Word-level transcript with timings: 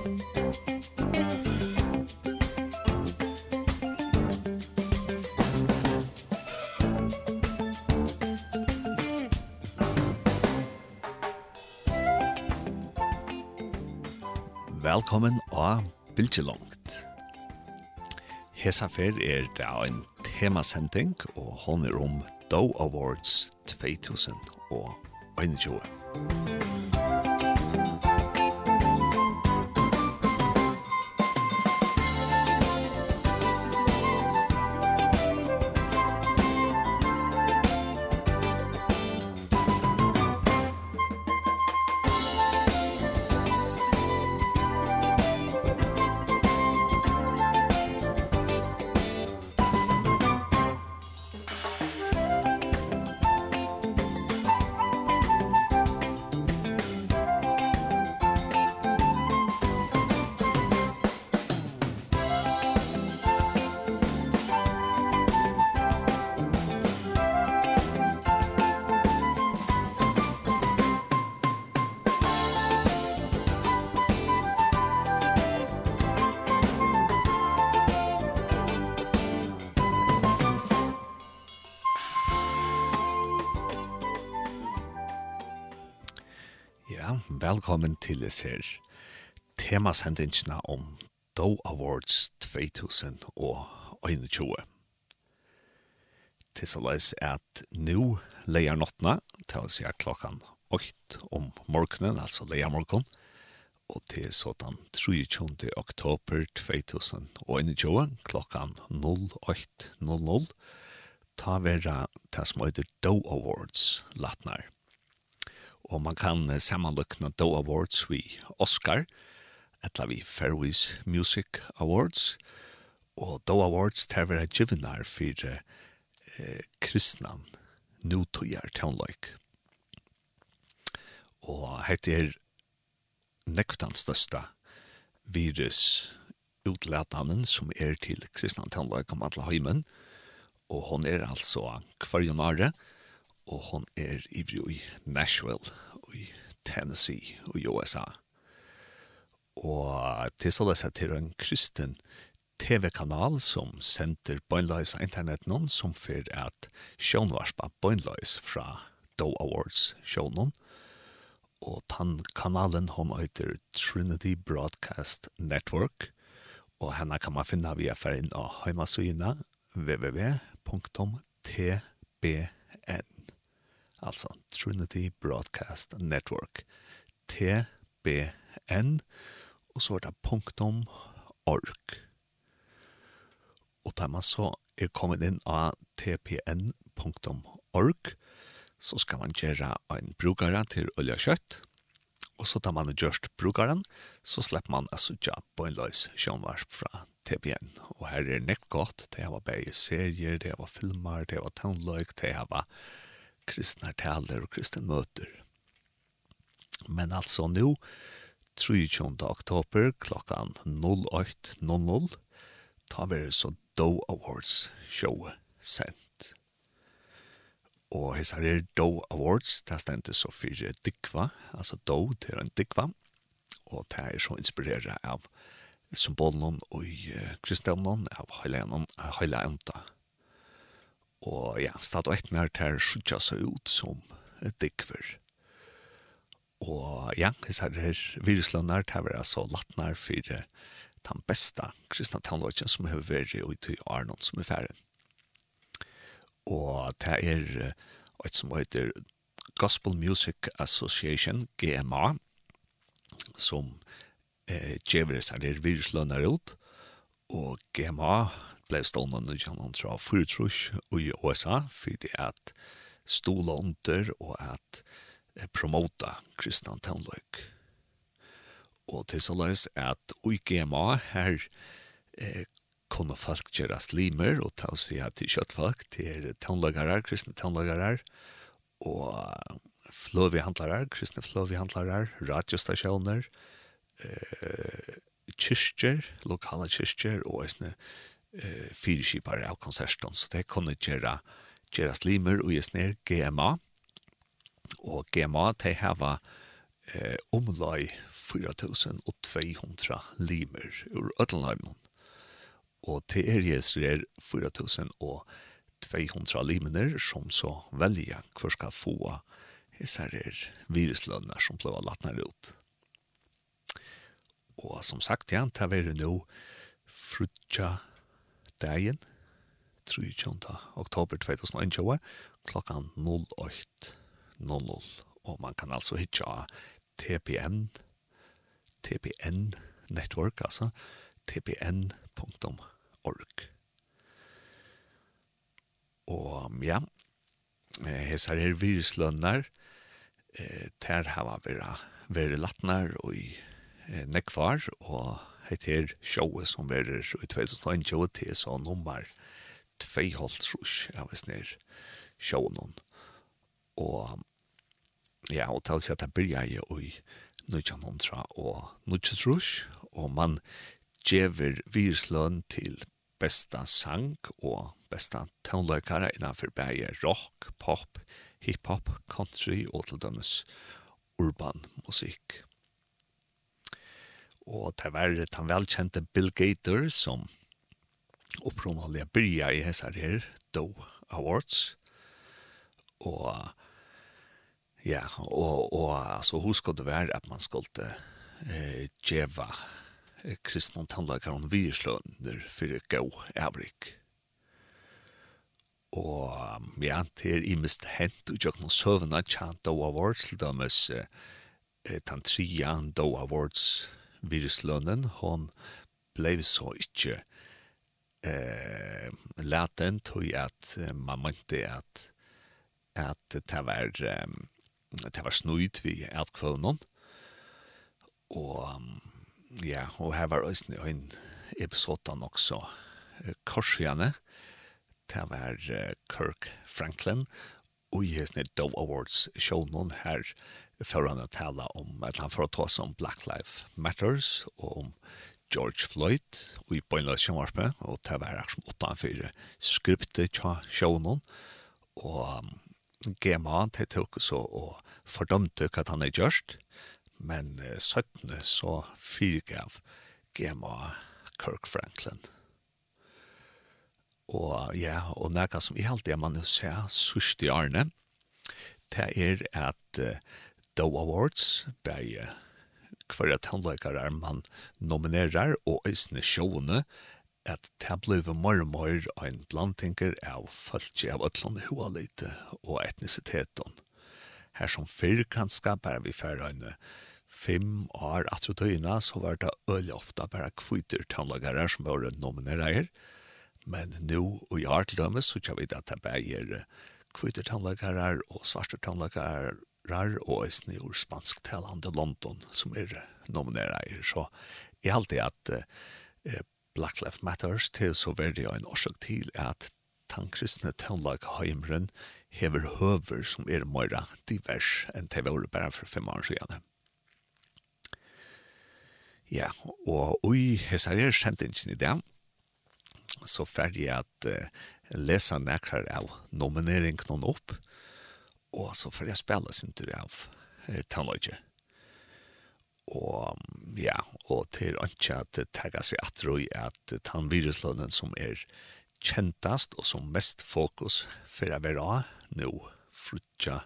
Velkommen 0.00 0.16
og 15.52 15.84
Bilgelongt. 16.16 17.04
Hesa 18.56 18.88
fer 18.88 19.12
er 19.20 19.44
det 19.56 19.66
en 19.88 20.04
temasending, 20.24 21.16
og 21.36 21.52
hon 21.66 21.84
er 21.84 21.96
om 22.00 22.22
Doe 22.50 22.72
Awards 22.80 23.50
2021. 23.66 25.80
Mercedes 88.30 88.42
her. 88.42 88.80
Temasendingene 89.56 90.60
om 90.64 90.96
Do 91.34 91.58
Awards 91.64 92.32
2021. 92.38 94.54
Til 96.54 96.68
så 96.68 96.80
løs 96.80 97.14
at 97.18 97.62
nå 97.74 98.18
leier 98.46 98.76
nottene, 98.78 99.18
til 99.50 99.66
å 99.66 99.68
si 99.68 99.82
klokkan 99.98 100.38
8 100.70 101.18
om 101.34 101.50
morgenen, 101.66 102.22
altså 102.22 102.46
leier 102.46 102.70
morgen, 102.70 103.02
og 103.90 103.98
til 104.06 104.30
sånn 104.30 104.78
23. 104.94 105.74
oktober 105.74 106.46
2021 106.54 108.14
klokkan 108.22 108.78
08.00 108.94 110.54
ta 111.34 111.58
vera 111.58 112.06
det 112.30 112.46
som 112.46 112.62
heter 112.62 112.86
Do 113.02 113.26
Awards 113.26 114.06
latnar 114.14 114.70
og 115.90 116.02
man 116.02 116.14
kan 116.14 116.46
sammanlukna 116.60 117.32
Do 117.36 117.50
Awards 117.58 118.04
vi 118.10 118.22
Oscar, 118.62 119.06
etla 119.82 120.06
vi 120.06 120.20
Fairways 120.22 121.00
Music 121.04 121.58
Awards, 121.82 122.36
og 123.18 123.42
Do 123.46 123.58
Awards 123.64 124.06
tar 124.06 124.28
vera 124.30 124.46
givinar 124.46 125.02
for 125.04 125.34
eh, 125.44 126.62
kristnan 126.80 127.42
nutojar 128.06 128.70
tånløyk. 128.78 129.34
Og 131.50 131.82
hette 131.88 132.14
er 132.14 132.30
nektan 133.50 133.92
størsta 133.96 134.46
virus 135.26 136.12
utlatanen 136.68 137.42
som 137.48 137.72
er 137.76 137.96
til 137.98 138.22
kristnan 138.36 138.70
tånløyk 138.70 139.12
om 139.16 139.26
atla 139.26 139.48
heimen, 139.50 139.84
og 140.70 140.86
hon 140.92 141.06
er 141.08 141.26
altså 141.26 141.80
kvarjonare, 141.98 142.70
og 143.50 143.62
hon 143.72 143.86
er 143.98 144.22
ivrig 144.30 144.76
i 144.76 144.82
Nashville, 145.04 145.72
i 146.14 146.28
Tennessee 146.64 147.36
i 147.54 147.66
USA. 147.66 148.04
Og 149.60 150.30
til 150.40 150.52
så 150.52 150.64
løs 150.64 150.84
til 150.94 151.12
en 151.12 151.32
kristen 151.38 151.96
TV-kanal 152.60 153.40
som 153.40 153.72
sender 153.80 154.40
bøgnløys 154.52 154.94
av 154.96 155.04
internett 155.04 155.46
noen 155.48 155.68
som 155.72 155.94
fyrer 155.96 156.28
at 156.36 156.68
sjånvarspa 157.00 157.70
bøgnløys 157.82 158.38
fra 158.44 158.66
Doe 159.20 159.34
Awards 159.40 159.94
sjånen. 160.04 160.52
Og 161.60 161.82
den 161.92 162.20
kanalen 162.36 162.88
hon 162.96 163.12
heter 163.18 163.56
Trinity 163.76 164.34
Broadcast 164.34 165.28
Network. 165.36 166.10
Og 166.80 166.94
henne 166.96 167.18
kan 167.20 167.36
man 167.36 167.48
finne 167.48 167.74
via 167.76 167.94
ferien 167.96 168.30
av 168.36 168.62
heimasugina 168.64 169.36
www.tbn 169.76 170.40
altså 174.02 174.28
Trinity 174.52 175.08
Broadcast 175.20 175.94
Network, 175.98 176.64
TBN, 177.28 179.00
og 179.74 179.82
så 179.82 179.96
er 179.96 180.06
det 180.06 180.16
punktum 180.26 180.84
org. 181.46 181.96
Og 183.86 183.94
da 183.96 184.08
man 184.10 184.24
så 184.24 184.52
er 184.80 184.92
kommet 184.96 185.24
inn 185.24 185.40
av 185.48 185.76
tpn.org, 186.00 188.14
så 188.80 189.00
skal 189.00 189.20
man 189.20 189.34
gjøre 189.36 189.74
en 189.92 190.14
brukare 190.20 190.62
til 190.72 190.88
olje 191.00 191.16
og 191.16 191.26
kjøtt, 191.26 191.60
og 192.40 192.48
så 192.48 192.60
tar 192.64 192.72
man 192.72 192.92
gjørst 192.96 193.28
brukaren, 193.40 193.82
så 194.24 194.40
slipper 194.44 194.72
man 194.72 194.88
altså 194.94 195.16
ja, 195.26 195.36
på 195.56 195.66
en 195.68 195.76
løs 195.76 196.06
kjønvars 196.16 196.64
fra 196.72 197.04
TPN. 197.28 197.74
Og 197.98 198.06
her 198.08 198.24
er 198.24 198.38
det 198.38 198.48
nekt 198.48 198.70
godt, 198.72 199.10
det 199.12 199.28
var 199.28 199.44
bare 199.44 199.74
serier, 199.76 200.40
det 200.40 200.54
var 200.56 200.72
filmer, 200.72 201.28
det 201.28 201.42
var 201.44 201.52
townløyk, 201.60 202.16
det 202.22 202.32
var 202.48 202.64
kristna 203.50 203.92
taler 203.98 204.44
og 204.44 204.52
kristna 204.54 204.82
møter. 204.86 205.28
Men 206.88 207.12
altså 207.12 207.48
nå, 207.50 207.74
23. 208.60 209.12
oktober 209.26 209.92
klokkan 210.02 210.54
08.00 210.64 212.16
tar 212.90 213.06
vi 213.12 213.22
så 213.32 213.54
Do 213.78 214.00
Awards 214.08 214.70
show 214.88 215.30
sent. 215.60 216.32
Og 217.90 218.14
hessa 218.16 218.38
er 218.42 218.66
Do 218.78 219.02
Awards, 219.10 219.62
det 219.66 219.80
stendte 219.82 220.14
så 220.14 220.30
fyrir 220.34 220.74
dikva, 220.86 221.30
altså 221.54 221.78
Do 221.86 222.12
til 222.20 222.38
en 222.38 222.52
dikva, 222.56 222.90
og 223.70 223.86
det 223.90 224.04
er 224.04 224.18
så 224.22 224.36
inspireret 224.38 224.98
av 225.02 225.26
symbolen 225.94 226.60
og 226.70 226.84
i 226.86 227.14
kristendommen 227.42 228.06
av 228.14 228.30
Høyleanta. 228.42 229.82
Og 231.26 231.60
ja, 231.60 231.74
stad 231.76 232.08
og 232.08 232.16
etnar 232.16 232.48
ter 232.56 232.78
sutja 232.80 233.18
seg 233.20 233.44
ut 233.44 233.68
som 233.68 233.98
dikver. 234.62 235.16
Og 236.64 237.12
ja, 237.16 237.32
disse 237.46 237.64
her 237.64 238.00
viruslønner 238.24 238.84
tar 238.88 239.04
vi 239.06 239.16
altså 239.16 239.46
latnar 239.48 239.96
for 239.96 240.32
den 241.08 241.22
besta 241.28 241.70
kristna 241.92 242.20
tannløgjen 242.24 242.68
som 242.68 242.88
har 242.90 243.04
vært 243.08 243.34
i 243.36 243.44
ut 243.44 243.70
Arnold 243.86 244.24
som 244.24 244.40
er 244.40 244.48
ferdig. 244.48 244.76
Og 246.48 246.92
det 247.00 247.16
er 247.20 247.72
et 248.24 248.36
som 248.36 248.52
heter 248.52 248.92
Gospel 249.60 249.96
Music 249.96 250.48
Association, 250.58 251.46
GMA, 251.60 252.16
som 253.36 253.74
eh, 254.48 254.76
gjever 254.88 255.20
seg 255.24 255.44
her 255.44 255.60
viruslønner 255.64 256.24
ut. 256.28 256.54
Og 257.30 257.60
GMA 257.76 258.30
blei 258.70 258.82
stående 258.86 259.20
nu 259.26 259.36
kan 259.38 259.58
fra 259.58 259.70
tra 259.76 259.96
fyrtrus 259.98 260.70
i 260.96 261.10
USA 261.22 261.64
fordi 261.74 262.12
at 262.18 262.54
stola 263.04 263.58
under 263.58 264.12
og 264.20 264.36
at 264.38 264.82
promota 265.54 266.16
kristna 266.38 266.76
tånløyk. 266.82 267.42
Og 268.90 269.06
til 269.10 269.22
så 269.22 269.36
løs 269.38 269.68
at 269.78 270.14
i 270.26 270.38
GMA 270.38 270.98
her 271.12 271.38
eh, 272.18 272.44
kunne 272.90 273.16
folk 273.16 273.52
gjøre 273.54 273.78
slimer 273.82 274.40
og 274.42 274.54
ta 274.58 274.72
seg 274.74 275.04
her 275.04 275.14
til 275.14 275.30
kjøttfolk, 275.30 275.86
til 275.94 276.32
tånløygere, 276.42 277.00
kristne 277.06 277.36
tånløygere, 277.38 278.00
og 278.80 279.14
fløvihandlere, 279.94 280.88
kristne 280.90 281.22
fløvihandlere, 281.22 282.08
radiostasjoner, 282.26 283.28
eh, 284.02 284.98
kyrkjer, 285.38 286.02
lokale 286.26 286.66
kyrkjer, 286.72 287.22
og 287.26 287.44
eisne 287.44 287.74
eh, 288.38 288.70
fyrskipare 288.76 289.48
av 289.50 289.56
konserten, 289.62 290.14
så 290.14 290.28
det 290.32 290.48
kunne 290.50 290.74
gjøre 290.74 291.18
gjøre 291.70 291.94
slimer 291.94 292.40
og 292.42 292.52
gjøre 292.54 292.74
ned 292.74 292.94
GMA, 293.06 293.56
og 294.80 295.06
GMA, 295.12 295.52
de 295.62 295.74
hava 295.78 296.18
eh, 296.94 297.18
omlai 297.36 297.90
4200 298.10 300.00
limer 300.18 300.84
ur 300.90 301.10
Øtlandheimon, 301.20 301.76
og 302.88 303.02
det 303.12 303.22
er 303.28 303.42
registrer 303.42 304.04
4200 304.22 306.44
limer 306.48 306.98
som 307.02 307.30
så 307.30 307.64
velja 307.72 308.20
hver 308.38 308.50
skal 308.54 308.72
få 308.74 309.20
hessar 309.80 310.14
er 310.16 310.52
viruslønner 310.72 311.38
som 311.40 311.56
ble 311.60 311.70
latna 311.84 312.12
ut. 312.16 312.54
Og 314.60 314.84
som 314.84 315.00
sagt, 315.00 315.32
ja, 315.32 315.46
det 315.48 315.72
er 315.72 315.92
nå 315.96 316.26
frutja 316.84 317.80
dagen, 318.60 318.98
23. 319.86 320.56
oktober 320.76 321.16
2021, 321.16 321.98
klokkan 322.46 322.90
08.00. 322.96 325.04
Og 325.24 325.36
man 325.40 325.54
kan 325.54 325.72
altså 325.72 325.96
hitja 325.96 326.46
TPN, 326.98 327.70
TPN 328.82 329.54
Network, 329.90 330.40
altså 330.44 330.70
tpn.org. 331.28 331.90
Og 336.10 336.64
ja, 336.64 336.80
hesar 337.86 338.40
her 338.40 338.56
viruslønner, 338.58 339.46
eh, 340.38 340.68
ter 340.82 341.12
hava 341.14 341.36
vera, 341.44 341.76
vera 342.08 342.38
latnar 342.40 342.96
og 343.04 343.14
i 343.14 343.36
eh, 343.88 344.06
nekvar, 344.10 344.66
og 344.80 345.20
hette 345.50 345.70
her 345.70 345.94
showet 346.00 346.48
som 346.48 346.70
verer 346.70 347.04
i 347.22 347.26
2021 347.26 348.08
til 348.20 348.36
så 348.38 348.56
nummer 348.62 349.06
2,5 349.82 350.98
av 351.00 351.10
oss 351.12 351.26
nere 351.28 351.58
showen. 352.20 352.74
Og 353.80 354.20
ja, 355.32 355.48
og 355.50 355.64
til 355.64 355.78
å 355.78 355.84
si 355.84 355.92
at 355.94 356.04
jeg 356.04 356.14
blir 356.14 356.32
jeg 356.32 356.58
jo 356.58 356.80
i 356.80 356.92
1900 357.50 358.26
og 358.38 358.70
1900, 358.86 359.66
og 359.92 360.10
man 360.14 360.38
gjever 361.06 361.60
virsløn 361.72 362.42
til 362.52 362.78
besta 363.20 363.64
sang 363.68 364.16
og 364.38 364.72
besta 364.92 365.26
toneløkere 365.46 366.10
innanfor 366.16 366.52
bæge 366.56 366.92
rock, 367.04 367.50
pop, 367.58 367.98
hip-hop, 368.40 368.90
country 369.10 369.64
og 369.72 369.86
til 369.88 370.00
dømes 370.02 370.44
urban 371.20 371.64
musikk. 371.86 372.40
Og 374.46 374.72
det 374.80 374.92
var 374.94 375.12
den 375.12 375.48
velkjente 375.50 376.02
Bill 376.14 376.30
Gator 376.32 376.88
som 376.88 377.26
opprunalige 378.46 379.08
byrja 379.12 379.50
i 379.52 379.62
hessar 379.64 379.96
her, 379.98 380.24
Do 380.54 380.72
Awards. 381.10 381.76
Og 383.00 383.50
ja, 384.84 385.04
og, 385.18 385.72
og 385.72 385.92
altså, 386.16 386.40
husk 386.40 386.70
det 386.72 386.86
være 386.86 387.16
at 387.16 387.28
man 387.28 387.40
skulle 387.40 387.90
eh, 388.48 388.88
djeva 389.04 389.48
eh, 390.24 390.36
kristne 390.42 390.86
tannlager 390.88 391.34
om 391.34 391.50
virslønner 391.52 392.40
for 392.48 392.72
å 392.72 392.80
gå 392.88 393.04
avrik. 393.36 393.94
Og 395.90 396.80
ja, 396.80 397.02
det 397.18 397.32
er 397.34 397.46
imest 397.50 397.84
hent 397.98 398.30
og 398.30 398.38
jøkken 398.38 398.68
og 398.68 398.72
søvende 398.72 399.22
tja 399.26 399.50
Do 399.66 399.74
Awards 399.84 400.30
til 400.30 400.40
dømes 400.40 400.84
eh, 400.94 401.08
den 401.84 402.22
tria 402.22 402.76
Do 402.94 403.10
Awards 403.18 403.90
viruslønnen, 404.22 405.04
hon 405.20 405.48
blei 406.16 406.36
så 406.44 406.72
ikkje 406.76 407.20
eh, 408.26 409.08
laten 409.40 410.00
tog 410.04 410.26
at 410.36 410.76
man 410.94 411.22
mente 411.24 411.64
at 411.66 412.10
at 412.98 413.36
det 413.48 413.60
var 413.64 413.90
um, 414.24 414.48
det 414.90 415.22
var 415.24 415.30
snuit 415.30 415.80
vi 415.84 416.02
at 416.10 416.32
kvøvnån 416.34 416.80
og 418.30 418.82
ja, 419.64 419.86
og 419.98 420.14
her 420.14 420.26
var 420.26 420.42
også 420.46 420.74
en 420.86 421.06
episode 421.58 422.10
også 422.10 422.60
korsjane 423.44 424.12
det 425.10 425.24
var 425.30 425.56
Kirk 426.10 426.50
Franklin 426.66 427.26
og 427.92 428.04
i 428.04 428.14
hesne 428.14 428.44
Dove 428.58 428.74
Awards 428.78 429.28
show 429.38 429.64
noen 429.70 429.90
her 430.02 430.22
för 430.84 431.08
han 431.08 431.20
att 431.20 431.30
tala 431.30 431.66
om 431.66 432.02
att 432.02 432.16
han 432.16 432.30
får 432.30 432.46
ta 432.46 432.82
om 432.82 432.92
Black 432.92 433.26
Lives 433.26 433.66
Matters 433.74 434.44
och 434.56 434.78
om 434.78 434.92
George 435.54 435.86
Floyd 435.88 436.36
och 436.66 436.76
i 436.76 436.82
Boyla 436.88 437.16
Schumacher 437.16 437.72
och 437.78 437.98
det 438.02 438.18
var 438.18 438.44
som 438.48 438.62
åtta 438.66 438.96
för 438.96 439.32
skriptet 439.58 440.34
tja 440.34 440.60
showen 440.68 441.20
och 441.94 442.44
Gemma 443.24 443.50
han 443.50 443.70
tog 443.70 444.22
så 444.22 444.38
och 444.38 444.76
fördömde 445.04 445.68
att 445.72 445.88
han 445.88 446.02
är 446.02 446.18
görst 446.20 446.56
men 447.16 447.58
eh, 447.58 447.78
sötne 447.78 448.40
så 448.42 448.84
fyrgav 448.98 449.76
Gemma 450.38 450.96
Kirk 451.40 451.66
Franklin. 451.66 452.20
Og 454.30 454.76
ja, 454.78 455.00
og 455.16 455.32
nekka 455.34 455.60
som 455.60 455.76
i 455.76 455.86
halde 455.86 456.16
man 456.20 456.38
ser 456.46 456.86
sørst 456.92 457.42
i 457.42 457.50
Arne, 457.50 457.88
det 458.94 459.08
er 459.18 459.42
at 459.52 460.00
uh, 460.02 460.14
Doe 460.80 460.96
Awards, 460.96 461.66
bei 461.84 462.16
hverja 463.12 463.36
tannleikar 463.44 463.98
man 464.16 464.38
nominerar 464.80 465.52
og 465.68 465.82
eisne 465.84 466.22
sjåene, 466.24 466.86
at 467.44 467.68
det 467.84 467.98
blir 468.06 468.24
mer 468.32 468.62
og 468.64 468.70
mer 468.72 469.10
en 469.26 469.42
blandtinker 469.52 470.16
av 470.24 470.48
folk 470.48 471.04
av 471.12 471.26
ætlande 471.28 471.66
hoa 471.66 471.90
lite 471.92 472.32
og 472.62 472.80
etnisiteten. 472.86 473.76
Her 474.56 474.72
som 474.72 474.88
fyrr 474.88 475.26
kan 475.28 475.52
skapere 475.52 476.00
vi 476.06 476.16
færre 476.16 476.48
en 476.48 476.64
fem 477.28 477.84
år 477.92 478.24
at 478.32 478.48
tøyna, 478.48 479.02
så 479.04 479.20
var 479.20 479.36
det 479.36 479.52
øyelig 479.68 479.98
ofte 480.00 480.32
bare 480.32 480.48
kvitter 480.56 481.04
tannlagere 481.12 481.68
som 481.68 481.84
var 481.92 482.08
nominerer. 482.24 482.88
Men 483.66 483.98
nu 484.00 484.40
og 484.48 484.56
i 484.56 484.64
år 484.64 484.88
dømes 484.96 485.34
så 485.34 485.44
kan 485.44 485.60
vi 485.60 485.68
at 485.68 485.92
det 485.92 486.00
bare 486.00 486.64
kvitter 487.12 487.44
tannlagere 487.44 488.22
og 488.30 488.48
svarte 488.48 488.80
tannlagere 488.80 489.58
rar 489.88 490.18
og 490.26 490.44
eisne 490.44 490.76
ur 490.80 490.96
spansktalande 490.96 491.92
London 491.96 492.40
som 492.52 492.76
er 492.76 492.92
nominera 493.32 493.80
er. 493.86 494.02
Så 494.04 494.26
alt 494.84 495.10
det 495.10 495.22
at 495.24 495.52
eh, 495.54 496.42
Black 496.74 497.00
Lives 497.02 497.22
Matters 497.22 497.70
til 497.70 497.94
så 497.94 498.14
verdig 498.16 498.46
en 498.48 498.66
årsak 498.66 499.00
til 499.04 499.30
at 499.34 499.70
tankristne 500.10 500.72
tønlag 500.72 501.24
heimren 501.38 501.88
hever 502.34 502.66
høver 502.78 503.22
som 503.26 503.48
er 503.50 503.66
møyra 503.66 504.04
divers 504.30 504.86
enn 504.94 505.10
det 505.10 505.24
var 505.26 505.46
bare 505.52 505.72
for 505.74 505.90
fem 505.90 506.08
år 506.10 506.26
siden. 506.26 506.62
Ja, 509.30 509.50
og 509.86 510.18
ui, 510.26 510.58
hessar 510.58 510.98
er 510.98 511.14
sendingen 511.14 511.70
i 511.70 511.78
det, 511.78 511.92
så 513.26 513.46
ferdig 513.46 513.86
at 513.94 514.26
uh, 514.26 514.48
lesa 514.90 515.38
nekrar 515.38 515.86
av 515.94 516.10
nomineringen 516.34 517.22
opp, 517.22 517.54
Og 518.56 518.74
så 518.76 518.90
får 518.90 519.12
jeg 519.12 519.22
spille 519.22 519.54
sin 519.54 519.74
tur 519.76 519.92
av 519.98 520.16
eh, 520.68 520.82
tannløyke. 520.90 521.38
Og 522.90 523.38
ja, 523.78 523.96
og 524.32 524.48
til 524.56 524.78
ikke 524.82 525.20
at 525.22 525.30
det 525.38 525.46
tegger 525.54 525.84
seg 525.86 526.02
at 526.02 526.24
roi 526.26 526.48
at 526.58 526.94
tannviruslønnen 527.06 527.92
som 527.94 528.14
er 528.18 528.42
kjentast 529.00 529.76
og 529.78 529.86
som 529.86 530.10
mest 530.12 530.42
fokus 530.44 531.04
for 531.24 531.48
jeg 531.48 531.62
vil 531.64 531.78
ha 531.80 532.02
nå 532.36 532.50
frutja 532.90 533.62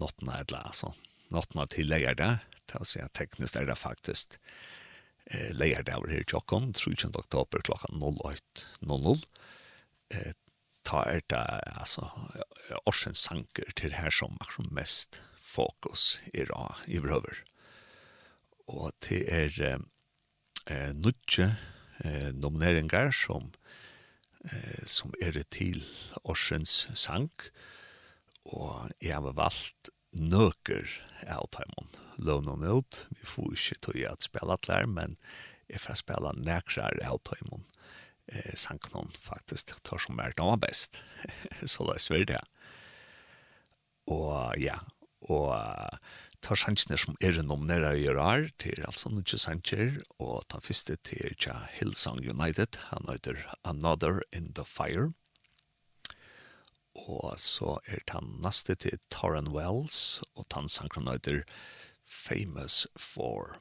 nottene 0.00 0.40
et 0.40 0.54
la, 0.54 0.64
altså 0.66 0.90
nottene 1.34 1.66
til 1.70 1.92
det, 1.92 2.30
til 2.70 2.82
å 2.82 2.88
si 2.88 3.02
at 3.02 3.14
teknisk 3.18 3.58
er 3.58 3.68
det 3.68 3.78
faktisk 3.78 4.38
eh, 5.30 5.52
leier 5.54 5.84
det 5.86 5.94
over 5.98 6.10
her 6.12 6.24
i 6.24 6.28
Tjokken, 6.28 6.72
13. 6.74 7.12
oktober 7.14 7.62
klokka 7.66 7.92
08.00. 7.94 9.24
Eh, 10.16 10.32
ta 10.90 11.04
er 11.06 11.22
det 11.30 11.44
altså, 11.78 12.08
årsens 12.88 13.22
sanker 13.28 13.70
til 13.78 13.94
her 13.94 14.10
som 14.14 14.38
er 14.42 14.70
mest 14.74 15.20
fokus 15.38 16.18
i 16.34 16.44
ra 16.50 16.74
i 16.86 16.98
behøver. 17.02 17.44
Og 18.70 18.92
det 19.06 19.22
er 19.30 19.54
eh, 20.66 20.92
nødje 20.94 21.48
eh, 22.04 22.30
nomineringer 22.34 23.10
som, 23.14 23.50
eh, 24.44 24.82
som 24.86 25.14
er 25.22 25.38
til 25.50 25.82
årsens 26.24 26.88
sank, 26.94 27.50
og 28.44 28.90
jeg 29.02 29.14
har 29.14 29.34
valgt 29.36 29.90
nøker 30.10 30.86
av 31.30 31.46
Taimon. 31.54 31.90
Lån 32.18 32.50
og 32.50 32.62
nødt, 32.62 33.04
vi 33.14 33.26
får 33.26 33.52
ikke 33.54 33.80
tog 33.86 34.00
at 34.10 34.26
spille 34.26 34.54
atler, 34.54 34.86
men 34.86 35.18
jeg 35.70 35.82
får 35.82 36.02
spille 36.02 36.34
nækrar 36.38 36.98
av 37.06 37.20
Taimon. 37.26 37.62
Eh, 37.62 37.79
eh, 38.28 38.78
noen 38.92 39.10
faktisk 39.16 39.74
tar 39.82 40.02
som 40.02 40.20
er 40.20 40.34
noe 40.38 40.56
best. 40.60 41.02
så 41.64 41.86
det 41.88 41.96
er 41.96 42.04
svært 42.04 42.32
det. 42.32 42.42
Og 44.10 44.58
ja, 44.60 44.78
og 45.30 45.54
tar 46.40 46.58
sannsene 46.58 46.98
som 46.98 47.16
er 47.20 47.36
nominere 47.44 47.92
i 48.00 48.08
år 48.10 48.48
til 48.60 48.80
altså 48.86 49.12
noen 49.12 49.26
Sanger, 49.28 50.00
og 50.18 50.46
ta 50.48 50.60
første 50.60 50.96
til 51.04 51.36
ja, 51.44 51.56
Hillsong 51.76 52.22
United, 52.24 52.78
han 52.90 53.08
heter 53.10 53.44
Another 53.64 54.22
in 54.32 54.52
the 54.54 54.64
Fire. 54.64 55.12
Og 56.94 57.38
så 57.38 57.78
er 57.86 58.02
den 58.10 58.40
neste 58.44 58.74
til 58.74 58.98
Torren 59.12 59.52
Wells, 59.54 60.20
og 60.34 60.48
den 60.54 60.68
sangen 60.68 61.08
heter 61.08 61.44
Famous 62.04 62.86
For. 62.98 63.60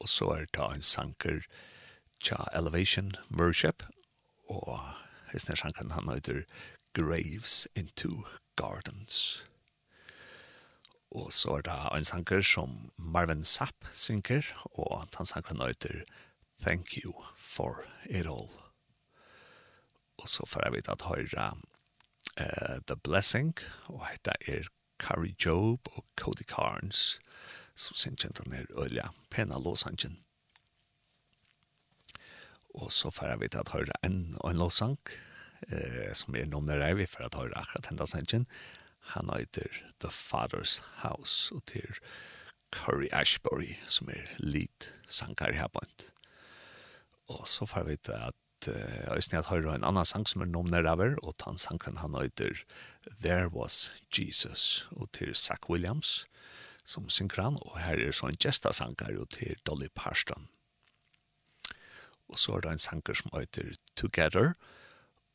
Og 0.00 0.08
så 0.08 0.32
er 0.34 0.48
det 0.48 0.64
en 0.64 0.82
sanger 0.82 1.44
tja 2.20 2.44
Elevation 2.54 3.14
Worship, 3.30 3.82
og 4.48 4.80
hessner 5.32 5.58
sjankren 5.58 5.94
han 5.94 6.10
heter 6.12 6.44
Graves 6.94 7.68
into 7.74 8.24
Gardens. 8.56 9.44
Og 11.10 11.32
så 11.34 11.56
er 11.58 11.66
det 11.66 11.78
en 11.96 12.06
sanker 12.06 12.42
som 12.46 12.90
Marvin 12.96 13.44
Sapp 13.44 13.88
synker, 13.92 14.46
og 14.70 15.06
han 15.16 15.26
sankren 15.26 15.62
heter 15.64 16.04
Thank 16.62 16.98
You 17.00 17.14
for 17.34 17.84
It 18.04 18.26
All. 18.26 18.50
Og 20.20 20.28
så 20.28 20.46
får 20.46 20.66
jeg 20.66 20.76
vite 20.76 20.92
at 20.92 21.06
høyre 21.08 21.50
uh, 22.40 22.78
The 22.86 22.96
Blessing, 22.96 23.54
og 23.88 24.06
hette 24.06 24.36
er 24.46 24.68
Carrie 25.00 25.34
Job 25.34 25.88
og 25.96 26.04
Cody 26.16 26.44
Carnes, 26.46 27.18
som 27.74 27.96
synkjent 27.96 28.42
han 28.44 28.52
er 28.52 28.68
ølja 28.76 29.08
pena 29.32 29.58
låsangen. 29.58 30.20
Og 32.74 32.92
så 32.94 33.10
får 33.10 33.40
vi 33.40 33.50
til 33.50 33.64
å 33.64 33.72
høre 33.74 33.96
en, 34.06 34.20
en 34.46 34.60
lovsang, 34.60 34.98
eh, 35.68 36.12
som 36.16 36.36
er 36.36 36.50
noen 36.50 36.70
der 36.70 36.94
vi 36.98 37.08
for 37.10 37.26
å 37.26 37.32
høre 37.34 37.58
akkurat 37.58 37.90
hendet 37.90 38.12
sangen. 38.12 38.46
Han 39.14 39.32
heter 39.32 39.82
The 40.04 40.12
Father's 40.14 40.80
House, 41.02 41.50
og 41.54 41.64
til 41.70 41.98
Curry 42.70 43.08
Ashbury, 43.12 43.74
som 43.90 44.10
er 44.12 44.28
lit 44.38 44.92
sanger 45.10 45.56
her 45.58 45.70
på 45.72 45.82
Og 47.30 47.46
så 47.48 47.66
får 47.66 47.88
vi 47.88 47.96
til 47.96 48.18
at 48.30 48.38
Uh, 48.68 49.16
jeg 49.16 49.22
snart 49.24 49.46
høyre 49.48 49.72
en 49.72 49.86
annan 49.88 50.04
sang 50.04 50.26
som 50.28 50.42
er 50.44 50.48
nomner 50.50 50.84
over 50.84 51.14
og 51.24 51.32
den 51.40 51.56
sangen 51.56 51.96
han 51.96 52.12
heter 52.12 52.60
There 53.24 53.48
was 53.48 53.88
Jesus 54.12 54.86
og 54.92 55.08
til 55.16 55.32
Zach 55.32 55.64
Williams 55.70 56.26
som 56.84 57.08
synkran 57.08 57.56
og 57.56 57.78
her 57.80 57.96
er 57.96 58.12
så 58.12 58.28
en 58.28 58.36
gesta 58.36 58.68
og 58.68 59.28
til 59.32 59.56
Dolly 59.64 59.88
Parston. 59.94 60.48
Og 62.30 62.38
så 62.38 62.56
er 62.56 62.64
det 62.64 62.74
en 62.74 62.82
sanger 62.82 63.18
som 63.18 63.32
heter 63.34 63.74
Together, 63.98 64.54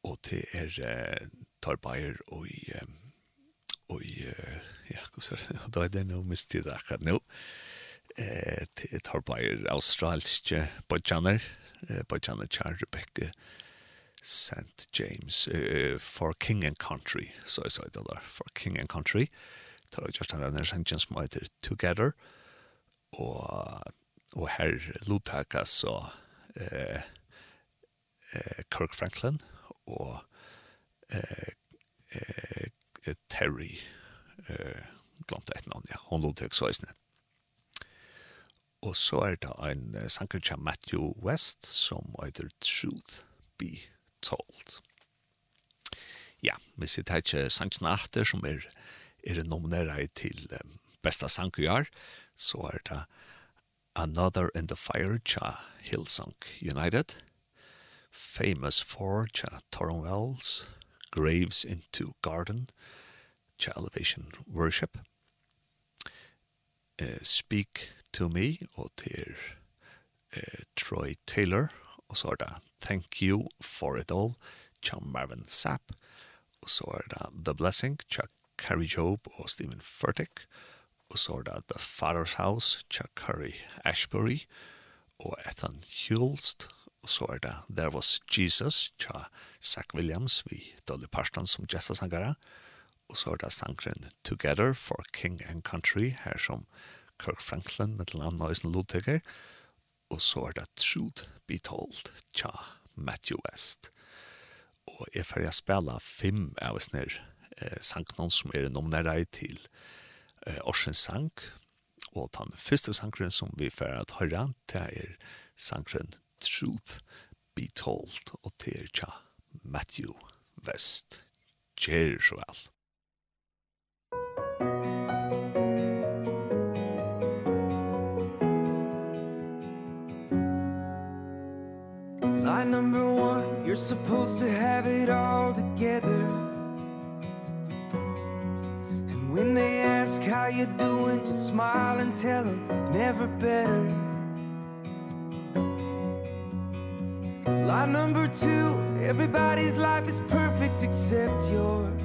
og 0.06 0.20
det 0.30 0.46
er 0.56 0.72
uh, 0.86 1.28
tar 1.62 1.82
Bayer 1.82 2.22
og 2.28 2.48
i 2.48 2.72
um, 2.82 2.96
og 3.90 4.04
i 4.06 4.26
uh, 4.30 4.62
ja, 4.90 5.02
hva 5.14 5.26
er 5.36 5.44
det? 5.50 5.60
Da 5.76 5.84
er 5.84 5.94
det 5.94 6.06
noe 6.10 6.26
mistid 6.26 6.70
akkurat 6.72 7.06
nå. 7.06 7.20
Eh, 8.18 8.66
det 8.80 9.04
tar 9.04 9.26
Bayer 9.28 9.66
australske 9.72 10.70
bodjaner, 10.88 11.44
eh, 11.90 12.04
bodjaner 12.08 12.48
Charles 12.48 12.82
Rebecca 12.82 13.32
St. 14.24 14.88
James 14.94 15.48
uh, 15.48 16.00
for 16.00 16.34
King 16.40 16.64
and 16.66 16.76
Country, 16.80 17.30
så 17.46 17.62
jeg 17.66 17.72
sa 17.72 17.84
det 17.84 18.06
der, 18.08 18.22
for 18.24 18.46
King 18.56 18.80
and 18.80 18.88
Country. 18.88 19.28
Tar 19.92 20.08
jeg 20.08 20.18
just 20.20 20.32
han 20.32 20.42
denne 20.42 20.66
sangen 20.66 21.00
som 21.00 21.20
heter 21.20 21.46
Together, 21.62 22.16
og, 23.12 23.84
og 24.34 24.50
her 24.58 24.80
lottakas 25.08 25.70
så 25.84 26.10
eh, 26.56 27.02
eh, 28.32 28.64
Kirk 28.72 28.94
Franklin 28.94 29.40
og 29.86 30.22
eh, 31.10 31.54
eh, 32.12 33.16
Terry 33.30 33.78
eh, 34.50 34.86
glemte 35.28 35.58
et 35.58 35.68
navn, 35.68 35.86
ja, 35.90 36.00
hon 36.10 36.22
lod 36.22 36.38
til 36.40 36.50
isne 36.70 36.94
Og 38.82 38.96
så 38.96 39.22
er 39.26 39.36
det 39.42 39.54
en 39.70 40.10
sanker 40.10 40.56
Matthew 40.58 41.14
West 41.24 41.66
som 41.66 42.16
heter 42.24 42.50
Truth 42.62 43.24
Be 43.58 43.80
Told. 44.22 44.82
Ja, 46.44 46.54
vi 46.76 46.88
sitter 46.88 47.14
her 47.14 47.24
ikke 47.24 47.50
sanksene 47.50 48.26
som 48.26 48.46
er, 48.46 48.68
er 49.24 49.44
nomineret 49.44 50.14
til 50.14 50.50
um, 50.52 50.78
besta 51.02 51.28
sanker 51.28 51.90
så 52.36 52.70
er 52.74 52.82
det 52.90 53.02
Another 53.98 54.50
in 54.50 54.68
the 54.68 54.76
Fire 54.76 55.20
cha 55.24 55.64
Hillsong 55.82 56.34
United, 56.60 57.16
Famous 58.12 58.82
for 58.82 59.26
cha 59.32 59.60
Torren 59.72 60.02
Wells, 60.02 60.68
Graves 61.12 61.64
into 61.64 62.14
Garden 62.22 62.68
cha 63.58 63.72
Elevation 63.78 64.28
Worship, 64.52 64.98
uh, 67.02 67.22
Speak 67.22 67.90
to 68.12 68.28
Me 68.28 68.58
og 68.76 68.90
til 68.98 69.36
uh, 70.36 70.64
Troy 70.76 71.16
Taylor, 71.26 71.70
og 72.10 72.18
så 72.18 72.28
er 72.28 72.36
det 72.36 72.54
Thank 72.82 73.22
You 73.22 73.48
for 73.62 73.98
It 73.98 74.12
All 74.12 74.36
cha 74.84 75.00
Marvin 75.00 75.46
Sapp, 75.46 75.84
og 76.62 76.70
så 76.70 76.84
er 76.84 77.08
det 77.16 77.46
The 77.46 77.56
Blessing 77.56 78.00
cha 78.12 78.24
Carrie 78.58 78.90
Job 78.98 79.28
og 79.34 79.50
Stephen 79.50 79.82
Furtick, 79.82 80.32
og 80.42 80.75
og 81.10 81.20
så 81.20 81.40
er 81.40 81.44
det 81.48 81.68
The 81.70 81.80
Father's 81.80 82.36
House, 82.38 82.86
Chuck 82.90 83.12
Curry 83.16 83.54
Ashbury, 83.86 84.40
og 85.20 85.38
Ethan 85.46 85.84
Hulst, 86.08 86.68
og 87.02 87.10
så 87.10 87.26
er 87.30 87.38
det 87.38 87.56
There 87.70 87.94
Was 87.94 88.20
Jesus, 88.38 88.94
Cha 89.00 89.28
Zach 89.62 89.94
Williams, 89.94 90.44
vi 90.50 90.74
Dolly 90.88 91.06
Parton 91.12 91.48
som 91.48 91.66
jazzasangare, 91.74 92.36
og 93.10 93.18
så 93.18 93.32
er 93.32 93.36
det 93.36 93.54
sangren 93.54 94.10
Together 94.24 94.74
for 94.74 95.06
King 95.14 95.42
and 95.50 95.64
Country, 95.64 96.16
her 96.24 96.38
som 96.38 96.66
Kirk 97.20 97.42
Franklin, 97.42 97.98
med 97.98 98.06
til 98.06 98.20
navn 98.20 98.36
Nøysen 98.36 98.72
Lodtegger, 98.72 99.20
og 100.10 100.22
så 100.22 100.40
er 100.40 100.52
det 100.52 100.70
Truth 100.76 101.30
Be 101.48 101.58
Told, 101.58 102.12
Cha 102.34 102.50
Matthew 102.96 103.38
West. 103.46 103.92
Og 104.88 105.08
jeg 105.16 105.26
får 105.26 105.42
jeg 105.42 105.54
spela 105.54 105.98
fem 106.02 106.54
av 106.62 106.78
oss 106.80 106.92
nere 106.94 107.22
eh, 107.58 107.80
sangnon 107.82 108.32
som 108.32 108.54
er 108.54 108.70
nominere 108.70 109.26
til 109.26 109.58
eh, 110.46 110.60
Orsens 110.64 110.98
sang, 110.98 111.32
og 112.16 112.30
den 112.38 112.52
første 112.58 112.94
sangren 112.94 113.32
som 113.32 113.54
vi 113.58 113.70
får 113.70 113.86
at 113.86 114.12
høre, 114.20 114.54
det 114.72 114.82
er 114.82 115.16
sangren 115.58 116.14
Truth 116.42 117.00
Be 117.56 117.68
Told, 117.76 118.36
og 118.44 118.52
det 118.66 118.74
er 118.82 118.88
tja 118.94 119.12
Matthew 119.64 120.14
West. 120.68 121.22
Kjær 121.78 122.20
så 122.22 122.36
vel. 122.36 122.58
Line 132.46 132.72
number 132.72 133.14
one, 133.14 133.66
you're 133.66 133.76
supposed 133.76 134.40
to 134.40 134.50
have 134.50 134.86
it 134.88 135.10
all 135.10 135.54
together 135.54 136.45
When 139.36 139.54
they 139.54 139.80
ask 139.80 140.22
how 140.22 140.48
you 140.48 140.66
doing 140.66 141.26
just 141.26 141.48
smile 141.48 142.00
and 142.00 142.16
tell 142.16 142.46
them 142.46 142.66
never 142.94 143.28
better. 143.28 143.84
Lie 147.46 147.86
number 147.88 148.30
2 148.30 149.02
everybody's 149.04 149.76
life 149.76 150.08
is 150.08 150.22
perfect 150.30 150.84
except 150.84 151.52
yours. 151.52 152.02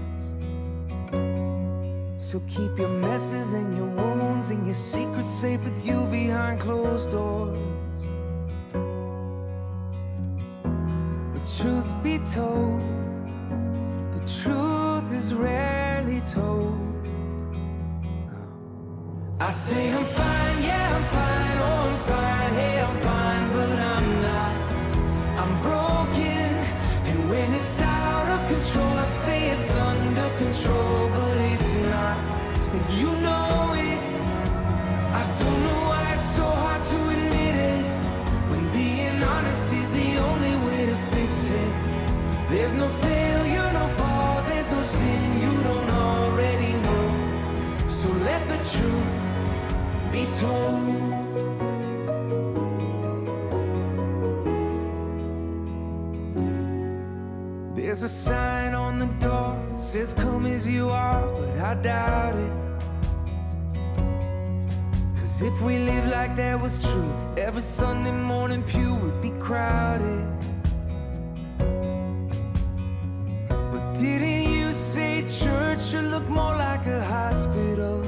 So 2.17 2.41
keep 2.49 2.77
your 2.77 2.89
messes 2.89 3.53
and 3.53 3.77
your 3.77 3.87
wounds 3.87 4.51
and 4.51 4.67
your 4.67 4.75
secrets 4.75 5.31
safe 5.31 5.63
with 5.63 5.87
you 5.87 6.09
behind 6.09 6.59
closed 6.59 7.13
doors. 7.13 7.57
But 11.33 11.45
truth 11.57 11.95
be 12.03 12.19
told 12.35 12.81
the 14.17 14.23
truth 14.43 15.13
is 15.13 15.33
rarely 15.33 16.21
told. 16.23 16.80
I 19.51 19.53
say 19.53 19.93
I'm 19.93 20.05
fine, 20.05 20.63
yeah. 20.63 20.80
Says 59.91 60.15
come 60.15 60.47
as 60.47 60.69
you 60.69 60.89
are 60.89 61.27
but 61.27 61.59
I 61.59 61.75
doubt 61.75 62.37
it. 62.37 62.53
Cause 65.19 65.43
if 65.43 65.61
we 65.61 65.79
live 65.79 66.07
like 66.07 66.37
that 66.37 66.61
was 66.61 66.79
true? 66.79 67.13
Every 67.37 67.61
Sunday 67.61 68.13
morning 68.13 68.63
pew 68.63 68.95
would 68.95 69.21
be 69.21 69.33
crowded. 69.41 70.25
But 73.49 73.95
didn't 73.95 74.53
you 74.55 74.73
say 74.75 75.23
church 75.23 75.81
should 75.81 76.05
look 76.05 76.29
more 76.29 76.57
like 76.57 76.87
a 76.87 77.03
hospital? 77.03 78.05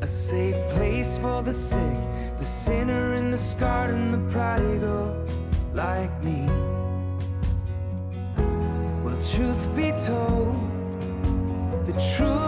A 0.00 0.06
safe 0.08 0.58
place 0.70 1.16
for 1.18 1.44
the 1.44 1.52
sick 1.52 1.96
The 2.38 2.44
sinner 2.44 3.14
and 3.14 3.32
the 3.32 3.38
scarred 3.38 3.90
and 3.90 4.12
the 4.12 4.32
prodigals 4.32 5.32
Like 5.72 6.12
me 6.24 6.53
truth 9.34 9.74
be 9.74 9.90
told 9.90 10.54
the 11.86 11.92
truth 12.16 12.43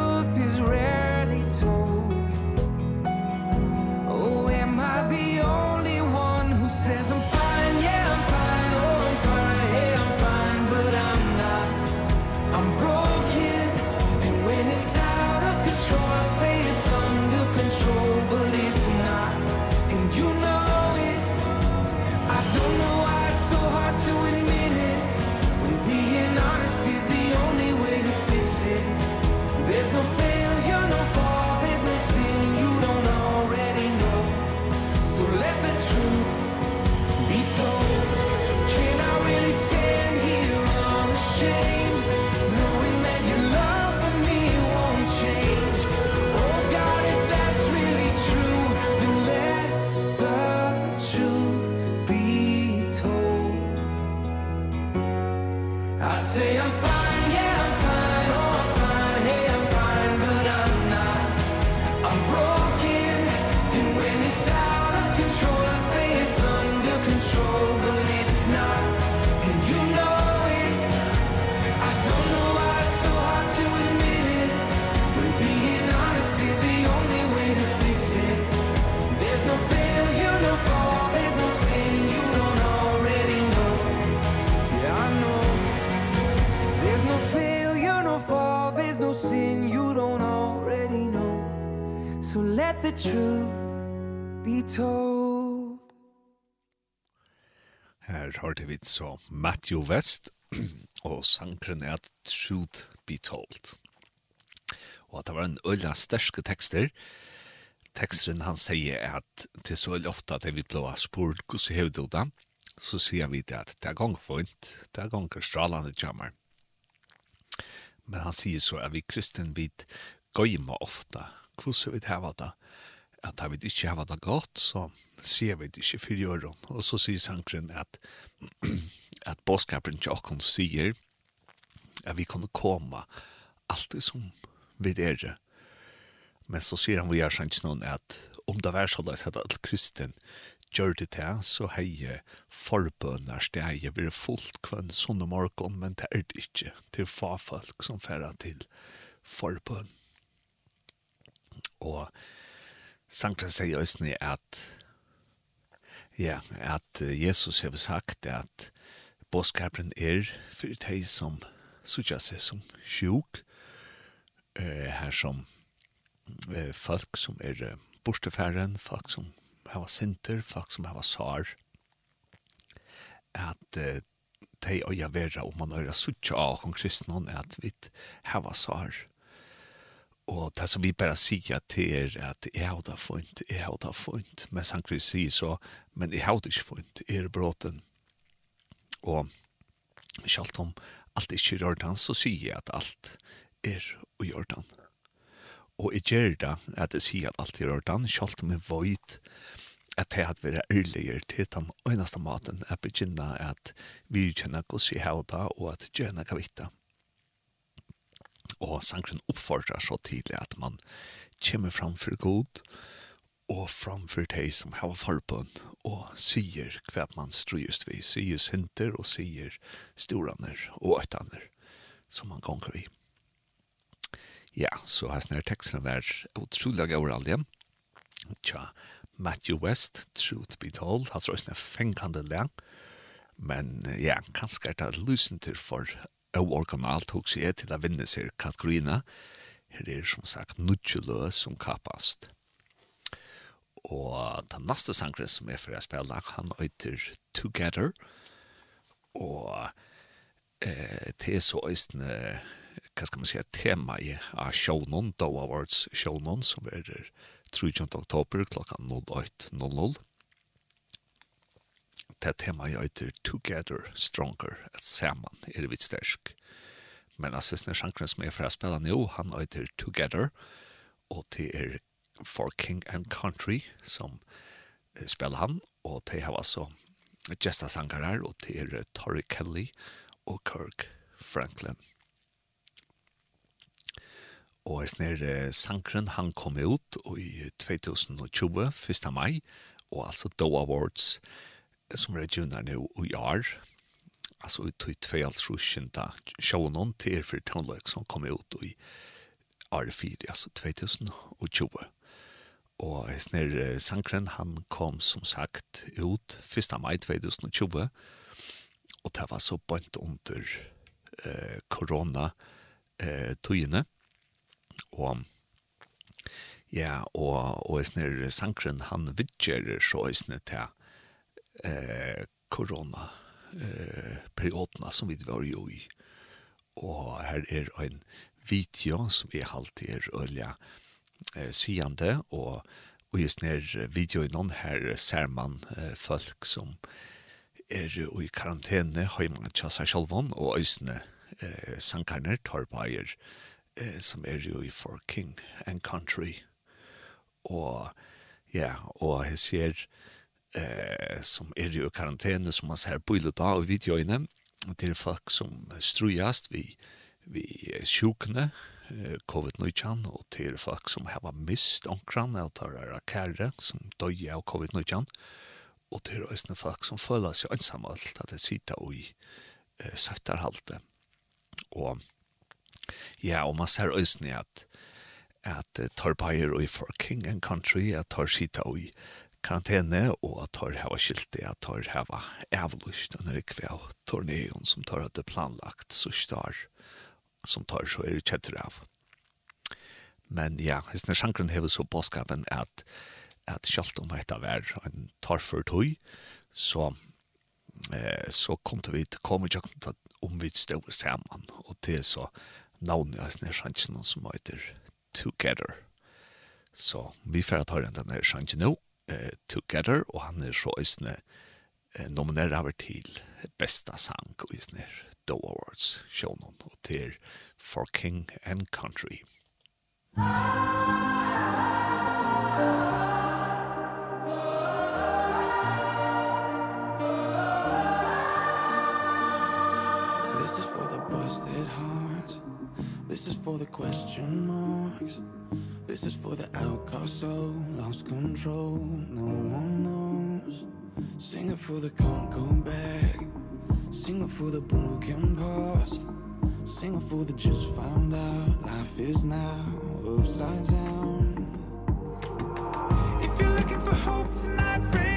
the 92.86 92.92
truth 92.92 93.50
be 94.44 94.62
told 94.62 95.78
Her 98.06 98.30
hørte 98.40 98.66
vi 98.66 98.78
så 98.82 99.16
Matthew 99.30 99.80
West 99.90 100.30
og 101.10 101.24
sankren 101.24 101.82
er 101.82 101.96
Truth 102.24 102.86
Be 103.06 103.16
Told. 103.18 103.74
Og 105.08 105.18
at 105.18 105.26
det 105.26 105.34
var 105.34 105.44
en 105.44 105.58
øyla 105.66 105.94
sterske 105.94 106.42
tekster. 106.42 106.86
Teksteren 107.98 108.44
han 108.46 108.56
sier 108.56 109.02
at 109.18 109.46
til 109.64 109.76
så 109.76 109.96
øyla 109.96 110.12
ofte 110.12 110.38
at 110.38 110.46
vi 110.54 110.62
ble 110.62 110.94
spurt 110.96 111.42
hvordan 111.48 111.74
hever 111.74 111.90
du 111.90 112.06
da, 112.06 112.24
så 112.78 113.02
sier 113.02 113.26
vi 113.26 113.42
det 113.42 113.58
at 113.58 113.74
det 113.82 113.90
er 113.90 113.98
gong 113.98 114.14
fint, 114.14 114.70
det 114.94 115.02
er 115.02 115.10
gong 115.10 115.26
strålande 115.42 115.90
jammer. 116.02 116.30
Men 118.06 118.22
han 118.22 118.32
sier 118.32 118.62
så 118.62 118.78
at 118.78 118.94
vi 118.94 119.02
kristen 119.02 119.56
vid 119.56 119.88
gøyma 120.38 120.78
ofta, 120.80 121.26
hvordan 121.58 121.98
vi 121.98 122.06
heva 122.06 122.30
det, 122.38 122.52
at 123.24 123.40
har 123.40 123.48
vi 123.48 123.58
ikke 123.62 123.88
har 123.88 124.04
det 124.04 124.20
godt, 124.20 124.58
så 124.58 124.90
ser 125.22 125.56
vi 125.56 125.68
det 125.68 125.82
ikke 125.82 125.98
for 125.98 126.14
gjøren. 126.20 126.66
Og 126.68 126.84
så 126.84 126.98
sier 126.98 127.18
sankren 127.18 127.70
at, 127.70 127.98
at 129.30 129.40
bådskapen 129.44 129.98
til 129.98 130.12
åkken 130.12 130.40
sier 130.40 130.94
at 132.06 132.16
vi 132.18 132.24
kunne 132.24 132.50
komme 132.52 133.02
alt 133.68 133.88
det 133.92 134.02
som 134.04 134.30
vi 134.78 134.94
er. 135.02 135.38
Men 136.46 136.60
så 136.62 136.78
sier 136.78 137.00
han 137.00 137.10
vi 137.10 137.22
er 137.24 137.34
sant 137.34 137.62
noen 137.64 137.82
at 137.82 138.20
om 138.46 138.60
det 138.62 138.72
var 138.72 138.86
så 138.86 139.02
løs 139.02 139.26
at 139.26 139.38
alt 139.40 139.58
kristen 139.66 140.14
gjør 140.76 140.94
det 140.98 141.08
til, 141.16 141.42
så 141.42 141.66
har 141.72 141.82
jeg 141.82 142.20
forbønner 142.52 143.42
steg, 143.42 143.82
jeg 143.82 143.94
blir 143.96 144.12
fullt 144.14 144.60
kvann 144.66 144.92
sånn 144.94 145.22
om 145.24 145.32
morgen, 145.32 145.78
men 145.80 145.96
det 145.98 146.08
er 146.12 146.22
det 146.26 146.46
ikke 146.46 146.72
til 146.94 147.08
fagfolk 147.10 147.86
som 147.86 148.02
færer 148.02 148.36
til 148.42 148.66
forbønn. 149.26 149.88
Og 151.80 152.10
Sankta 153.08 153.48
sier 153.52 153.78
òsne 153.80 154.16
at 154.20 154.62
ja, 156.18 156.40
at 156.58 157.00
Jesus 157.00 157.60
har 157.60 157.76
sagt 157.76 158.26
at 158.26 158.70
boskapen 159.30 159.92
er 159.96 160.24
for 160.50 160.72
de 160.86 161.02
som 161.06 161.38
sutja 161.84 162.18
seg 162.22 162.40
som 162.42 162.62
sjuk 162.82 163.42
eh, 164.58 164.88
her 164.90 165.12
som 165.14 165.44
eh, 166.50 166.72
folk 166.72 167.20
som 167.20 167.38
er 167.44 167.62
eh, 167.62 167.76
bortefæren, 168.04 168.78
folk 168.78 169.10
som 169.12 169.32
hava 169.72 169.88
sinter, 169.90 170.42
folk 170.42 170.72
som 170.72 170.88
hava 170.88 171.02
sår. 171.04 171.52
At 173.36 173.80
eh, 173.80 174.00
de 174.64 174.80
øya 174.88 175.10
vera 175.12 175.44
om 175.44 175.58
man 175.60 175.74
høyra 175.76 175.94
sutja 175.94 176.38
av 176.38 176.64
om 176.64 176.74
kristnån 176.74 177.28
at 177.30 177.58
vi 177.62 177.72
hava 178.32 178.54
sår. 178.56 179.04
Og 180.26 180.50
det 180.58 180.66
som 180.68 180.82
vi 180.82 180.90
bare 180.92 181.14
sier 181.18 181.60
til 181.70 181.92
er 181.94 182.30
at 182.32 182.48
jeg 182.50 182.66
har 182.66 182.80
det 182.86 182.98
funnet, 182.98 183.44
jeg 183.46 183.62
har 183.62 183.76
det 183.82 183.94
funnet. 183.94 184.46
Men 184.50 184.64
han 184.72 184.82
kan 184.82 185.00
si 185.00 185.28
så, 185.30 185.56
men 185.94 186.12
jeg 186.12 186.24
har 186.26 186.40
det 186.40 186.50
ikke 186.50 186.70
funnet, 186.72 187.02
jeg 187.08 187.24
er 187.24 187.28
bråten. 187.28 187.82
Og 189.06 189.28
selv 190.26 190.58
om 190.58 190.72
alt 191.16 191.32
er 191.32 191.38
ikke 191.38 191.60
i 191.60 191.68
orden, 191.68 191.96
så 191.96 192.14
sier 192.14 192.48
jeg 192.48 192.58
at 192.58 192.74
alt 192.74 193.12
er 193.62 193.84
i 194.24 194.32
orden. 194.32 194.66
Og 195.78 195.92
jeg 195.94 196.02
gjør 196.08 196.34
det 196.40 196.54
at 196.76 196.96
jeg 196.96 197.04
sier 197.04 197.30
at 197.30 197.38
alt 197.38 197.60
er 197.60 197.68
i 197.68 197.76
orden, 197.76 198.08
selv 198.08 198.42
om 198.42 198.50
jeg 198.50 198.64
vet 198.66 199.18
at 199.96 200.12
jeg 200.16 200.26
hadde 200.28 200.44
vært 200.44 200.72
ærligere 200.72 201.20
til 201.28 201.46
den 201.54 201.70
øyneste 201.88 202.20
maten. 202.20 202.64
Jeg 202.68 202.80
begynner 202.84 203.38
at 203.40 203.72
vi 204.08 204.32
kjenner 204.32 204.64
hvordan 204.68 204.92
jeg 204.92 205.04
har 205.04 205.22
det, 205.22 205.46
og 205.56 205.72
at 205.72 205.86
jeg 205.86 205.94
kjenner 206.02 206.28
hva 206.28 206.68
og 208.60 208.82
sangren 208.84 209.22
oppfordrar 209.28 209.82
så 209.84 209.98
tidlig 210.04 210.38
at 210.40 210.56
man 210.58 210.78
kommer 211.42 211.70
fram 211.70 211.96
for 211.96 212.16
god 212.16 212.62
og 213.52 213.68
fram 213.70 214.08
for 214.10 214.26
de 214.26 214.50
som 214.50 214.72
har 214.80 214.94
forbund 214.98 215.60
og 215.86 216.08
sier 216.18 216.80
hva 216.90 217.06
man 217.14 217.30
strøyest 217.30 217.86
vi, 217.86 218.00
sier 218.02 218.40
sinter 218.42 218.96
og 218.98 219.06
sier 219.06 219.54
storaner 219.94 220.68
og 220.80 220.98
øytaner 221.02 221.50
som 222.08 222.30
man 222.30 222.42
gonger 222.42 222.72
vi. 222.74 222.86
Ja, 224.56 224.72
så 224.84 225.10
har 225.12 225.20
snart 225.20 225.50
teksten 225.50 225.84
vært 225.84 226.24
utrolig 226.38 226.88
gav 226.88 227.04
aldri. 227.12 227.36
Tja, 228.42 228.70
Matthew 229.20 229.60
West, 229.62 230.06
Truth 230.14 230.58
Be 230.58 230.70
Told, 230.72 231.10
han 231.12 231.22
tror 231.22 231.36
jeg 231.36 231.52
er 231.52 231.60
fengkande 231.60 232.22
lang, 232.26 232.50
men 233.36 233.82
ja, 234.00 234.16
kanskje 234.34 234.72
er 234.72 234.78
det 234.80 235.02
lusen 235.04 235.38
til 235.38 235.58
for 235.60 235.90
og 236.40 236.54
orkanalt 236.60 237.12
hos 237.16 237.36
jeg 237.38 237.58
til 237.60 237.72
å 237.74 237.80
vinne 237.82 238.06
seg 238.08 238.32
kategorina. 238.40 239.02
Her 239.76 239.90
er 239.90 240.06
som 240.08 240.24
sagt 240.28 240.60
nudjelø 240.62 241.30
som 241.34 241.56
kapast. 241.60 242.30
Og 243.86 244.42
den 244.50 244.66
neste 244.66 244.94
sangren 244.96 245.30
som 245.30 245.50
er 245.50 245.60
for 245.62 245.76
jeg 245.76 245.86
spiller, 245.86 246.32
han 246.36 246.50
øyter 246.58 246.98
Together. 247.36 247.92
Og 249.14 249.70
eh, 250.64 251.12
til 251.22 251.38
så 251.42 251.60
øystene, 251.68 252.40
hva 252.96 253.06
skal 253.06 253.22
man 253.22 253.30
si, 253.30 253.42
tema 253.52 253.98
i 254.02 254.16
av 254.32 254.52
Shownon, 254.56 255.12
Dow 255.20 255.38
Awards 255.42 255.86
Shownon, 255.92 256.42
som 256.42 256.66
er 256.72 256.90
3. 257.52 257.70
oktober 257.86 258.44
klokka 258.50 258.80
08.00 258.82 260.05
det 262.18 262.36
tema 262.36 262.70
jag 262.70 262.82
heter 262.82 263.12
Together 263.22 263.92
Stronger, 263.94 264.68
att 264.72 264.82
samman 264.82 265.36
är 265.46 265.62
det 265.62 265.68
vitt 265.68 265.80
stärsk. 265.80 266.36
Men 267.16 267.34
alltså 267.34 267.54
visst 267.54 267.66
när 267.66 267.74
sjankren 267.74 268.08
som 268.08 268.24
är 268.24 268.30
för 268.30 268.44
att 268.44 268.52
spela 268.52 268.78
nu, 268.78 269.08
han 269.10 269.40
heter 269.40 269.66
Together 269.76 270.30
och 271.08 271.24
det 271.36 271.56
är 271.56 271.80
For 272.24 272.50
King 272.58 272.82
and 272.88 273.12
Country 273.12 273.62
som 273.82 274.18
spelar 275.06 275.38
han 275.38 275.60
och 275.82 276.02
det 276.12 276.20
har 276.20 276.34
alltså 276.34 276.72
gästa 277.40 277.68
sangare 277.68 278.20
och 278.20 278.34
det 278.46 278.58
är 278.58 278.84
Tori 278.92 279.22
Kelly 279.28 279.70
och 280.24 280.48
Kirk 280.52 280.88
Franklin. 281.20 281.76
Og 284.66 284.80
jeg 284.82 284.90
snir 284.90 285.20
sankren 285.54 286.08
han 286.16 286.32
kom 286.34 286.56
ut 286.58 286.96
i 287.14 287.46
2020, 287.62 288.66
1. 288.90 289.12
mai, 289.14 289.40
og 289.92 290.08
altså 290.08 290.28
Doe 290.38 290.58
Awards 290.58 291.20
som 291.94 292.16
er 292.16 292.26
junior 292.26 292.62
nu 292.62 292.88
i 293.06 293.14
år, 293.14 293.46
alltså 294.38 294.68
i 294.68 294.72
tog 294.72 295.00
två 295.00 295.26
allt 295.26 295.40
sjön 295.40 295.90
där 295.92 296.12
show 296.38 296.72
någon 296.72 296.92
till 296.92 297.24
för 297.24 297.40
tonlök 297.40 297.88
som 297.88 298.04
kom 298.04 298.24
ut 298.24 298.54
i 298.62 298.76
R4 299.70 300.24
alltså 300.28 300.50
2020. 300.50 301.68
Och 302.76 303.10
Esner 303.10 303.78
Sankren 303.78 304.28
han 304.28 304.64
kom 304.68 305.00
som 305.00 305.22
sagt 305.22 305.84
ut 305.92 306.38
1 306.56 306.80
maj 306.80 306.98
2020 306.98 307.88
och 309.02 309.10
det 309.14 309.26
var 309.30 309.38
så 309.38 309.56
bänt 309.56 309.96
under 309.96 310.46
eh, 311.24 311.58
corona 311.68 312.32
eh, 312.98 313.34
tøyene. 313.42 313.84
Og 314.90 315.24
ja, 316.70 317.04
og, 317.14 317.70
og 317.70 317.80
Esner 317.80 318.30
Sankren 318.30 318.80
han 318.80 319.14
vidtjer 319.18 319.78
så 319.80 320.08
Esner 320.08 320.38
til 320.38 320.66
eh, 321.64 322.24
korona 322.50 323.10
eh, 323.54 324.16
periodene 324.34 324.92
som 324.92 325.08
vi 325.08 325.18
var 325.26 325.44
jo 325.46 325.66
i. 325.68 325.80
Og 326.76 327.22
her 327.24 327.44
er 327.48 327.70
en 327.80 328.02
video 328.48 329.08
som 329.08 329.30
vi 329.32 329.42
alltid 329.42 329.96
er 329.96 330.08
ølja 330.14 330.52
eh, 331.36 331.50
syende, 331.50 332.20
og, 332.30 332.62
og 333.12 333.20
just 333.20 333.42
nær 333.42 333.64
videoen 333.88 334.52
her 334.62 334.92
ser 335.00 335.26
man 335.26 335.60
eh, 335.76 335.94
folk 335.96 336.44
som 336.44 336.76
er 337.70 337.90
jo 337.90 338.20
i 338.20 338.30
karantene, 338.30 339.08
har 339.10 339.28
man 339.34 339.50
tja 339.50 339.70
seg 339.72 339.90
sjalvån, 339.90 340.32
og 340.36 340.60
øsne 340.60 341.00
eh, 341.40 341.78
sankarner, 341.82 342.38
torpeier, 342.44 343.16
eh, 343.76 343.98
som 344.00 344.24
er 344.28 344.38
jo 344.44 344.62
i 344.62 344.70
for 344.70 345.00
king 345.08 345.34
and 345.66 345.82
country. 345.82 346.36
Og 347.44 347.90
ja, 348.54 348.74
og 349.02 349.26
jeg 349.26 349.38
ser 349.38 349.86
eh, 350.54 351.20
som 351.22 351.52
er 351.56 351.74
i 351.74 351.88
karantene 351.90 352.52
som 352.52 352.68
man 352.68 352.80
ser 352.80 352.98
på 352.98 353.16
i 353.16 353.24
da 353.24 353.54
og 353.54 353.68
videoene. 353.68 354.26
Til 354.78 354.94
folk 354.98 355.30
som 355.30 355.68
strujast 355.78 356.50
vi, 356.50 356.76
vi 357.24 357.44
sjukne 357.86 358.50
eh, 358.90 359.18
covid-19 359.30 360.06
og 360.10 360.24
til 360.30 360.58
folk 360.58 360.90
som 360.90 361.06
har 361.06 361.22
mist 361.34 361.86
omkran 361.86 362.36
og 362.36 362.54
tar 362.54 362.74
er 362.78 362.98
kære 363.06 363.52
som 363.58 363.80
døye 364.00 364.34
av 364.34 364.44
covid-19. 364.46 365.06
Og 365.94 366.02
til 366.02 366.26
øsne 366.30 366.56
folk 366.58 366.84
som 366.84 366.98
føler 366.98 367.32
seg 367.32 367.54
ensamme 367.54 367.90
alt 367.90 368.18
at 368.20 368.34
det 368.34 368.42
sitter 368.42 368.78
i 368.90 369.06
eh, 369.82 369.94
søtterhalte 369.94 370.82
og 371.76 372.02
ja, 373.22 373.42
og 373.46 373.56
man 373.58 373.66
ser 373.66 373.94
øsne 373.94 374.38
at 374.38 374.66
at 375.46 375.78
uh, 375.78 375.86
tar 375.96 376.14
og 376.18 376.62
i 376.62 376.66
for 376.66 376.88
king 376.98 377.26
and 377.26 377.40
country 377.40 377.92
at 377.92 378.08
tar 378.10 378.26
sitter 378.26 378.76
i 378.76 378.90
karantene, 379.46 380.10
og 380.26 380.40
at 380.44 380.54
tar 380.56 380.76
hava 380.82 380.98
skilti, 381.00 381.42
at 381.46 381.60
tar 381.64 381.86
hava 381.92 382.22
avlust, 382.54 383.14
og 383.16 383.26
når 383.26 383.40
ikve 383.42 383.68
av 383.70 383.88
torneon 384.10 384.66
som 384.68 384.84
tar 384.86 385.04
hadde 385.04 385.26
planlagt, 385.28 385.92
så 385.94 386.12
star, 386.14 386.66
som 387.46 387.66
tar 387.68 387.86
så 387.90 388.04
er 388.06 388.22
kjetter 388.22 388.58
av. 388.62 388.82
Men 390.26 390.58
ja, 390.58 390.80
hessene 390.90 391.14
sjankren 391.14 391.52
hever 391.54 391.70
så 391.70 391.86
bådskapen 391.86 392.42
at, 392.50 392.82
at 393.46 393.68
sjalt 393.70 393.98
om 394.02 394.10
heit 394.14 394.34
vær 394.42 394.66
en 394.82 395.10
tar 395.22 395.42
for 395.42 395.62
tøy, 395.62 395.94
så, 396.50 396.90
eh, 397.94 398.26
så 398.34 398.58
kom 398.66 398.82
vi 398.90 399.04
til 399.04 399.22
kom 399.22 399.44
vi 399.44 399.52
tjøkken 399.54 399.94
om 400.26 400.40
vi 400.42 400.50
stod 400.50 400.90
sammen, 400.90 401.46
og 401.62 401.76
det 401.86 402.00
er 402.00 402.06
så 402.06 402.26
navnet 402.80 403.20
av 403.20 403.28
hessene 403.28 403.54
sjankren 403.54 404.02
som 404.04 404.26
heter 404.32 404.72
Together. 405.16 405.78
Så 406.76 407.12
vi 407.22 407.40
får 407.44 407.64
ta 407.64 407.80
den 407.80 407.94
denne 407.96 408.18
sjankren 408.26 408.64
nå, 408.64 408.74
eh, 409.08 409.32
Together, 409.48 410.04
og 410.08 410.22
han 410.22 410.42
er 410.42 410.52
så 410.52 410.74
isne 410.80 411.16
eh, 411.94 412.08
nominerer 412.08 412.58
over 412.58 412.76
til 412.78 413.18
besta 413.58 413.96
sang 413.96 414.34
og 414.38 414.54
isne 414.54 414.86
The 415.26 415.34
Awards 415.36 416.04
shown 416.10 416.42
og 416.44 416.72
til 416.84 417.16
For 417.58 417.86
King 417.92 418.28
and 418.42 418.66
Country. 418.72 419.22
Musik 420.16 421.35
for 433.46 433.58
the 433.58 433.66
question 433.66 434.44
marks. 434.48 435.20
This 435.86 436.02
is 436.02 436.14
for 436.14 436.34
the 436.34 436.48
outcast 436.58 437.20
so 437.20 437.54
lost 437.78 438.04
control 438.04 438.74
No 439.08 439.22
one 439.58 439.84
knows. 439.84 440.64
Sing 441.18 441.52
it 441.52 441.58
for 441.60 441.78
the 441.78 441.90
can't 441.90 442.28
go 442.28 442.44
back. 442.72 443.24
Sing 443.92 444.20
it 444.24 444.30
for 444.30 444.50
the 444.50 444.60
broken 444.60 445.36
past. 445.36 446.00
Sing 446.64 446.96
it 446.96 447.02
for 447.08 447.24
the 447.24 447.34
just 447.34 447.72
found 447.76 448.12
out 448.12 448.66
Life 448.66 448.98
is 448.98 449.24
now 449.24 449.64
upside 450.18 450.66
down. 450.66 451.46
If 453.22 453.40
you're 453.40 453.56
looking 453.60 453.78
for 453.78 453.94
hope 453.94 454.34
tonight, 454.34 454.82
rain 454.92 455.15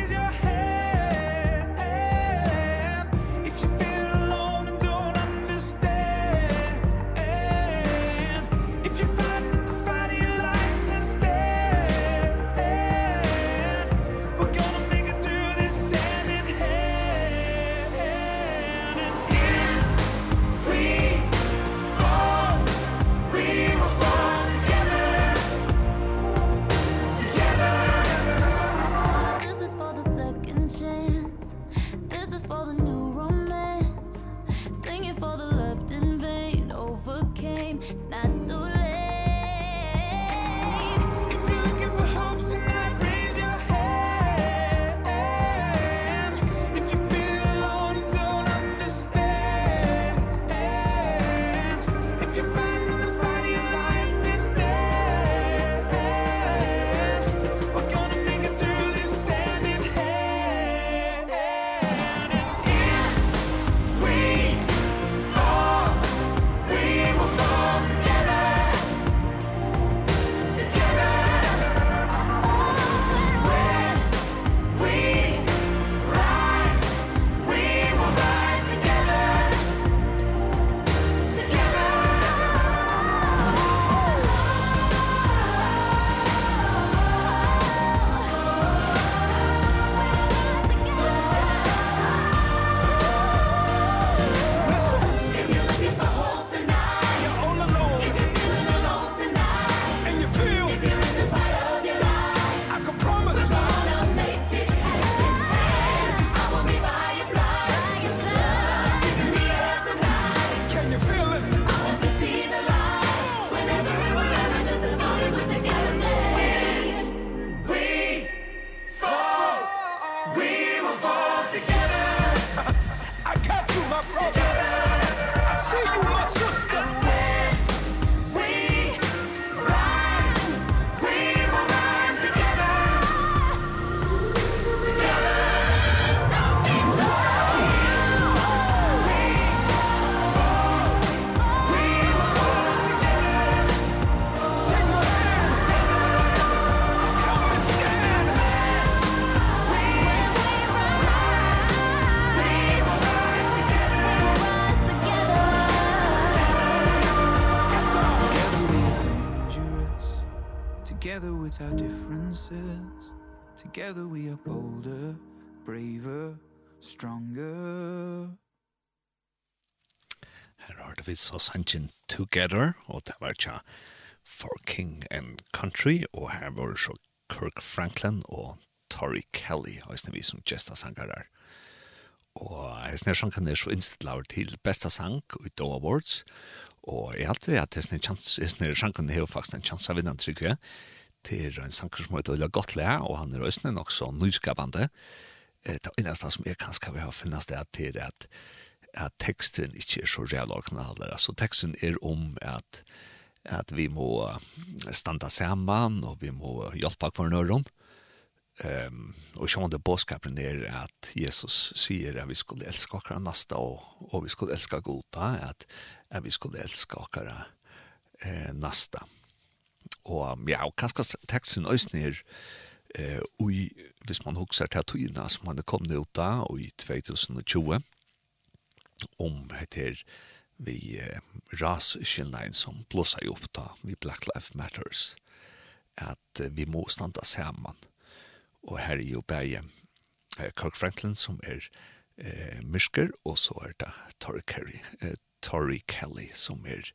så 171.20 171.40
sannsyn 171.42 171.90
Together, 172.10 172.74
og 172.88 173.04
det 173.08 173.16
var 173.20 173.36
tja 173.36 173.60
For 174.24 174.56
King 174.66 175.04
and 175.12 175.44
Country, 175.54 176.04
og 176.14 176.32
her 176.32 176.54
var 176.56 176.76
så 176.78 176.96
Kirk 177.30 177.62
Franklin 177.62 178.24
og 178.28 178.58
Tori 178.90 179.26
Kelly, 179.34 179.80
og 179.86 179.98
jeg 179.98 180.14
vi 180.14 180.24
som 180.24 180.42
gesta 180.46 180.76
sangar 180.76 181.10
der. 181.12 181.28
Og 182.40 182.78
jeg 182.88 183.02
snir 183.02 183.18
sang 183.18 183.34
kan 183.34 183.48
er 183.48 183.58
så 183.58 183.74
innstilt 183.74 184.30
til 184.32 184.56
besta 184.64 184.90
sang 184.90 185.22
i 185.46 185.52
Doe 185.58 185.76
Awards, 185.78 186.24
og 186.84 187.14
jeg 187.18 187.28
halte 187.28 187.60
at 187.60 187.76
jeg 187.76 187.84
snir 187.84 188.76
sang 188.76 188.94
kan 188.96 189.10
er 189.10 189.26
faktisk 189.26 189.58
en 189.58 189.66
chans 189.66 189.90
av 189.90 190.00
vinnan 190.00 190.18
trygg, 190.18 190.42
ja. 190.42 190.56
Det 191.28 191.60
en 191.60 191.72
sanger 191.72 192.06
som 192.06 192.16
heter 192.16 192.38
Ulla 192.38 192.48
Gottlia, 192.48 193.02
og 193.04 193.18
han 193.20 193.34
er 193.34 193.44
også 193.44 193.72
nok 193.72 193.92
så 193.92 194.08
nyskapande. 194.16 194.88
Det 195.66 195.76
er 195.76 196.00
eneste 196.00 196.32
som 196.32 196.46
jeg 196.48 196.58
kanskje 196.58 196.94
vil 196.96 197.04
ha 197.04 197.12
finnast 197.12 197.50
det 197.52 197.60
til 197.76 197.98
er 197.98 198.08
at 198.08 198.28
at 198.94 199.14
teksten 199.22 199.76
ikke 199.78 200.04
er 200.04 200.10
så 200.10 200.26
real 200.28 200.52
og. 200.52 200.64
Altså 201.12 201.34
teksten 201.38 201.76
er 201.82 201.98
om 202.06 202.38
at, 202.42 202.84
at 203.46 203.76
vi 203.76 203.88
må 203.88 204.28
standa 204.92 205.30
sammen 205.30 206.04
og 206.04 206.22
vi 206.22 206.32
må 206.32 206.72
hjelpe 206.74 207.12
hverandre. 207.16 207.64
Um, 208.60 209.14
og 209.40 209.72
det 209.72 209.84
bådskapen 209.84 210.38
er 210.38 210.66
at 210.84 211.12
Jesus 211.16 211.72
sier 211.80 212.18
at 212.20 212.28
vi 212.28 212.36
skulle 212.36 212.68
elske 212.68 212.98
akkurat 212.98 213.24
nasta 213.24 213.56
og, 213.56 213.80
og 214.12 214.26
vi 214.26 214.30
skulle 214.30 214.54
elske 214.54 214.82
goda, 214.82 215.30
at, 215.48 215.64
at 216.12 216.24
vi 216.24 216.30
skulle 216.30 216.60
elske 216.60 217.00
akkurat 217.00 217.48
eh, 218.22 218.52
nasta. 218.54 219.00
Og 220.04 220.50
ja, 220.50 220.66
og 220.66 220.76
kanskje 220.76 221.16
teksten 221.28 221.66
øyne 221.66 222.14
eh, 222.96 223.22
ui, 223.40 223.70
hvis 224.06 224.26
man 224.26 224.36
hukser 224.36 224.68
til 224.68 224.84
tøyene 224.84 225.30
som 225.30 225.48
han 225.48 225.60
er 225.60 225.68
kommet 225.68 225.96
ut 225.96 226.12
da, 226.16 226.42
og 226.44 226.60
i 226.60 226.70
2020, 226.78 227.80
om 229.18 229.50
heter 229.60 230.04
vi 230.60 231.00
eh, 231.00 231.20
rasskillnaden 231.62 232.54
som 232.54 232.86
blåser 232.90 233.28
upp 233.28 233.54
då 233.54 233.76
vi 233.82 233.96
Black 233.96 234.28
Lives 234.28 234.54
Matters. 234.54 235.16
At 235.96 236.40
eh, 236.40 236.50
vi 236.52 236.66
måste 236.66 236.94
standa 236.94 237.24
samman. 237.24 237.78
Og 238.64 238.80
her 238.80 238.98
er 238.98 239.08
jo 239.08 239.22
bare 239.22 239.64
eh, 240.40 240.52
Kirk 240.60 240.76
Franklin 240.76 241.16
som 241.16 241.40
er 241.44 241.70
eh, 242.18 242.60
mysker 242.64 243.10
og 243.24 243.38
så 243.38 243.56
er 243.64 243.74
det 243.80 243.92
Tori 244.20 244.42
Kelly, 244.48 244.80
eh, 245.02 245.16
Tori 245.42 245.82
Kelly 245.88 246.30
som 246.34 246.66
er 246.66 246.92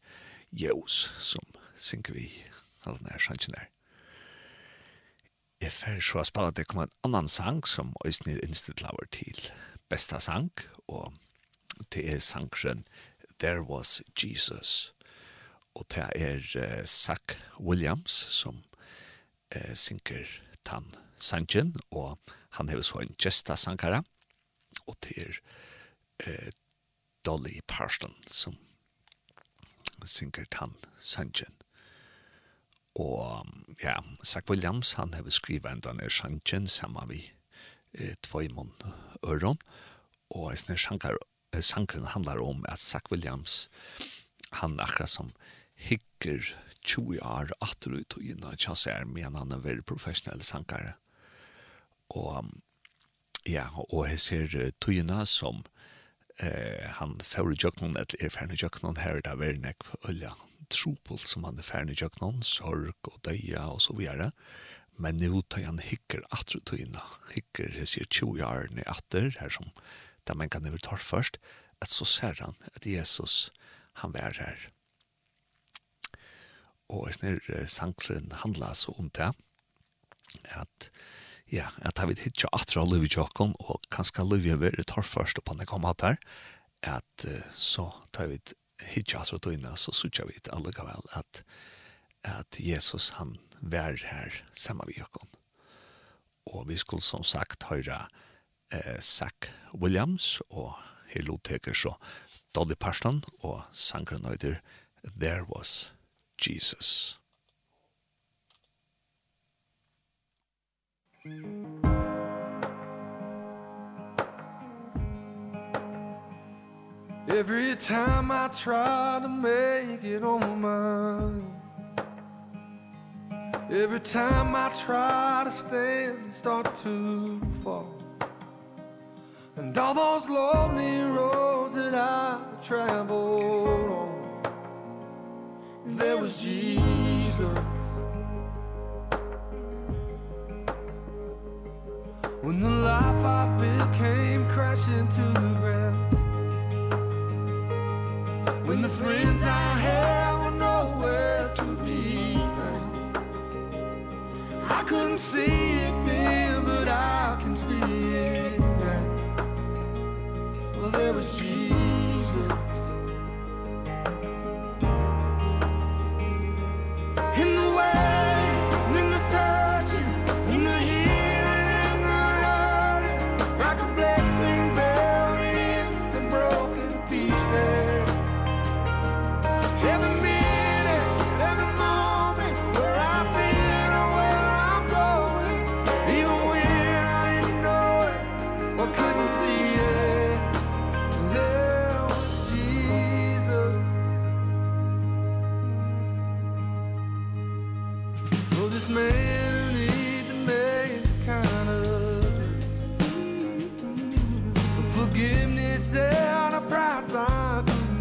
jøs, 0.53 1.13
som 1.21 1.45
synker 1.77 2.13
vi 2.13 2.29
alle 2.85 2.99
den 2.99 3.19
sjansen 3.19 3.57
Jeg 5.61 5.73
fer 5.73 6.01
så 6.01 6.21
å 6.21 6.29
spille 6.29 6.53
det 6.53 6.67
kommer 6.69 6.91
en 6.91 6.99
annan 7.09 7.29
sang 7.29 7.63
som 7.67 7.95
Øysnir 8.05 8.43
innstilt 8.45 8.83
laver 8.83 9.09
til. 9.11 9.39
Besta 9.89 10.21
sang, 10.21 10.53
og 10.89 11.15
det 11.95 12.07
er 12.15 12.19
sangren 12.19 12.85
There 13.39 13.63
Was 13.63 14.03
Jesus. 14.17 14.95
Og 15.75 15.87
det 15.91 16.07
er 16.15 16.39
uh, 16.55 16.85
Zach 16.87 17.37
Williams 17.61 18.13
som 18.13 18.63
uh, 19.57 19.75
synker 19.75 20.29
tann 20.65 20.87
sangen, 21.19 21.75
og 21.91 22.19
han 22.59 22.69
har 22.69 22.83
så 22.83 23.03
en 23.03 23.17
gesta 23.19 23.57
sankara, 23.57 24.03
og 24.87 24.97
det 25.03 25.19
er 25.19 25.41
uh, 26.27 26.51
Dolly 27.27 27.61
Parson 27.67 28.15
som 28.27 28.57
synker 30.05 30.45
tann 30.51 30.77
sangen. 31.01 31.59
Og 32.95 33.47
ja, 33.83 33.97
Zach 34.23 34.51
Williams, 34.51 34.93
han 34.93 35.15
har 35.15 35.31
skrivet 35.31 35.73
en 35.73 35.83
denne 35.83 36.11
sangen 36.11 36.69
sammen 36.69 37.09
vi 37.11 37.33
eh, 37.95 38.15
tvøymon 38.23 38.71
øron, 39.27 39.59
og 40.31 40.51
en 40.51 40.57
snar 40.57 40.77
sankara 40.77 41.19
sangren 41.63 42.07
handlar 42.15 42.43
om 42.43 42.65
at 42.69 42.81
Zach 42.81 43.11
Williams 43.13 43.69
han 44.61 44.81
akkurat 44.81 45.11
som 45.11 45.33
hikker 45.75 46.55
20 46.85 47.21
år 47.21 47.53
atter 47.65 47.97
ut 47.97 48.17
og 48.19 48.25
inn 48.25 48.45
og 48.45 48.59
kjass 48.61 48.87
er 48.91 49.07
men 49.09 49.39
han 49.39 49.53
er 49.53 49.65
veldig 49.65 49.87
professionell 49.89 50.43
sankare 50.45 50.97
og 52.15 52.51
ja 53.49 53.69
og 53.89 54.09
jeg 54.09 54.21
ser 54.21 54.57
tøyina 54.81 55.25
som 55.29 55.63
eh, 56.39 56.91
han 57.01 57.17
får 57.25 57.53
i 57.53 57.61
jøknon 57.65 57.97
eller 57.97 58.19
er 58.21 58.33
ferdig 58.33 58.61
jøknon 58.63 59.01
her 59.01 59.19
er 59.19 59.25
det 59.27 59.39
veldig 59.41 59.65
nek 59.65 59.89
ølja 60.09 60.35
trupel 60.73 61.21
som 61.21 61.45
han 61.47 61.59
er 61.61 61.67
ferdig 61.67 61.99
jøknon 62.01 62.43
sorg 62.47 63.11
og 63.11 63.19
døya 63.27 63.67
og 63.73 63.83
så 63.85 63.97
videre. 63.99 64.31
Men 65.01 65.19
nå 65.19 65.43
tar 65.51 65.67
han 65.67 65.81
hikker 65.83 66.23
atter 66.35 66.63
tøyina 66.63 67.03
hikker 67.33 67.75
jeg 67.81 67.91
ser 67.91 68.11
20 68.11 68.45
år 68.47 68.69
atter 68.87 69.33
her 69.41 69.51
som 69.51 69.73
där 70.25 70.35
man 70.35 70.49
kan 70.49 70.67
över 70.67 70.79
tar 70.79 70.97
först 70.97 71.37
att 71.79 71.89
så 71.89 72.05
ser 72.05 72.35
han 72.41 72.55
att 72.75 72.87
Jesus 72.87 73.53
han 73.93 74.13
var 74.13 74.21
här. 74.21 74.69
Och 76.87 77.09
är 77.09 77.13
snär 77.13 78.33
handlar 78.33 78.75
så 78.75 78.93
om 78.93 79.11
det 79.13 79.33
att 80.43 80.91
ja, 81.47 81.65
att 81.83 81.99
ha 81.99 82.07
vi 82.07 82.15
hitcha 82.15 82.49
åter 82.49 82.79
av 82.79 82.89
Louis 82.89 83.17
Jacob 83.17 83.55
och 83.59 83.81
kanske 83.91 84.23
Louis 84.23 84.53
över 84.53 84.83
tar 84.83 85.03
först 85.03 85.39
och 85.39 85.45
på 85.45 85.55
när 85.55 85.65
kommer 85.65 85.89
här 86.03 86.19
att 86.87 87.27
så 87.51 87.95
tar 88.11 88.27
vi 88.27 88.41
hitcha 88.83 89.19
at 89.19 89.39
då 89.43 89.53
innan 89.53 89.77
så 89.77 89.93
söker 89.93 90.25
vi 90.25 90.39
det 90.43 90.51
alla 90.51 90.85
väl 90.85 91.03
att 91.11 91.45
att 92.23 92.61
Jesus 92.61 93.11
han 93.11 93.39
var 93.61 94.05
här 94.05 94.49
samma 94.53 94.85
vi 94.85 94.99
Jakob. 94.99 95.29
Och 96.45 96.71
vi 96.71 96.77
skulle 96.77 97.03
som 97.03 97.25
sagt 97.25 97.63
höra 97.63 98.09
eh, 98.85 99.01
Zach 99.01 99.51
Williams, 99.75 100.41
og 100.51 100.75
her 101.09 101.23
lodteker 101.23 101.73
så 101.73 101.95
Dolly 102.55 102.75
Parton, 102.81 103.23
og 103.43 103.63
sangren 103.73 104.25
høyder 104.25 104.57
There 105.21 105.45
Was 105.49 105.95
Jesus. 106.47 107.19
Every 117.27 117.75
time 117.77 118.31
I 118.31 118.49
try 118.49 119.19
to 119.21 119.29
make 119.29 120.05
it 120.05 120.23
on 120.23 120.61
my 120.61 121.55
Every 123.71 124.01
time 124.01 124.55
I 124.55 124.69
try 124.75 125.43
to 125.45 125.51
stand, 125.51 126.35
start 126.35 126.77
to 126.79 127.41
fall 127.63 128.04
And 129.57 129.79
all 129.79 129.95
those 129.95 130.29
lonely 130.29 131.01
roads 131.03 131.77
that 131.77 131.95
I've 131.95 132.67
traveled 132.67 133.89
on 133.89 134.43
There 135.87 136.17
was 136.17 136.43
Jesus. 136.43 137.59
When 142.43 142.59
the 142.61 142.69
life 142.69 143.25
I 143.25 143.47
built 143.61 143.93
came 143.95 144.45
crashing 144.49 145.07
to 145.09 145.23
the 145.41 145.55
ground 145.61 145.97
When 148.67 148.83
the 148.83 148.89
friends 148.89 149.43
I 149.45 149.79
had 149.87 150.45
were 150.45 150.51
nowhere 150.51 151.53
to 151.55 151.77
be 151.85 152.35
found 152.35 153.19
I 154.69 154.83
couldn't 154.83 155.19
see 155.19 155.79
it 155.87 156.07
then, 156.07 156.65
but 156.65 156.89
I 156.89 157.39
can 157.41 157.55
see 157.55 157.79
it 157.79 158.44
there 160.91 161.13
was 161.13 161.39
Jesus. 161.39 162.74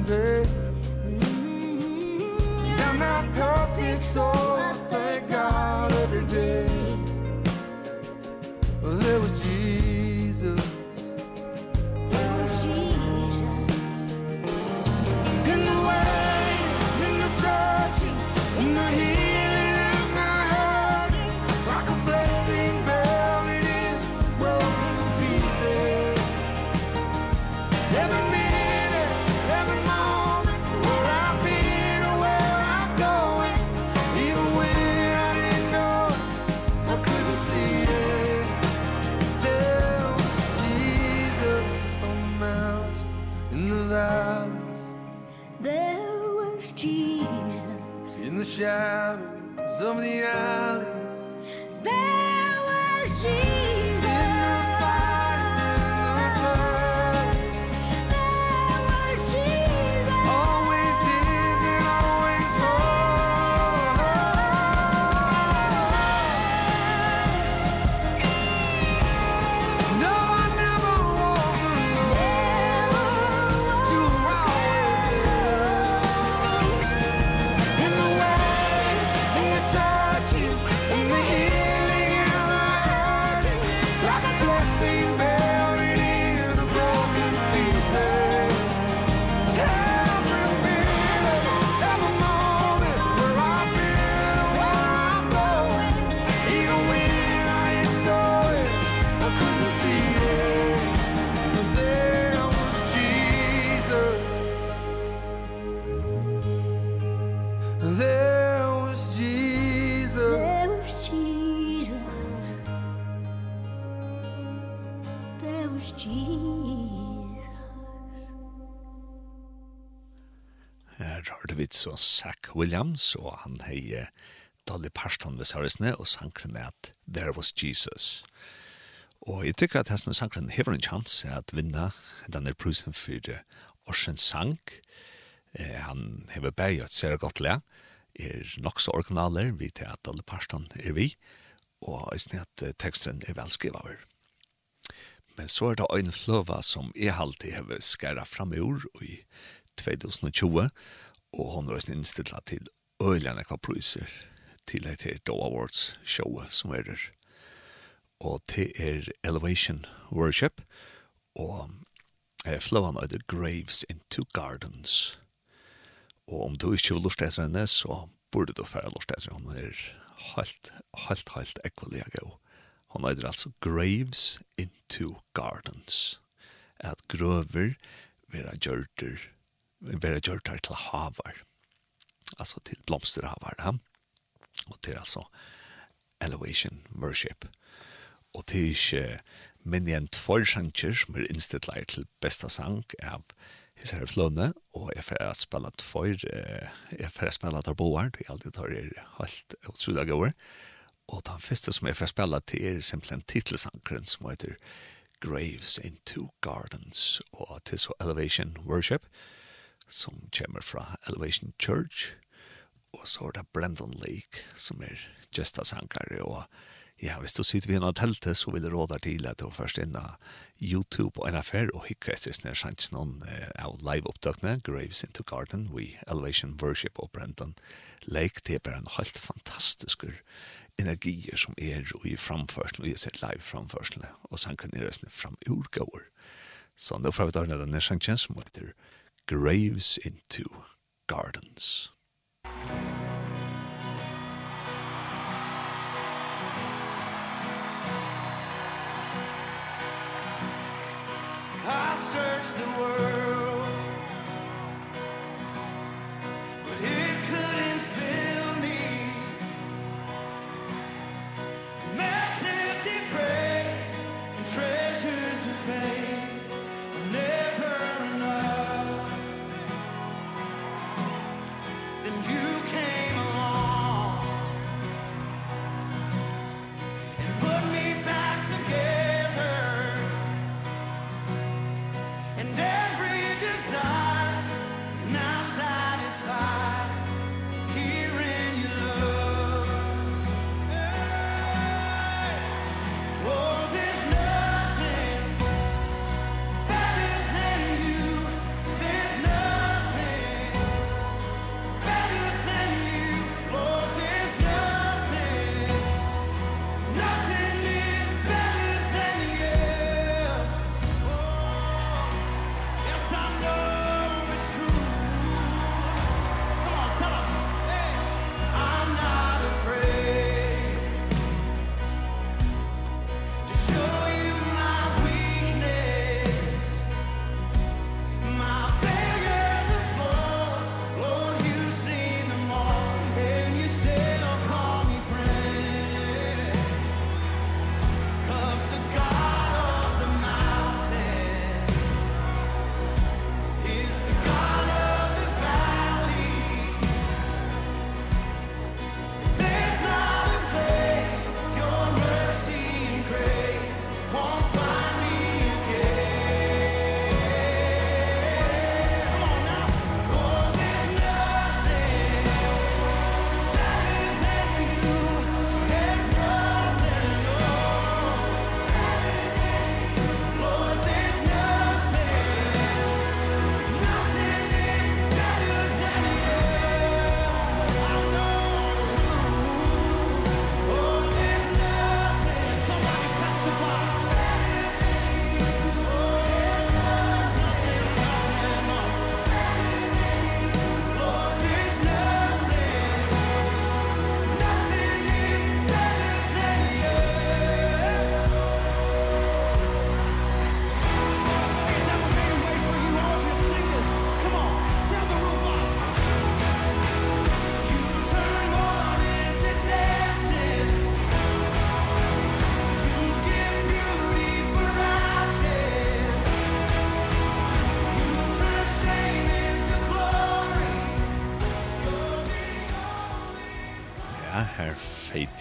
babe 0.07 0.47
And 2.65 2.81
I'm 2.81 2.99
not 2.99 3.25
perfect 3.33 4.01
so 4.01 4.23
I 4.23 4.73
thank 4.89 5.29
God 5.29 5.91
every 5.93 6.25
day. 6.25 6.67
Well 8.81 9.05
it 9.05 9.21
was 9.21 9.31
Jesus 9.39 9.52
Williams, 122.55 123.15
og 123.15 123.37
han 123.43 123.59
hei 123.67 124.05
Dolly 124.67 124.89
Parton 124.93 125.37
ved 125.37 125.49
Sarisne, 125.49 125.95
og 125.97 126.07
sankren 126.07 126.55
er 126.55 126.71
at 126.71 126.91
There 127.07 127.35
Was 127.35 127.53
Jesus. 127.55 128.23
Og 129.21 129.45
jeg 129.45 129.55
tykker 129.55 129.79
at 129.79 129.91
hesten 129.91 130.15
sankren 130.15 130.51
hever 130.51 130.75
en 130.75 130.83
chans 130.83 131.23
at 131.25 131.53
vinna 131.55 131.89
denne 132.31 132.53
prusen 132.53 132.95
for 132.95 133.39
Orsens 133.87 134.21
sang. 134.21 134.59
Eh, 135.53 135.79
han 135.87 136.25
hever 136.33 136.51
bæg 136.51 136.83
at 136.83 136.91
ser 136.91 137.17
godt 137.17 137.39
le, 137.39 137.59
er 138.19 138.55
nokso 138.61 138.91
originaler, 138.93 139.51
vi 139.51 139.69
til 139.69 139.87
at 139.89 140.01
Dolly 140.05 140.23
Parton 140.27 140.67
er 140.79 140.93
vi, 140.93 141.15
og 141.81 142.13
jeg 142.13 142.41
at 142.45 142.75
teksten 142.79 143.23
er 143.27 143.33
velskrivaver. 143.33 144.03
Men 145.37 145.47
så 145.49 145.71
er 145.71 145.79
det 145.79 145.87
en 145.97 146.13
fløva 146.13 146.61
som 146.61 146.91
jeg 146.95 147.15
alltid 147.17 147.55
har 147.57 147.79
skæra 147.81 148.23
fram 148.23 148.53
i 148.53 148.61
år 148.61 148.85
i 149.01 149.23
2020, 149.81 150.69
og 151.33 151.51
hon 151.55 151.69
er 151.69 151.91
innstilla 151.91 152.39
til 152.45 152.67
øyliga 153.01 153.33
nekva 153.33 153.57
priser 153.57 154.09
til 154.69 154.87
et 154.87 155.03
her 155.03 155.19
Doe 155.27 155.43
Awards 155.47 155.95
show 156.05 156.43
som 156.49 156.71
er 156.71 156.85
der. 156.87 157.01
Og 158.23 158.43
til 158.47 158.71
er 158.79 159.09
Elevation 159.23 159.85
Worship 160.11 160.61
og 161.35 161.71
eh, 162.45 162.59
fløvan 162.61 162.99
av 163.01 163.09
The 163.09 163.19
Graves 163.27 163.83
into 163.89 164.23
Gardens. 164.33 165.19
Og 166.27 166.45
om 166.45 166.55
du 166.55 166.71
ikke 166.71 166.95
vil 166.95 167.03
lort 167.03 167.21
etter 167.21 167.43
henne, 167.43 167.65
så 167.67 168.07
burde 168.31 168.55
du 168.55 168.63
fære 168.63 168.93
lort 168.93 169.11
etter 169.11 169.33
henne. 169.33 169.49
Hun 169.49 169.57
er 169.57 169.83
helt, 170.35 170.71
helt, 171.09 171.35
helt 171.35 171.59
ekvalig 171.65 172.05
god. 172.15 172.37
Hon 172.93 173.09
heter 173.09 173.27
altså 173.27 173.51
Graves 173.59 174.39
into 174.57 175.17
Gardens. 175.33 176.21
At 176.79 177.01
grøver 177.09 177.73
vera 178.31 178.55
gjørter 178.55 179.32
vera 179.83 180.21
gjort 180.23 180.47
her 180.47 180.61
til 180.63 180.79
havar, 180.89 181.41
altså 182.37 182.61
til 182.65 182.79
blomsterhavar, 182.87 183.57
ja? 183.59 183.73
og 184.69 184.77
til 184.81 184.97
altså 184.97 185.25
elevation 186.21 186.83
worship. 186.95 187.45
Og 188.33 188.45
til 188.47 188.71
ikke 188.71 189.19
minjen 189.63 190.07
tvorsanger 190.11 190.95
som 190.97 191.15
er 191.15 191.27
innstittleir 191.29 191.85
til 191.87 192.07
besta 192.23 192.49
sang 192.51 192.83
av 193.03 193.23
his 193.79 193.93
her 193.95 194.05
flåne, 194.09 194.51
og 194.73 194.91
jeg 194.95 195.05
får 195.07 195.33
spela 195.39 195.71
tvor, 195.81 196.13
jeg 196.13 197.11
får 197.11 197.33
spela 197.37 197.61
tarboar, 197.61 198.11
det 198.13 198.25
er 198.25 198.33
alltid 198.33 198.55
tar 198.55 198.73
er 198.75 198.89
helt 199.19 199.55
utrolig 199.67 200.13
over, 200.13 200.33
og 201.07 201.23
den 201.27 201.39
første 201.39 201.73
som 201.73 201.87
jeg 201.87 201.99
får 201.99 202.13
spela 202.13 202.39
til 202.47 202.65
er 202.65 202.81
simpelthen 202.81 203.23
titelsangren 203.27 204.05
som 204.07 204.29
heter 204.29 204.55
Graves 205.23 205.77
into 205.77 206.29
Gardens, 206.41 207.21
og 207.31 207.63
til 207.65 207.79
så 207.79 207.95
Elevation 208.01 208.57
Worship, 208.65 209.05
som 209.87 210.29
kommer 210.37 210.61
fra 210.61 210.95
Elevation 211.07 211.53
Church, 211.59 212.13
og 212.93 213.07
så 213.07 213.27
er 213.27 213.39
det 213.39 213.49
Brandon 213.53 213.93
Lake, 214.03 214.45
som 214.55 214.81
er 214.85 215.01
gesta 215.33 215.63
sankare, 215.65 216.21
og 216.21 216.43
ja, 217.01 217.17
hvis 217.19 217.33
du 217.33 217.43
sitter 217.43 217.67
ved 217.67 217.81
en 217.81 217.87
av 217.89 217.95
teltet, 217.97 218.37
så 218.37 218.51
vil 218.53 218.63
jeg 218.63 218.71
råde 218.71 218.99
til 219.03 219.25
at 219.27 219.41
du 219.41 219.49
først 219.51 219.79
inn 219.81 219.95
av 219.99 220.13
YouTube 220.61 221.19
og 221.19 221.33
NFR, 221.33 221.73
og 221.73 221.87
hikker 221.89 222.13
etter 222.13 222.35
snart 222.37 222.61
sanns 222.61 222.91
noen 222.93 223.17
av 223.59 223.81
live-opptakene, 223.83 224.61
Graves 224.63 225.03
into 225.03 225.25
Garden, 225.27 225.67
we 225.73 225.97
Elevation 226.07 226.55
Worship 226.61 227.01
og 227.01 227.11
Brandon 227.11 227.55
Lake, 228.05 228.45
det 228.45 228.55
er 228.55 228.63
bare 228.63 228.83
en 228.83 228.95
helt 228.95 229.19
fantastisk 229.19 230.05
energier 230.79 231.37
som 231.37 231.57
er 231.57 231.91
i 232.05 232.15
framførselen, 232.15 232.85
og 232.85 232.93
jeg 232.93 233.03
ser 233.03 233.19
live 233.19 233.41
framførselen, 233.41 234.07
og 234.29 234.39
sankare 234.39 234.85
er 234.85 235.09
fram 235.09 235.35
urgåer. 235.49 236.07
Så 236.75 236.97
nå 236.97 237.11
får 237.11 237.29
vi 237.29 237.35
ta 237.35 237.45
den 237.45 237.69
nærsangen 237.73 238.17
som 238.17 238.39
heter 238.39 238.71
graves 239.27 239.97
into 240.03 240.45
gardens. 241.07 241.89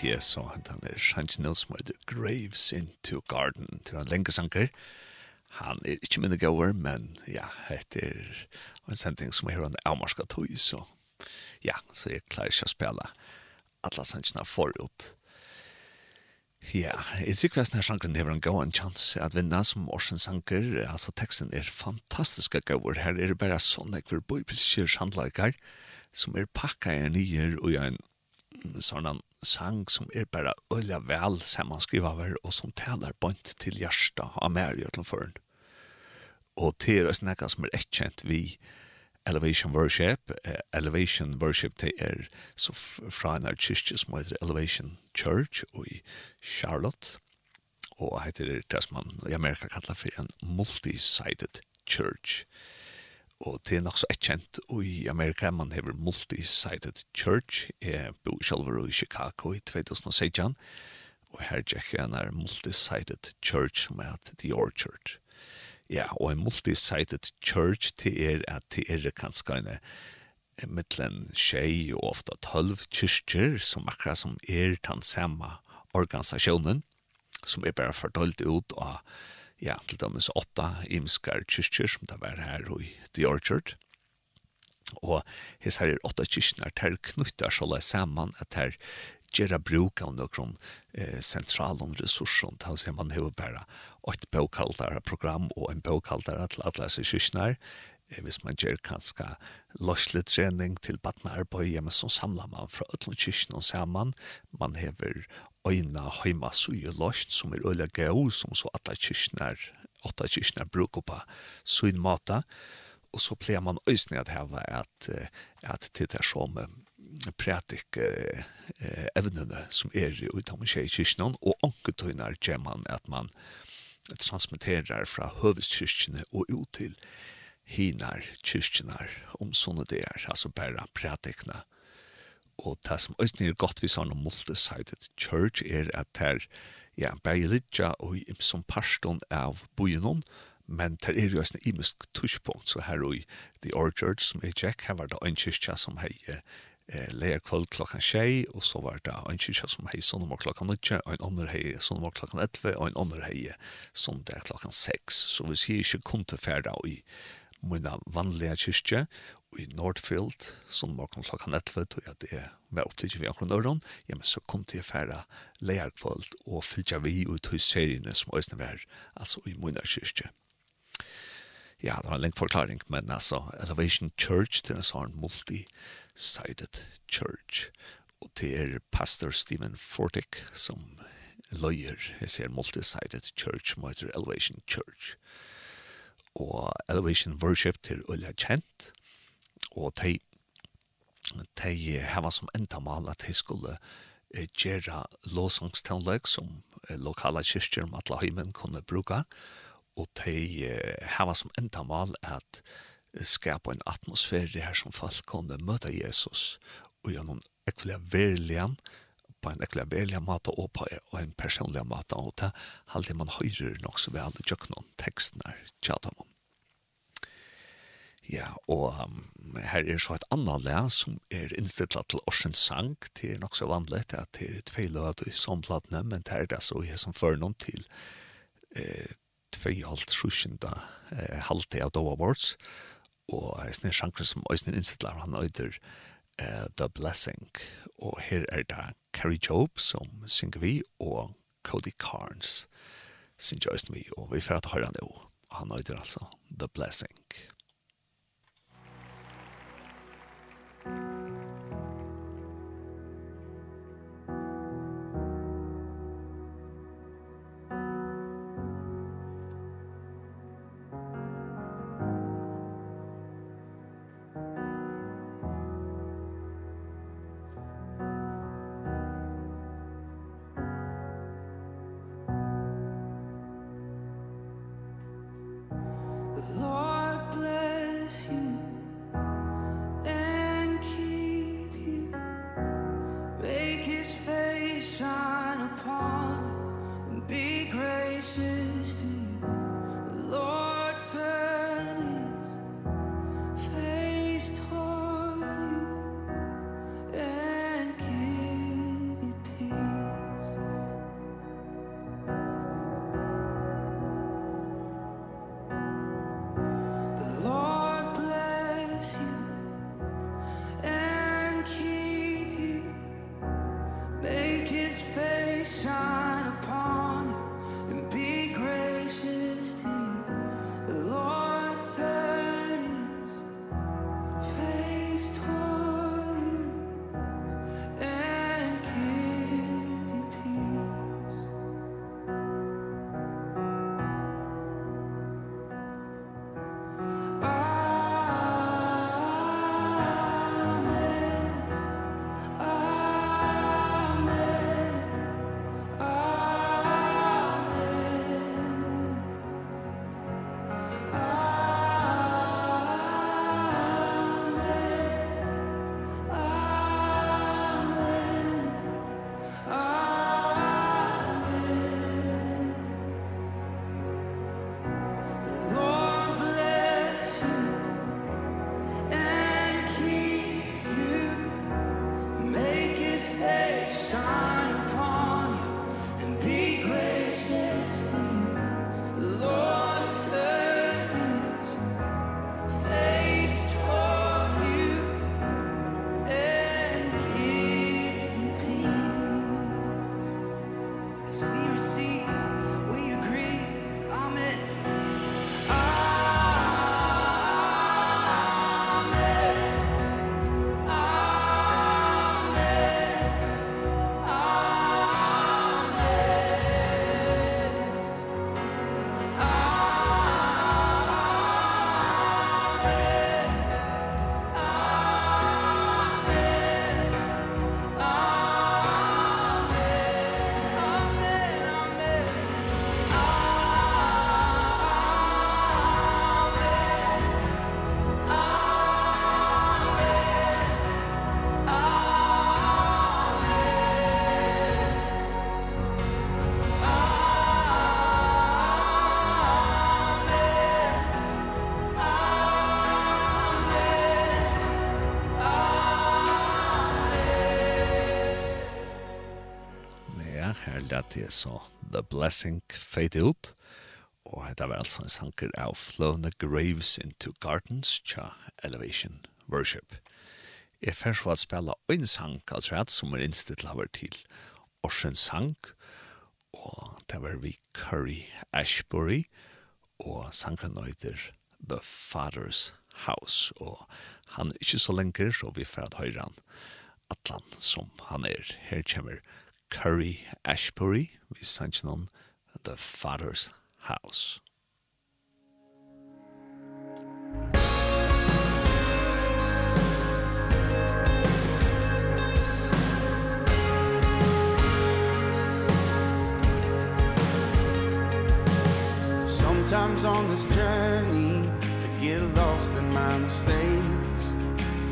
BTS, 0.03 0.25
så 0.35 0.43
han 0.51 0.83
er 0.83 0.99
sannsyn 0.99 1.47
noe 1.47 1.57
som 1.59 1.77
heter 1.77 1.95
Graves 2.11 2.73
into 2.75 3.21
Garden, 3.31 3.81
til 3.87 4.01
han 4.01 4.11
lenge 4.11 4.35
sanker. 4.35 4.69
Han 5.61 5.79
er 5.87 6.03
ikke 6.03 6.23
minne 6.23 6.39
gauer, 6.41 6.73
men 6.73 7.13
ja, 7.29 7.47
det 7.93 8.03
er 8.09 8.45
en 8.89 8.99
sending 8.99 9.33
som 9.35 9.51
er 9.51 9.63
en 9.63 9.79
avmarska 9.87 10.27
tog, 10.27 10.51
så 10.59 10.83
ja, 11.63 11.77
så 11.95 12.11
jeg 12.11 12.27
klarer 12.33 12.51
ikke 12.51 12.67
å 12.67 12.73
spille 12.73 13.11
alle 13.87 14.07
sannsynene 14.07 14.47
forut. 14.49 15.13
Ja, 16.73 16.95
jeg 17.19 17.37
tror 17.39 17.63
at 17.63 17.73
denne 17.73 17.87
sangren 17.87 18.17
hever 18.17 18.35
en 18.35 18.43
god 18.43 18.61
en 18.63 18.75
chans 18.75 19.17
at 19.19 19.35
vinna 19.35 19.65
som 19.67 19.89
årsens 19.91 20.29
sanker. 20.29 20.63
Altså, 20.87 21.11
teksten 21.19 21.51
er 21.55 21.67
fantastisk 21.67 22.55
gauer. 22.67 23.01
Her 23.03 23.19
er 23.19 23.35
det 23.35 23.39
bare 23.39 23.59
sånne 23.63 24.03
hvor 24.07 24.23
bøybiske 24.23 24.87
shandlager 24.95 25.59
som 26.15 26.39
er 26.39 26.47
pakka 26.55 26.95
i 26.95 27.11
nyer 27.11 27.59
og 27.63 27.75
en 27.83 27.99
sånn 28.79 29.11
sang 29.43 29.91
som 29.91 30.11
er 30.15 30.29
bare 30.31 30.55
øyla 30.75 31.01
vel 31.09 31.41
sammanskrivaver 31.41 32.37
og 32.43 32.53
som 32.53 32.73
taler 32.79 33.15
bant 33.21 33.55
til 33.59 33.79
hjärsta 33.79 34.31
av 34.37 34.53
mer 34.55 34.79
i 34.79 34.87
til. 34.87 35.39
Og 36.57 36.77
til 36.79 37.09
å 37.09 37.17
snakke 37.17 37.49
som 37.49 37.65
er 37.67 37.75
ekkjent 37.77 38.25
vi 38.29 38.59
Elevation 39.27 39.73
Worship, 39.73 40.33
Elevation 40.75 41.37
Worship 41.43 41.79
det 41.81 41.93
er 41.99 42.27
så 42.57 42.73
fra 42.75 43.37
en 43.37 43.47
kyrkje 43.57 43.99
som 43.99 44.17
heter 44.17 44.37
Elevation 44.43 44.97
Church 45.15 45.63
og 45.73 45.87
i 45.87 46.01
Charlotte. 46.43 47.21
Og 47.99 48.23
heter 48.25 48.49
det 48.49 48.71
det 48.73 48.83
som 48.83 48.99
man 48.99 49.31
i 49.31 49.35
Amerika 49.35 49.69
kallar 49.69 49.95
for 49.95 50.11
en 50.19 50.31
multi-sided 50.43 51.63
church. 51.87 52.45
Og 53.43 53.59
det 53.67 53.77
er 53.77 53.83
nok 53.83 53.99
så 53.99 54.07
kjent, 54.23 54.61
og 54.71 54.85
i 54.87 55.07
Amerika 55.11 55.51
man 55.51 55.73
hever 55.73 55.97
multi-sided 55.99 57.03
church, 57.15 57.71
jeg 57.83 58.13
bor 58.25 58.39
selv 58.45 58.89
i 58.89 58.93
Chicago 58.93 59.53
i 59.53 59.59
2016, 59.59 60.55
og 61.33 61.43
her 61.49 61.63
tjekk 61.67 61.95
jeg 61.97 62.07
en 62.07 62.37
multi-sided 62.39 63.33
church 63.43 63.89
som 63.89 63.99
er 63.99 64.15
The 64.39 64.55
Orchard. 64.55 65.19
Ja, 65.91 66.07
og 66.21 66.33
en 66.33 66.45
multi-sided 66.45 67.33
church 67.43 67.93
til 67.99 68.23
er 68.23 68.47
at 68.49 68.63
det 68.75 68.87
er 68.89 69.11
kanskje 69.11 69.59
en 69.59 70.75
mittlen 70.77 71.27
tjej 71.35 71.91
og 71.97 72.13
ofta 72.13 72.39
tølv 72.47 72.79
kyrkjer 72.95 73.59
som 73.59 73.89
akkurat 73.89 74.23
som 74.23 74.37
er 74.49 74.77
den 74.87 75.03
samme 75.03 75.51
organisasjonen, 75.95 76.85
som 77.45 77.65
er 77.67 77.75
bare 77.75 77.93
fordølt 77.93 78.41
ut 78.47 78.73
av 78.79 79.01
ja, 79.63 79.79
til 79.87 80.01
dømes 80.03 80.31
åtta 80.39 80.83
imskar 80.91 81.47
kyrkjer 81.47 81.91
som 81.95 82.11
det 82.11 82.19
var 82.23 82.43
her 82.43 82.67
i 82.81 82.93
The 83.15 83.27
Orchard. 83.29 83.77
Og 85.01 85.23
his 85.63 85.79
her 85.81 85.95
er 85.95 86.07
åtta 86.07 86.27
kyrkjer 86.27 86.73
der 86.75 86.99
knyttar 87.13 87.55
så 87.55 87.69
saman 87.81 88.35
at 88.43 88.59
her 88.59 88.77
gjerra 89.33 89.59
bruk 89.59 90.03
av 90.05 90.17
noen 90.19 90.57
eh, 90.93 91.21
sentralen 91.25 91.95
ressurser, 92.01 92.53
til 92.61 92.77
å 92.77 92.97
man 92.99 93.15
har 93.15 93.31
bare 93.39 93.65
et 94.13 94.29
bøkaldare 94.35 95.01
program 95.01 95.49
og 95.57 95.71
en 95.71 95.81
bøkaldare 95.81 96.51
til 96.53 96.67
alle 96.67 96.89
disse 96.91 97.07
kyrkjer 97.09 97.57
eh, 97.57 98.21
hvis 98.21 98.43
man 98.45 98.59
gjør 98.59 98.83
kanskje 98.85 99.31
løslig 99.81 100.27
trening 100.29 100.77
til 100.85 101.01
badnarbeid, 101.01 101.71
ja, 101.73 101.81
men 101.81 101.95
så 101.95 102.11
samlar 102.13 102.51
man 102.53 102.69
fra 102.69 102.85
ødelen 102.93 103.17
kyrkjen 103.17 103.65
saman. 103.65 104.13
Man 104.53 104.77
hever 104.77 105.25
øyna 105.69 106.09
heima 106.23 106.53
suje 106.53 106.93
lost 106.99 107.33
som 107.33 107.53
er 107.55 107.67
øyla 107.67 107.87
gau 107.87 108.31
som 108.31 108.55
så 108.55 108.71
atta 108.75 108.95
kyrknar 108.99 109.59
åtta 110.05 110.29
kyrknar 110.29 110.71
bruk 110.73 110.97
oppa 111.03 111.23
suin 111.65 112.01
mata 112.01 112.43
og 113.13 113.21
så 113.21 113.37
pleier 113.37 113.61
man 113.61 113.81
øysne 113.89 114.21
at 114.21 114.33
heva 114.33 114.63
at 114.69 115.11
at 115.63 115.91
det 115.99 116.25
som 116.25 116.57
pratik 117.39 117.97
eh, 117.97 118.45
evnene 119.17 119.67
som 119.71 119.91
er 119.95 120.17
utom 120.33 120.65
tjej 120.65 120.89
kyrknan 120.89 121.37
og 121.41 121.59
anketøynar 121.63 122.39
kjeman 122.41 122.87
at 122.89 123.09
man 123.09 123.31
transmitterar 124.19 125.07
fra 125.07 125.31
høveskyrkjene 125.43 126.25
og 126.33 126.49
ut 126.51 126.73
til 126.73 126.97
hinar 127.69 128.25
kyrkjenar 128.43 129.13
om 129.41 129.53
sånne 129.55 129.87
det 129.89 130.03
er, 130.03 130.27
altså 130.29 130.51
bare 130.51 130.87
pratikna 130.99 131.63
og 132.59 132.79
det 132.89 133.01
som 133.01 133.17
også 133.19 133.45
er 133.45 133.59
godt 133.59 133.83
vi 133.83 133.89
sa 133.89 134.05
noe 134.05 134.19
multi-sided 134.19 135.09
church 135.21 135.65
er 135.67 135.91
at 135.95 136.09
det 136.19 136.29
er 136.29 136.47
ja, 136.99 137.13
bare 137.25 137.49
litt 137.49 137.81
og 137.81 138.19
som 138.41 138.65
parstånd 138.69 139.25
av 139.31 139.65
bojen 139.77 140.23
men 140.67 140.97
det 141.05 141.17
er 141.19 141.29
jo 141.29 141.41
også 141.41 141.59
en 141.59 141.75
imisk 141.75 142.05
tushpunkt, 142.15 142.69
så 142.69 142.81
her 142.87 143.03
i 143.13 143.25
The 143.63 143.75
Orchard 143.75 144.21
som 144.21 144.41
er 144.45 144.55
Jack, 144.57 144.87
her 144.87 144.95
var 144.95 145.11
det 145.11 145.19
en 145.27 145.37
kyrkja 145.37 145.77
som 145.77 145.99
hei 146.01 146.15
eh, 146.29 147.11
leir 147.13 147.43
kvöld 147.45 147.69
klokkan 147.71 148.01
tjei, 148.01 148.47
og 148.55 148.65
så 148.65 148.81
var 148.81 149.03
det 149.05 149.15
en 149.29 149.39
kyrkja 149.43 149.69
som 149.69 149.91
hei 149.93 150.01
sånn 150.01 150.25
om 150.25 150.37
klokkan 150.39 150.71
nødja 150.71 151.03
og 151.05 151.17
en 151.17 151.27
andre 151.29 151.51
hei 151.53 151.77
sånn 151.81 152.01
om 152.01 152.15
klokkan 152.15 152.43
etve 152.45 152.77
og 152.79 152.89
en 152.89 153.01
andre 153.05 153.27
hei 153.27 153.45
sånn 153.93 154.23
sondag 154.23 154.47
klokkan 154.49 154.73
seks, 154.73 155.19
så 155.35 155.47
hvis 155.49 155.67
sier 155.67 155.85
ikke 155.85 156.09
kun 156.13 156.25
til 156.25 156.41
ferda 156.41 156.75
i 156.89 157.01
mina 157.63 157.99
vanliga 158.07 158.57
kyrkja, 158.59 159.07
i 159.59 159.67
Nordfield, 159.77 160.47
som 160.73 160.95
morgen 160.97 161.25
klokka 161.27 161.51
11, 161.51 161.87
og 161.97 162.07
jeg 162.07 162.21
det 162.23 162.43
var 162.71 162.89
opptidig 162.89 163.21
vi 163.21 163.29
akkurat 163.29 163.51
nøren, 163.51 163.83
ja, 164.09 164.17
men 164.17 164.25
så 164.25 164.41
kom 164.49 164.65
til 164.65 164.85
færa 164.85 165.25
leierkvalt 165.61 166.37
og 166.47 166.65
fylltja 166.65 167.03
vi 167.05 167.27
ut 167.29 167.51
hos 167.53 167.67
seriene 167.75 168.15
som 168.17 168.33
òsne 168.33 168.59
var, 168.61 168.81
altså 169.17 169.43
i 169.47 169.55
Munarkyrkje. 169.59 170.31
Ja, 171.83 171.99
det 171.99 172.09
var 172.09 172.15
en 172.15 172.23
lengt 172.23 172.39
forklaring, 172.39 172.81
men 172.89 173.11
altså, 173.11 173.43
Elevation 173.61 174.13
Church, 174.17 174.63
det 174.63 174.71
er 174.71 174.81
en 174.81 174.87
sånn 174.87 175.17
multi-sided 175.19 176.85
church, 177.11 177.69
og 178.23 178.31
det 178.39 178.53
er 178.57 178.79
pastor 178.95 179.35
Stephen 179.35 179.77
Fortick 179.77 180.45
som 180.55 180.95
løyer, 181.61 181.99
jeg 182.21 182.31
ser 182.31 182.49
multi-sided 182.49 183.33
church, 183.37 183.75
som 183.75 183.89
heter 183.89 184.15
Elevation 184.15 184.63
Church. 184.67 185.17
Og 186.35 186.73
Elevation 186.89 187.35
Worship 187.43 187.83
til 187.83 188.05
Ulla 188.09 188.33
Kjent, 188.33 188.93
og 189.77 189.95
de, 190.03 190.19
de 191.63 191.99
hava 192.13 192.31
som 192.31 192.51
entamal 192.57 193.09
at 193.11 193.25
de 193.27 193.35
skulle 193.37 193.77
eh, 194.35 194.49
gjøre 194.49 195.05
som 196.27 196.63
lokala 196.99 197.43
kyrkjer 197.47 197.87
om 197.87 197.95
alle 197.95 198.21
heimen 198.23 198.53
kunne 198.53 198.83
bruka, 198.83 199.23
og 199.97 200.09
de 200.25 200.67
eh, 200.69 201.15
hava 201.19 201.35
som 201.35 201.53
entamal 201.61 202.15
at 202.23 202.63
skapa 203.21 203.73
en 203.73 203.87
atmosfære 203.87 204.65
her 204.65 204.77
som 204.77 204.93
folk 204.93 205.25
kunne 205.29 205.61
møte 205.61 205.93
Jesus, 205.93 206.59
og 207.05 207.13
gjennom 207.13 207.43
ekvilaverlian, 207.69 208.79
på 209.43 209.51
en 209.51 209.63
ekvilaverlig 209.65 210.21
måte 210.23 210.53
og 210.55 210.71
på 210.77 210.87
en 211.19 211.33
personlig 211.35 211.83
måte, 211.91 212.15
og 212.15 212.31
det 212.39 212.53
er 213.11 213.19
man 213.19 213.33
høyrer 213.41 213.81
nok 213.83 213.99
så 213.99 214.15
vel 214.15 214.39
i 214.39 214.47
tjøkkenen 214.47 214.87
teksten 215.03 215.43
her. 215.47 215.59
Ja, 218.31 218.53
og 218.71 218.95
um, 219.03 219.57
her 219.59 219.83
er 219.83 219.99
så 219.99 220.15
et 220.15 220.27
annet 220.31 220.63
le 220.63 220.77
som 220.95 221.17
er 221.35 221.51
innstillet 221.59 222.07
til 222.13 222.23
Orsens 222.31 222.61
sang. 222.69 222.95
Det 223.19 223.33
er 223.33 223.41
nok 223.43 223.57
så 223.59 223.67
vanlig 223.67 224.05
at 224.15 224.31
det 224.39 224.47
er 224.47 224.61
et 224.61 224.71
feil 224.71 224.97
av 224.97 225.17
de 225.19 225.33
sånnplatene, 225.35 226.05
men 226.07 226.23
det 226.23 226.37
er 226.37 226.47
det 226.47 226.61
så 226.63 226.85
jeg 226.87 227.01
som 227.03 227.17
fører 227.17 227.41
noen 227.43 227.57
til 227.59 227.83
eh, 228.79 229.19
2,5-7 229.59 230.55
eh, 230.63 231.43
halvtid 231.49 231.83
av 231.83 231.93
Doha 231.97 232.15
Awards. 232.15 232.55
Og 233.33 233.59
jeg 233.67 233.79
snir 233.81 233.97
sjanker 233.97 234.27
som 234.27 234.47
Øystein 234.51 234.79
innstillet, 234.79 235.19
han 235.25 235.35
øyder 235.39 235.79
eh, 236.39 236.67
The 236.79 236.89
Blessing. 236.95 237.51
Og 237.99 238.21
her 238.23 238.47
er 238.53 238.63
det 238.71 238.95
Carrie 239.15 239.43
Job 239.43 239.79
som 239.79 240.27
synger 240.27 240.63
vi, 240.63 240.75
og 241.01 241.35
Cody 241.67 241.95
Carnes 241.99 242.69
synger 243.39 243.75
Øystein 243.75 243.99
vi, 243.99 244.07
og 244.17 244.31
vi 244.35 244.41
får 244.41 244.63
at 244.63 244.73
høre 244.75 244.91
han 244.91 245.03
jo. 245.03 245.11
Han 245.59 245.75
øyder 245.75 245.99
altså 245.99 246.27
The 246.59 246.69
Blessing. 246.69 247.19
Musik 250.85 251.22
det 451.15 451.33
så 451.33 451.61
The 451.93 452.03
Blessing 452.03 452.63
Fade 452.73 453.23
Out. 453.23 453.55
Og 454.25 454.47
dette 454.49 454.69
var 454.69 454.81
altså 454.81 455.03
en 455.03 455.13
sanker 455.13 455.51
av 455.59 455.75
Flown 455.77 456.23
the 456.23 456.33
Graves 456.39 456.99
into 456.99 457.33
Gardens 457.41 458.01
tja 458.01 458.31
Elevation 458.65 459.21
Worship. 459.49 459.99
Jeg 460.83 460.97
fer 460.97 461.13
så 461.13 461.35
at 461.35 461.43
spela 461.43 461.77
en 461.93 462.07
sank 462.07 462.53
altså 462.55 462.75
rett 462.75 462.91
som 462.91 463.15
er 463.15 463.23
innstilt 463.23 463.65
laver 463.67 463.91
til 463.95 464.17
Orsens 464.83 465.29
sank. 465.29 465.73
Og 466.53 467.03
det 467.11 467.21
var 467.23 467.39
vi 467.43 467.59
Curry 467.77 468.25
Ashbury 468.53 469.25
og 469.99 470.33
sankeren 470.35 470.75
nøyder 470.75 471.31
The 471.61 471.79
Father's 471.83 472.73
House. 473.07 473.53
Og 473.61 473.87
han 474.39 474.51
er 474.51 474.61
ikke 474.61 474.79
så 474.79 474.97
lenger 474.97 475.31
så 475.31 475.53
vi 475.55 475.65
fer 475.65 475.87
at 475.87 476.01
høyre 476.01 476.25
han 476.25 476.43
atlan 477.13 477.45
som 477.59 477.91
han 478.09 478.25
er. 478.27 478.57
Her 478.71 478.83
kommer 478.83 479.21
Curry 479.73 480.27
Ashbury 480.45 481.11
vi 481.31 481.45
sannsyn 481.45 481.89
om 481.89 482.09
The 482.63 482.77
Father's 482.77 483.55
House. 483.89 484.41
Sometimes 499.27 500.05
on 500.05 500.29
this 500.29 500.45
journey 500.55 501.49
I 501.85 502.01
get 502.01 502.21
lost 502.35 502.73
in 502.73 502.93
my 502.93 503.19
mistakes 503.19 504.03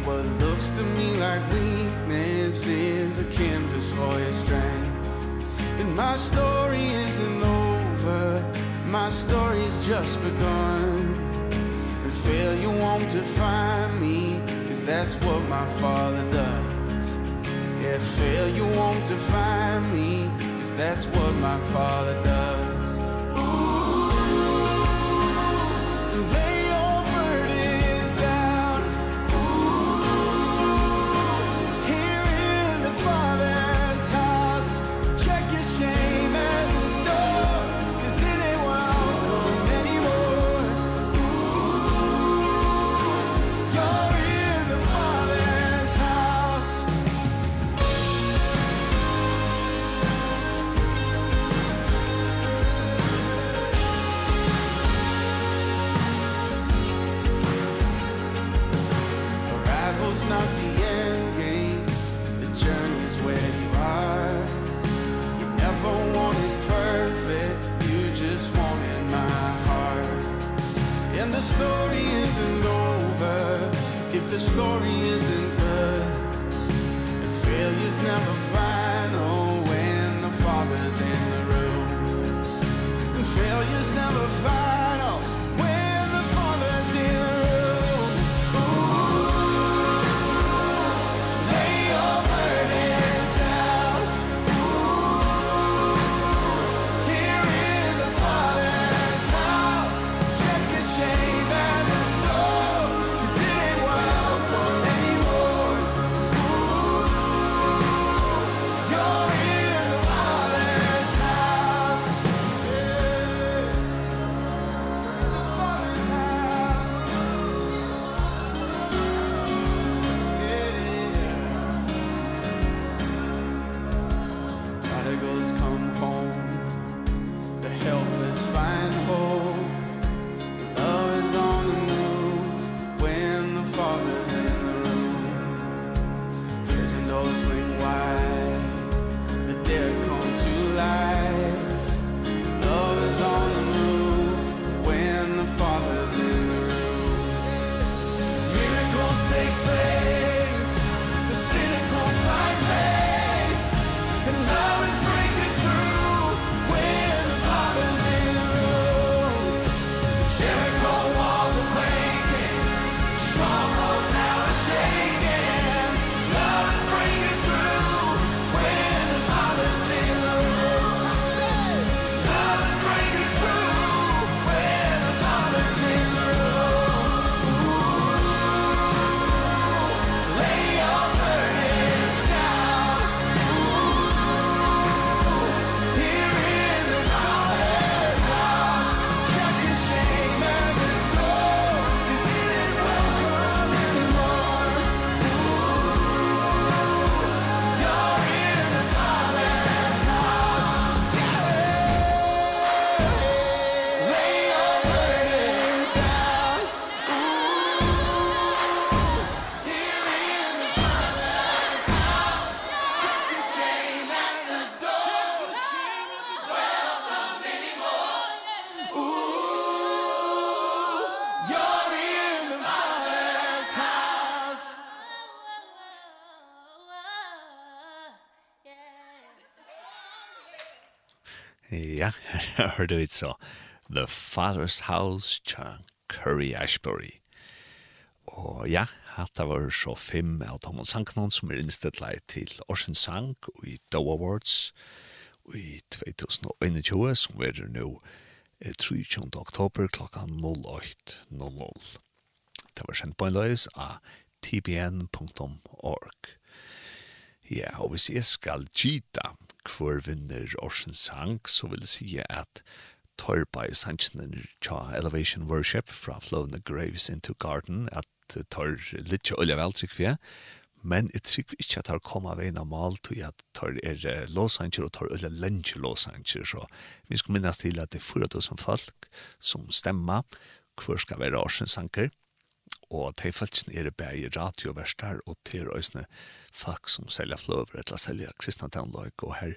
What 0.05 0.25
looks 0.41 0.71
to 0.71 0.83
me 0.83 1.15
like 1.17 1.43
weakness 1.53 2.67
is 2.67 3.19
a 3.19 3.25
canvas 3.25 3.80
for 4.01 4.19
your 4.19 4.33
strength. 4.33 4.91
And 5.81 5.95
my 5.95 6.17
story 6.17 6.87
isn't 7.07 7.43
over. 7.43 8.25
My 8.87 9.11
story's 9.11 9.77
just 9.87 10.15
begun. 10.23 10.97
And 12.05 12.13
failure 12.29 12.75
won't 12.85 13.09
define 13.11 13.93
me 14.01 14.41
Cause 14.69 14.83
that's 14.83 15.15
what 15.25 15.41
my 15.57 15.67
father 15.83 16.25
does. 16.31 17.07
Yeah, 17.83 17.99
failure 18.21 18.71
won't 18.79 19.05
define 19.07 19.85
me 19.95 20.31
Cause 20.59 20.73
that's 20.75 21.05
what 21.15 21.33
my 21.49 21.59
father 21.75 22.17
does. 22.25 22.80
Ja, 231.71 232.11
her 232.57 232.69
hørte 232.77 232.97
vi 232.97 233.07
så. 233.07 233.35
The 233.91 234.07
Father's 234.07 234.81
House 234.81 235.41
tja 235.45 235.79
Curry 236.09 236.55
Ashbury. 236.55 237.21
Og 238.27 238.71
ja, 238.71 238.87
hatta 239.15 239.45
var 239.47 239.71
så 239.71 239.95
fem 239.95 240.43
av 240.43 240.59
Thomas 240.65 240.91
Sanknon 240.95 241.31
som 241.31 241.51
er 241.51 241.63
innstedleit 241.63 242.27
til 242.31 242.51
Orsens 242.69 243.03
Sang 243.07 243.37
og 243.55 243.67
i 243.67 243.79
Doe 243.93 244.15
Awards 244.15 244.73
i 245.55 245.81
2021 245.91 247.15
som 247.19 247.43
er 247.43 247.63
nå 247.71 247.93
23. 248.61 249.31
oktober 249.39 249.87
klokka 249.89 250.27
08.00. 250.27 251.99
Det 252.75 252.87
var 252.87 252.99
sendt 252.99 253.17
på 253.17 253.31
en 253.31 253.39
løs 253.39 253.69
av 253.75 253.99
tbn.org. 254.43 256.35
Ja, 257.51 257.73
og 257.83 257.91
hvis 257.91 258.07
jeg 258.11 258.25
skal 258.25 258.69
gita 258.79 259.33
hver 259.67 259.99
vinner 260.07 260.53
Orsens 260.63 261.03
sang, 261.09 261.41
så 261.51 261.67
vil 261.67 261.83
jeg 261.83 261.91
si 261.91 262.21
at 262.23 262.63
Torpa 263.19 263.67
i 263.67 263.75
sannsjenen 263.75 264.47
tja 264.65 264.79
Elevation 264.97 265.49
Worship 265.51 265.91
fra 265.91 266.21
Flowing 266.23 266.55
the 266.55 266.63
Graves 266.63 267.09
into 267.11 267.35
Garden, 267.43 267.89
at 267.93 268.07
tar 268.55 268.79
litt 268.95 269.33
olja 269.35 269.59
vel, 269.59 269.75
tykker 269.75 269.99
vi, 269.99 270.13
men 270.87 271.11
jeg 271.13 271.25
tror 271.27 271.57
ikke 271.59 271.83
at 271.83 271.89
tar 271.91 272.01
koma 272.07 272.37
veien 272.39 272.61
av 272.61 272.71
mal, 272.71 272.97
tog 273.05 273.19
at 273.27 273.43
tar 273.57 273.77
er 273.83 274.31
låsanger 274.33 274.87
og 274.87 274.95
tar 274.97 275.11
olja 275.11 275.29
lenge 275.29 275.83
låsanger, 275.83 276.47
så 276.47 276.65
vi 277.11 277.19
skal 277.21 277.37
minnes 277.37 277.61
til 277.61 277.83
at 277.83 277.91
det 277.93 278.01
er 278.01 278.07
4000 278.07 278.63
folk 278.63 279.11
som 279.43 279.67
stemmer, 279.75 280.23
hver 280.81 281.03
skal 281.03 281.21
være 281.21 281.43
Orsens 281.43 281.75
sanger, 281.77 282.15
og 282.91 283.15
de 283.23 283.31
folkene 283.33 283.77
er 283.79 283.91
bæg 283.95 284.37
radioverstar 284.37 285.21
og 285.27 285.37
til 285.47 285.69
øsne 285.77 286.05
folk 286.53 286.89
som 286.91 287.09
selger 287.09 287.39
fløver 287.39 287.79
eller 287.79 288.01
selger 288.01 288.35
kristne 288.39 288.71
tannløk 288.71 289.23
og 289.23 289.37
her 289.39 289.55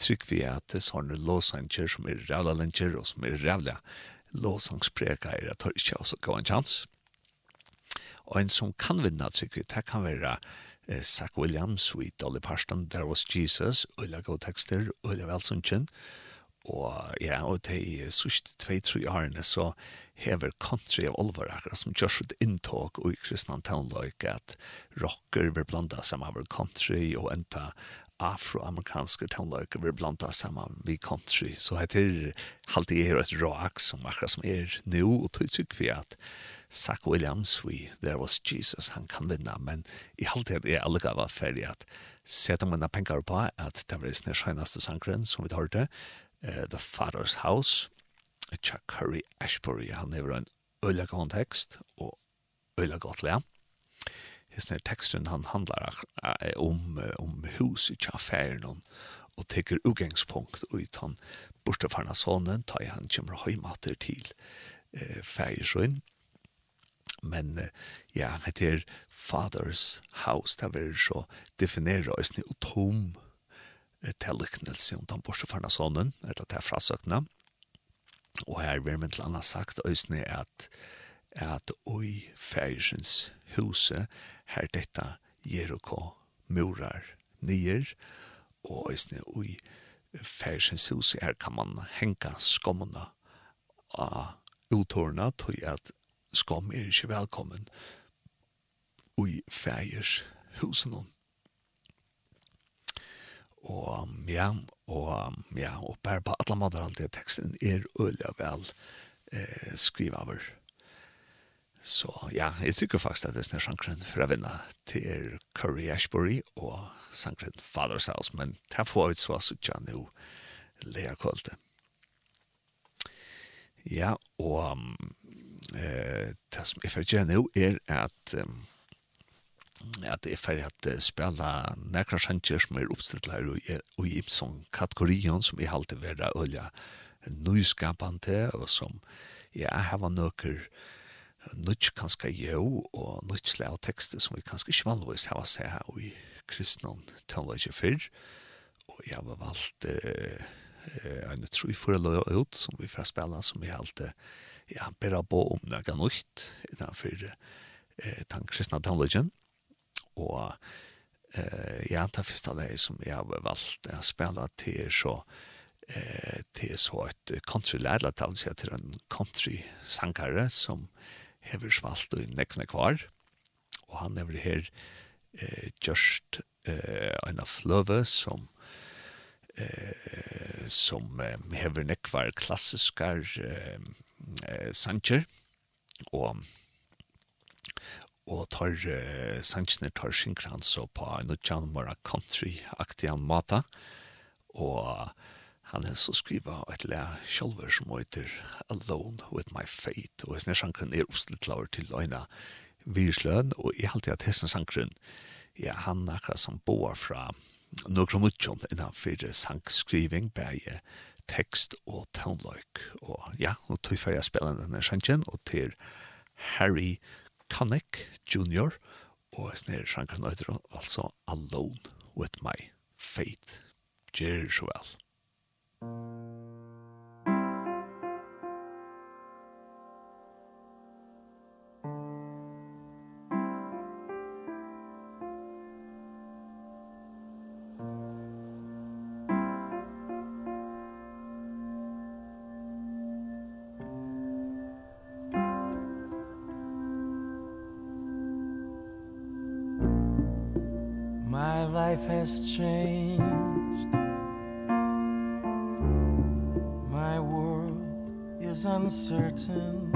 trykker 0.00 0.30
vi 0.30 0.40
at 0.48 0.64
det 0.72 0.82
sånne 0.86 1.18
låsanger 1.20 1.90
som 1.92 2.08
er 2.08 2.22
rævla 2.30 2.56
lenger 2.56 2.96
og 2.96 3.06
som 3.10 3.26
er 3.28 3.36
rævla 3.44 3.76
låsangspreka 4.32 5.36
er 5.36 5.52
at 5.52 5.60
det 5.64 5.76
ikke 5.76 6.00
også 6.00 6.16
gav 6.24 6.40
en 6.40 6.48
chans 6.48 6.86
og 8.24 8.40
en 8.40 8.48
som 8.48 8.72
kan 8.78 9.02
vinna 9.04 9.28
trykker 9.28 9.60
vi 9.60 9.68
det 9.74 9.84
kan 9.84 10.06
være 10.06 10.38
eh, 10.88 11.02
Zach 11.02 11.36
Williams 11.36 11.94
with 11.94 12.16
Dolly 12.20 12.40
Parton 12.40 12.88
There 12.88 13.06
Was 13.06 13.24
Jesus 13.28 13.86
Ulla 13.98 14.20
God 14.20 14.38
Texter 14.46 14.88
Ulla 15.04 15.28
Velsunkjen 15.28 15.88
og 16.64 17.14
ja 17.20 17.42
og 17.44 17.62
det 17.66 17.80
er 17.80 18.10
sørst 18.12 18.54
2-3 18.62 19.06
årene 19.08 19.42
så 19.42 19.72
hever 20.20 20.52
country 20.60 21.06
av 21.08 21.16
olvarakar 21.20 21.76
som 21.78 21.94
gjørs 21.96 22.20
et 22.24 22.36
inntåg 22.44 23.00
og 23.00 23.14
i 23.14 23.18
kristna 23.24 23.56
tånløyke 23.64 24.34
at 24.36 24.56
rocker 25.00 25.48
vil 25.56 25.66
blanda 25.68 26.04
sammen 26.04 26.34
med 26.36 26.50
country 26.52 27.14
og 27.16 27.30
enta 27.32 27.70
afroamerikanske 28.20 29.30
tånløyke 29.32 29.80
vil 29.80 29.96
blanda 29.96 30.28
sammen 30.36 30.76
med 30.84 31.00
country. 31.00 31.54
Så 31.56 31.78
heter 31.80 32.32
halte 32.74 32.98
er 33.00 33.16
et 33.16 33.32
rock 33.40 33.80
som 33.80 34.04
akkurat 34.04 34.36
som 34.36 34.44
er 34.44 34.76
nu 34.84 35.22
og 35.22 35.30
tøytsyk 35.38 35.76
vi 35.80 35.88
at 35.94 36.18
Zach 36.70 37.06
Williams 37.06 37.64
we, 37.64 37.88
There 38.02 38.20
Was 38.20 38.38
Jesus 38.44 38.92
han 38.94 39.08
kan 39.10 39.30
vinna 39.30 39.56
men 39.58 39.82
i 40.18 40.28
halvt 40.28 40.52
er 40.52 40.68
jeg 40.68 40.82
allega 40.84 41.16
var 41.18 41.32
ferdig 41.32 41.64
at 41.66 41.86
seta 42.24 42.68
mine 42.68 42.88
penger 42.88 43.24
på 43.26 43.40
at 43.48 43.84
det 43.88 43.98
var 43.98 44.06
i 44.06 44.14
snir 44.14 44.36
som 45.24 45.44
vi 45.44 45.54
hørte 45.54 45.88
uh, 46.44 46.64
The 46.70 46.78
Father's 46.78 47.40
House 47.42 47.88
Chuck 48.56 48.82
Curry 48.88 49.22
Ashbury. 49.40 49.90
Han 49.92 50.12
hever 50.12 50.36
en 50.36 50.46
øyla 50.84 51.04
god 51.04 51.30
tekst 51.30 51.78
og 51.96 52.18
øyla 52.80 52.98
godt 52.98 53.22
lea. 53.22 53.40
Hisner 54.50 54.78
teksten 54.78 55.26
han 55.26 55.44
handlar 55.44 56.04
om, 56.56 57.00
om 57.18 57.44
hus 57.58 57.90
i 57.90 57.96
affæren 58.12 58.64
og 59.36 59.48
teker 59.48 59.78
og 59.84 60.00
ut 60.74 60.96
han 61.00 61.16
bortefarna 61.64 62.14
sonen, 62.14 62.62
ta 62.62 62.82
han 62.84 63.08
kommer 63.08 63.36
høymater 63.44 63.94
til 63.94 64.26
eh, 64.92 65.22
fægersøyn. 65.22 66.00
Men 67.22 67.58
ja, 68.14 68.28
han 68.28 68.42
heter 68.44 68.82
Father's 69.12 70.00
House, 70.24 70.56
det 70.56 70.76
er 70.76 70.94
så 70.94 71.24
definera 71.60 72.12
oss 72.18 72.36
ni 72.36 72.42
utom 72.42 73.16
teleknelse 74.18 74.96
om 74.96 75.04
den 75.06 75.20
bortefarna 75.20 75.68
sonen, 75.68 76.14
etter 76.24 76.48
det 76.48 76.64
frasøkna. 76.64 77.22
Og 78.46 78.62
her 78.62 78.80
vil 78.80 78.98
man 78.98 79.10
til 79.10 79.22
annet 79.22 79.44
sagt 79.44 79.80
øsne 79.84 80.24
at 80.28 80.68
at 81.32 81.72
oi 81.86 82.32
færsens 82.34 83.32
huse 83.56 84.06
her 84.46 84.66
detta 84.74 85.06
Jericho 85.44 86.10
murar 86.48 87.02
nyer 87.40 87.84
og 88.64 88.90
øsne 88.92 89.20
oi 89.26 89.56
færsens 90.22 90.88
huse 90.88 91.18
her 91.22 91.32
kan 91.32 91.54
man 91.54 91.78
henka 92.00 92.34
skommene 92.38 93.06
av 93.94 94.34
utorna 94.70 95.30
til 95.30 95.62
at 95.62 95.92
skom 96.32 96.70
er 96.74 96.90
ikke 96.90 97.08
velkommen 97.08 97.68
oi 99.18 99.40
færs 99.50 100.24
husen 100.60 100.94
og 103.62 104.08
ja, 104.28 104.50
og 104.90 105.36
ja, 105.56 105.76
og 105.78 105.98
bare 106.02 106.22
på 106.24 106.34
alle 106.42 106.56
måter 106.58 106.82
alt 106.82 106.98
det 106.98 107.12
teksten 107.14 107.54
er 107.62 107.86
øyelig 108.00 108.34
vel 108.38 108.64
eh, 109.32 109.74
skriv 109.78 110.16
over. 110.18 110.42
Så 111.80 112.12
ja, 112.34 112.50
jeg 112.60 112.74
tykker 112.76 113.00
faktisk 113.00 113.30
at 113.30 113.38
det 113.38 113.46
er 113.54 113.62
sjankren 113.62 114.02
for 114.04 114.24
å 114.24 114.28
vinne 114.28 114.52
til 114.90 115.38
Curry 115.56 115.88
Ashbury 115.88 116.40
og 116.60 116.76
sjankren 117.16 117.56
Father's 117.56 118.10
House, 118.12 118.34
men 118.36 118.58
det 118.74 118.88
får 118.88 119.12
vi 119.12 119.20
så 119.22 119.38
også 119.38 119.56
ikke 119.56 119.80
nå 119.86 120.04
leger 120.84 121.16
kvalitet. 121.20 121.56
Ja, 123.88 124.12
og 124.38 124.72
um, 124.72 125.14
eh, 125.72 126.36
det 126.52 126.66
som 126.68 126.84
jeg 126.84 126.92
får 126.92 127.08
gjøre 127.08 127.30
nå 127.30 127.46
er 127.56 127.80
at 127.88 128.34
um, 128.36 128.58
at 130.04 130.22
det 130.24 130.34
er 130.34 130.40
ferdig 130.40 130.66
at 130.66 130.88
spela 131.02 131.74
nekra 131.92 132.18
sjanger 132.20 132.60
som 132.60 132.78
er 132.78 132.90
oppstilt 132.92 133.30
her 133.32 133.46
og 133.48 134.06
i 134.06 134.22
sånn 134.28 134.64
kategorien 134.76 135.42
som 135.44 135.60
jeg 135.60 135.72
halte 135.72 136.00
vera 136.00 136.32
olja 136.36 136.68
nyskapande 137.28 138.48
og 138.56 138.68
som 138.70 139.00
ja, 139.56 139.72
her 139.90 140.08
nøkker 140.08 140.60
nødt 141.66 141.94
kanskje 141.96 142.32
jo 142.36 142.84
og 142.92 143.24
nødt 143.28 143.48
slag 143.48 143.74
av 143.74 143.80
tekster 143.84 144.20
som 144.20 144.36
vi 144.36 144.44
kanskje 144.44 144.74
ikke 144.74 144.90
vanligvis 144.90 145.28
har 145.32 145.44
se 145.48 145.66
her 145.66 145.98
i 145.98 146.12
kristnån 146.50 147.02
teologi 147.30 147.72
fyrr. 147.72 148.08
Og 148.90 149.00
jeg 149.06 149.16
har 149.16 149.38
valgt 149.40 149.86
uh, 149.86 150.40
uh, 151.04 151.32
en 151.32 151.46
tru 151.48 151.72
foreløy 151.74 152.20
ut 152.36 152.56
som 152.56 152.76
vi 152.80 152.90
får 152.90 153.08
spela 153.12 153.40
som 153.42 153.62
vi 153.62 153.72
halte 153.72 154.12
ja, 154.70 154.90
bera 155.00 155.22
på 155.22 155.42
om 155.54 155.62
nøkka 155.66 155.96
nøyt 155.98 156.46
innanfor 156.70 157.24
eh, 157.26 158.20
tann 158.30 158.46
kristna 158.46 158.78
tannløygen 158.78 159.32
og 159.32 159.49
og 160.16 160.54
eh 161.34 161.86
ja 161.90 162.06
ta 162.08 162.22
fyrsta 162.22 162.52
lei 162.52 162.76
som 162.78 162.98
jag 163.06 163.16
har 163.16 163.40
valt 163.42 163.86
att 163.86 164.04
spela 164.04 164.48
til 164.56 164.90
så 164.90 165.22
eh 165.88 166.42
til 166.54 166.78
så 166.78 167.06
ett 167.06 167.42
country 167.46 167.78
ladla 167.78 168.10
tal 168.10 168.36
så 168.36 168.54
til 168.54 168.72
en 168.72 169.00
country 169.10 169.62
sangare 169.82 170.50
som 170.50 170.88
hever 171.40 171.70
svalt 171.70 172.12
och 172.12 172.28
nekna 172.36 172.66
kvar. 172.66 173.10
Och 173.88 173.98
han 173.98 174.18
är 174.18 174.38
her 174.38 174.70
eh 175.32 175.70
just 175.80 176.40
eh 176.66 177.16
en 177.26 177.40
lover 177.64 178.04
som 178.04 178.48
eh 179.56 180.68
som 180.68 181.20
eh, 181.20 181.38
hever 181.52 181.84
nekvar 181.84 182.30
klassiskar 182.30 183.24
eh, 183.38 183.80
eh 184.48 184.72
sanger. 184.72 185.24
Och 186.12 186.36
og 188.30 188.46
tar 188.54 188.72
uh, 188.72 189.40
sannsene 189.42 189.90
tar 189.90 190.14
synkran 190.14 190.62
så 190.62 190.86
på 190.94 191.06
en 191.18 191.34
og 191.34 191.96
country-aktig 192.06 193.12
mata 193.18 193.62
og 194.54 195.10
han 195.70 195.86
er 195.86 195.94
så 195.94 196.12
skriva 196.16 196.64
et 196.72 196.84
le 196.90 196.98
sjolver 197.30 197.70
som 197.70 197.92
heter 197.94 198.26
Alone 198.74 199.22
with 199.30 199.54
my 199.54 199.62
fate. 199.66 200.24
Og 200.26 200.34
hessene 200.34 200.56
sjankren 200.58 200.94
er 200.94 201.06
ostletlaver 201.06 201.70
til 201.70 201.92
øyna 201.94 202.24
virsløn 202.86 203.52
og 203.56 203.76
i 203.78 203.86
halte 203.86 204.10
at 204.12 204.26
hessene 204.26 204.50
sjankren 204.50 204.90
ja, 205.58 205.76
han 205.86 206.08
akkurat 206.10 206.42
som 206.42 206.58
boar 206.66 206.96
fra 206.98 207.28
nokron 207.86 208.26
utjon 208.26 208.62
innanfor 208.72 209.30
sangskriving 209.36 210.32
bæg 210.34 210.66
tekst 211.30 211.76
og 211.86 212.08
tonløyk 212.16 212.82
og 213.02 213.36
ja, 213.38 213.54
og 213.68 213.78
tog 213.82 214.00
fyrir 214.00 214.18
jeg 214.18 214.30
spela 214.32 214.56
denne 214.58 214.82
sjankren 214.82 215.22
og 215.30 215.38
til 215.46 215.76
Harry 216.56 216.96
Connick 217.50 218.06
Jr. 218.30 218.72
og 219.32 219.52
snir 219.58 219.84
sjankar 219.86 220.22
nøyder 220.22 220.56
altså 220.70 221.10
Alone 221.28 221.94
with 222.16 222.42
my 222.42 222.56
faith. 222.96 223.60
Gjør 224.14 224.48
så 224.48 224.70
vel. 224.72 224.96
Thank 225.80 226.74
you. 226.74 226.79
has 252.20 252.54
changed. 252.54 253.94
My 256.92 257.18
world 257.18 257.80
is 258.38 258.66
uncertain. 258.66 259.90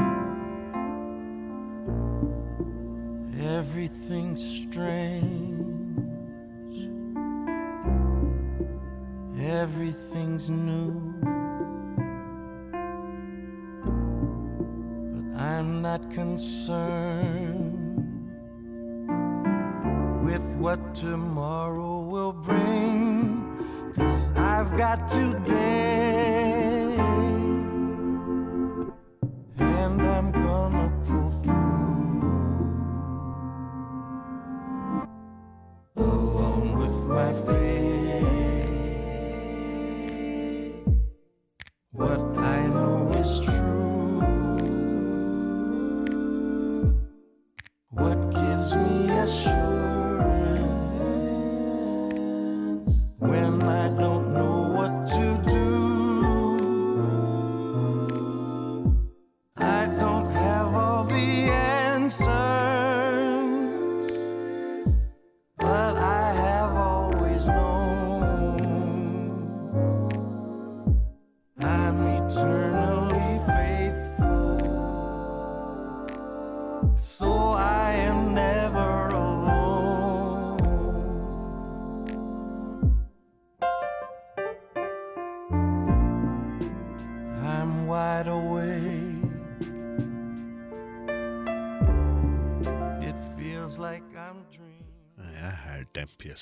Everything's 3.38 4.42
strange. 4.42 5.20
Everything's 9.38 10.48
new. 10.48 10.94
But 15.12 15.38
I'm 15.38 15.82
not 15.82 16.10
concerned 16.10 17.93
with 20.24 20.42
what 20.56 20.94
tomorrow 20.94 22.00
will 22.00 22.32
bring. 22.32 23.92
Cuz 23.94 24.32
I've 24.36 24.76
got 24.76 25.06
today 25.06 26.33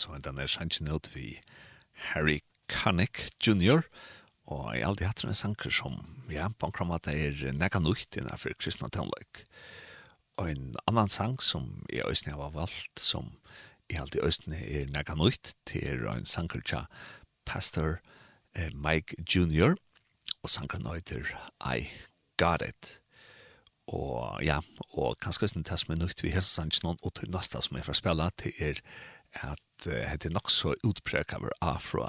så 0.03 0.19
den 0.19 0.41
er 0.43 0.51
sannsyn 0.51 0.91
ut 0.91 1.11
vi 1.15 1.37
Harry 2.11 2.41
Connick 2.71 3.29
Jr. 3.43 3.85
Og 4.51 4.73
jeg 4.75 4.83
har 4.83 4.91
alltid 4.91 5.07
hatt 5.07 5.25
en 5.25 5.39
sanker 5.39 5.71
som, 5.71 6.01
ja, 6.31 6.49
på 6.51 6.69
en 6.69 6.75
kram 6.75 6.93
at 6.95 7.07
det 7.07 7.15
er 7.15 7.55
nekka 7.57 7.83
nukt 7.83 8.19
innenfor 8.19 8.57
kristna 8.59 8.91
tonløk. 8.93 9.45
Og 10.41 10.51
en 10.51 10.73
annan 10.91 11.13
sang 11.13 11.39
som 11.45 11.85
jeg 11.93 12.09
øyne 12.09 12.35
har 12.35 12.55
valgt, 12.57 12.99
som 12.99 13.37
jeg 13.91 14.01
alltid 14.03 14.25
øyne 14.25 14.59
er 14.65 14.91
nekka 14.91 15.15
nukt, 15.21 15.55
det 15.71 15.85
er 15.87 16.03
en 16.11 16.27
sanker 16.27 16.65
tja 16.67 16.87
Pastor 17.47 18.01
eh, 18.57 18.73
Mike 18.75 19.23
Jr. 19.23 19.77
Og 20.43 20.51
sankeren 20.51 20.89
heter 20.91 21.29
I 21.63 21.87
Got 22.41 22.67
It. 22.67 22.99
Og 23.93 24.43
ja, 24.43 24.61
og 24.95 25.19
kanskje 25.23 25.51
det 25.55 25.71
er 25.71 25.81
som 25.81 25.95
er 25.95 26.01
nøyt 26.01 26.23
vi 26.23 26.31
helst 26.35 26.55
sannsyn, 26.55 26.95
og 26.95 27.15
til 27.19 27.31
neste 27.31 27.61
som 27.63 27.77
jeg 27.77 27.87
får 27.87 27.99
spille, 27.99 28.31
det 28.43 28.55
er 28.63 28.81
at 29.41 29.85
det 29.85 30.27
er 30.27 30.35
nok 30.35 30.51
så 30.51 30.75
utprøk 30.85 31.35
av 31.35 31.51
afro 31.61 32.07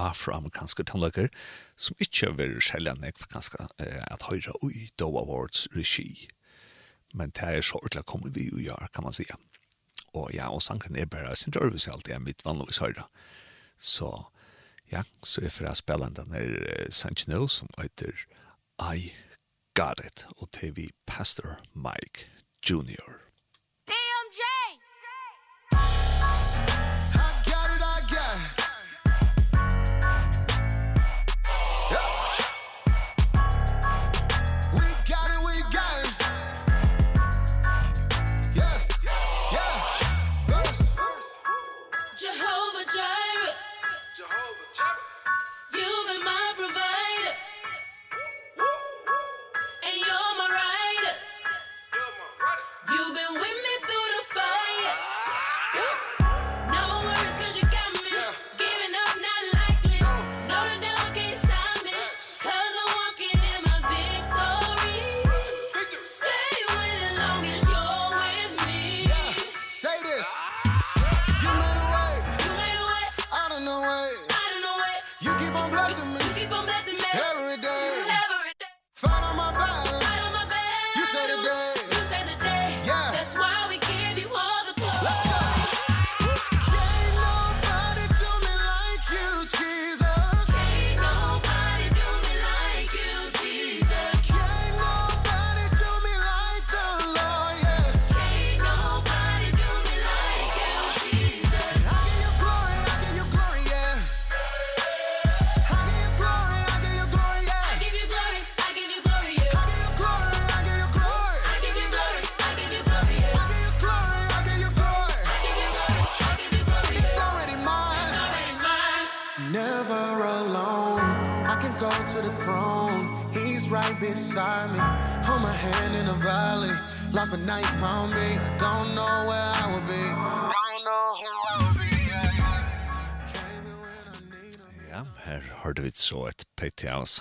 afroamerikanske 0.00 0.86
tonløkker, 0.88 1.28
som 1.76 1.96
ikke 2.00 2.32
vil 2.38 2.54
skjelja 2.64 2.94
nek 2.96 3.18
for 3.20 3.28
ganske 3.34 3.66
at 3.84 4.26
høyre 4.30 4.54
ui 4.64 4.88
Do 4.98 5.10
Awards 5.20 5.66
regi. 5.76 6.28
Men 7.12 7.34
det 7.36 7.44
er 7.44 7.60
så 7.60 7.76
ordentlig 7.80 8.04
å 8.04 8.08
komme 8.08 8.32
vi 8.34 8.48
og 8.52 8.62
gjøre, 8.64 8.88
kan 8.94 9.04
man 9.04 9.16
sige. 9.16 9.36
Og 10.14 10.32
ja, 10.34 10.48
og 10.50 10.62
sangen 10.62 10.96
er 10.96 11.10
bare 11.10 11.36
sin 11.36 11.54
rørvis 11.54 11.88
alltid 11.88 12.14
er 12.14 12.22
mitt 12.24 12.44
vanligvis 12.44 12.80
høyre. 12.82 13.06
Så 13.78 14.10
ja, 14.90 15.02
så 15.22 15.44
er 15.44 15.54
for 15.54 15.68
jeg 15.68 15.82
spiller 15.82 16.14
den 16.16 16.34
her 16.34 16.90
sangen 16.90 17.34
nå 17.34 17.46
som 17.48 17.70
heter 17.78 18.26
I 18.80 19.12
Got 19.78 20.02
It 20.04 20.26
og 20.38 20.50
TV 20.52 20.90
Pastor 21.06 21.60
Mike 21.74 22.26
Jr. 22.66 23.20
BMJ! 23.86 24.42
BMJ! 25.70 26.09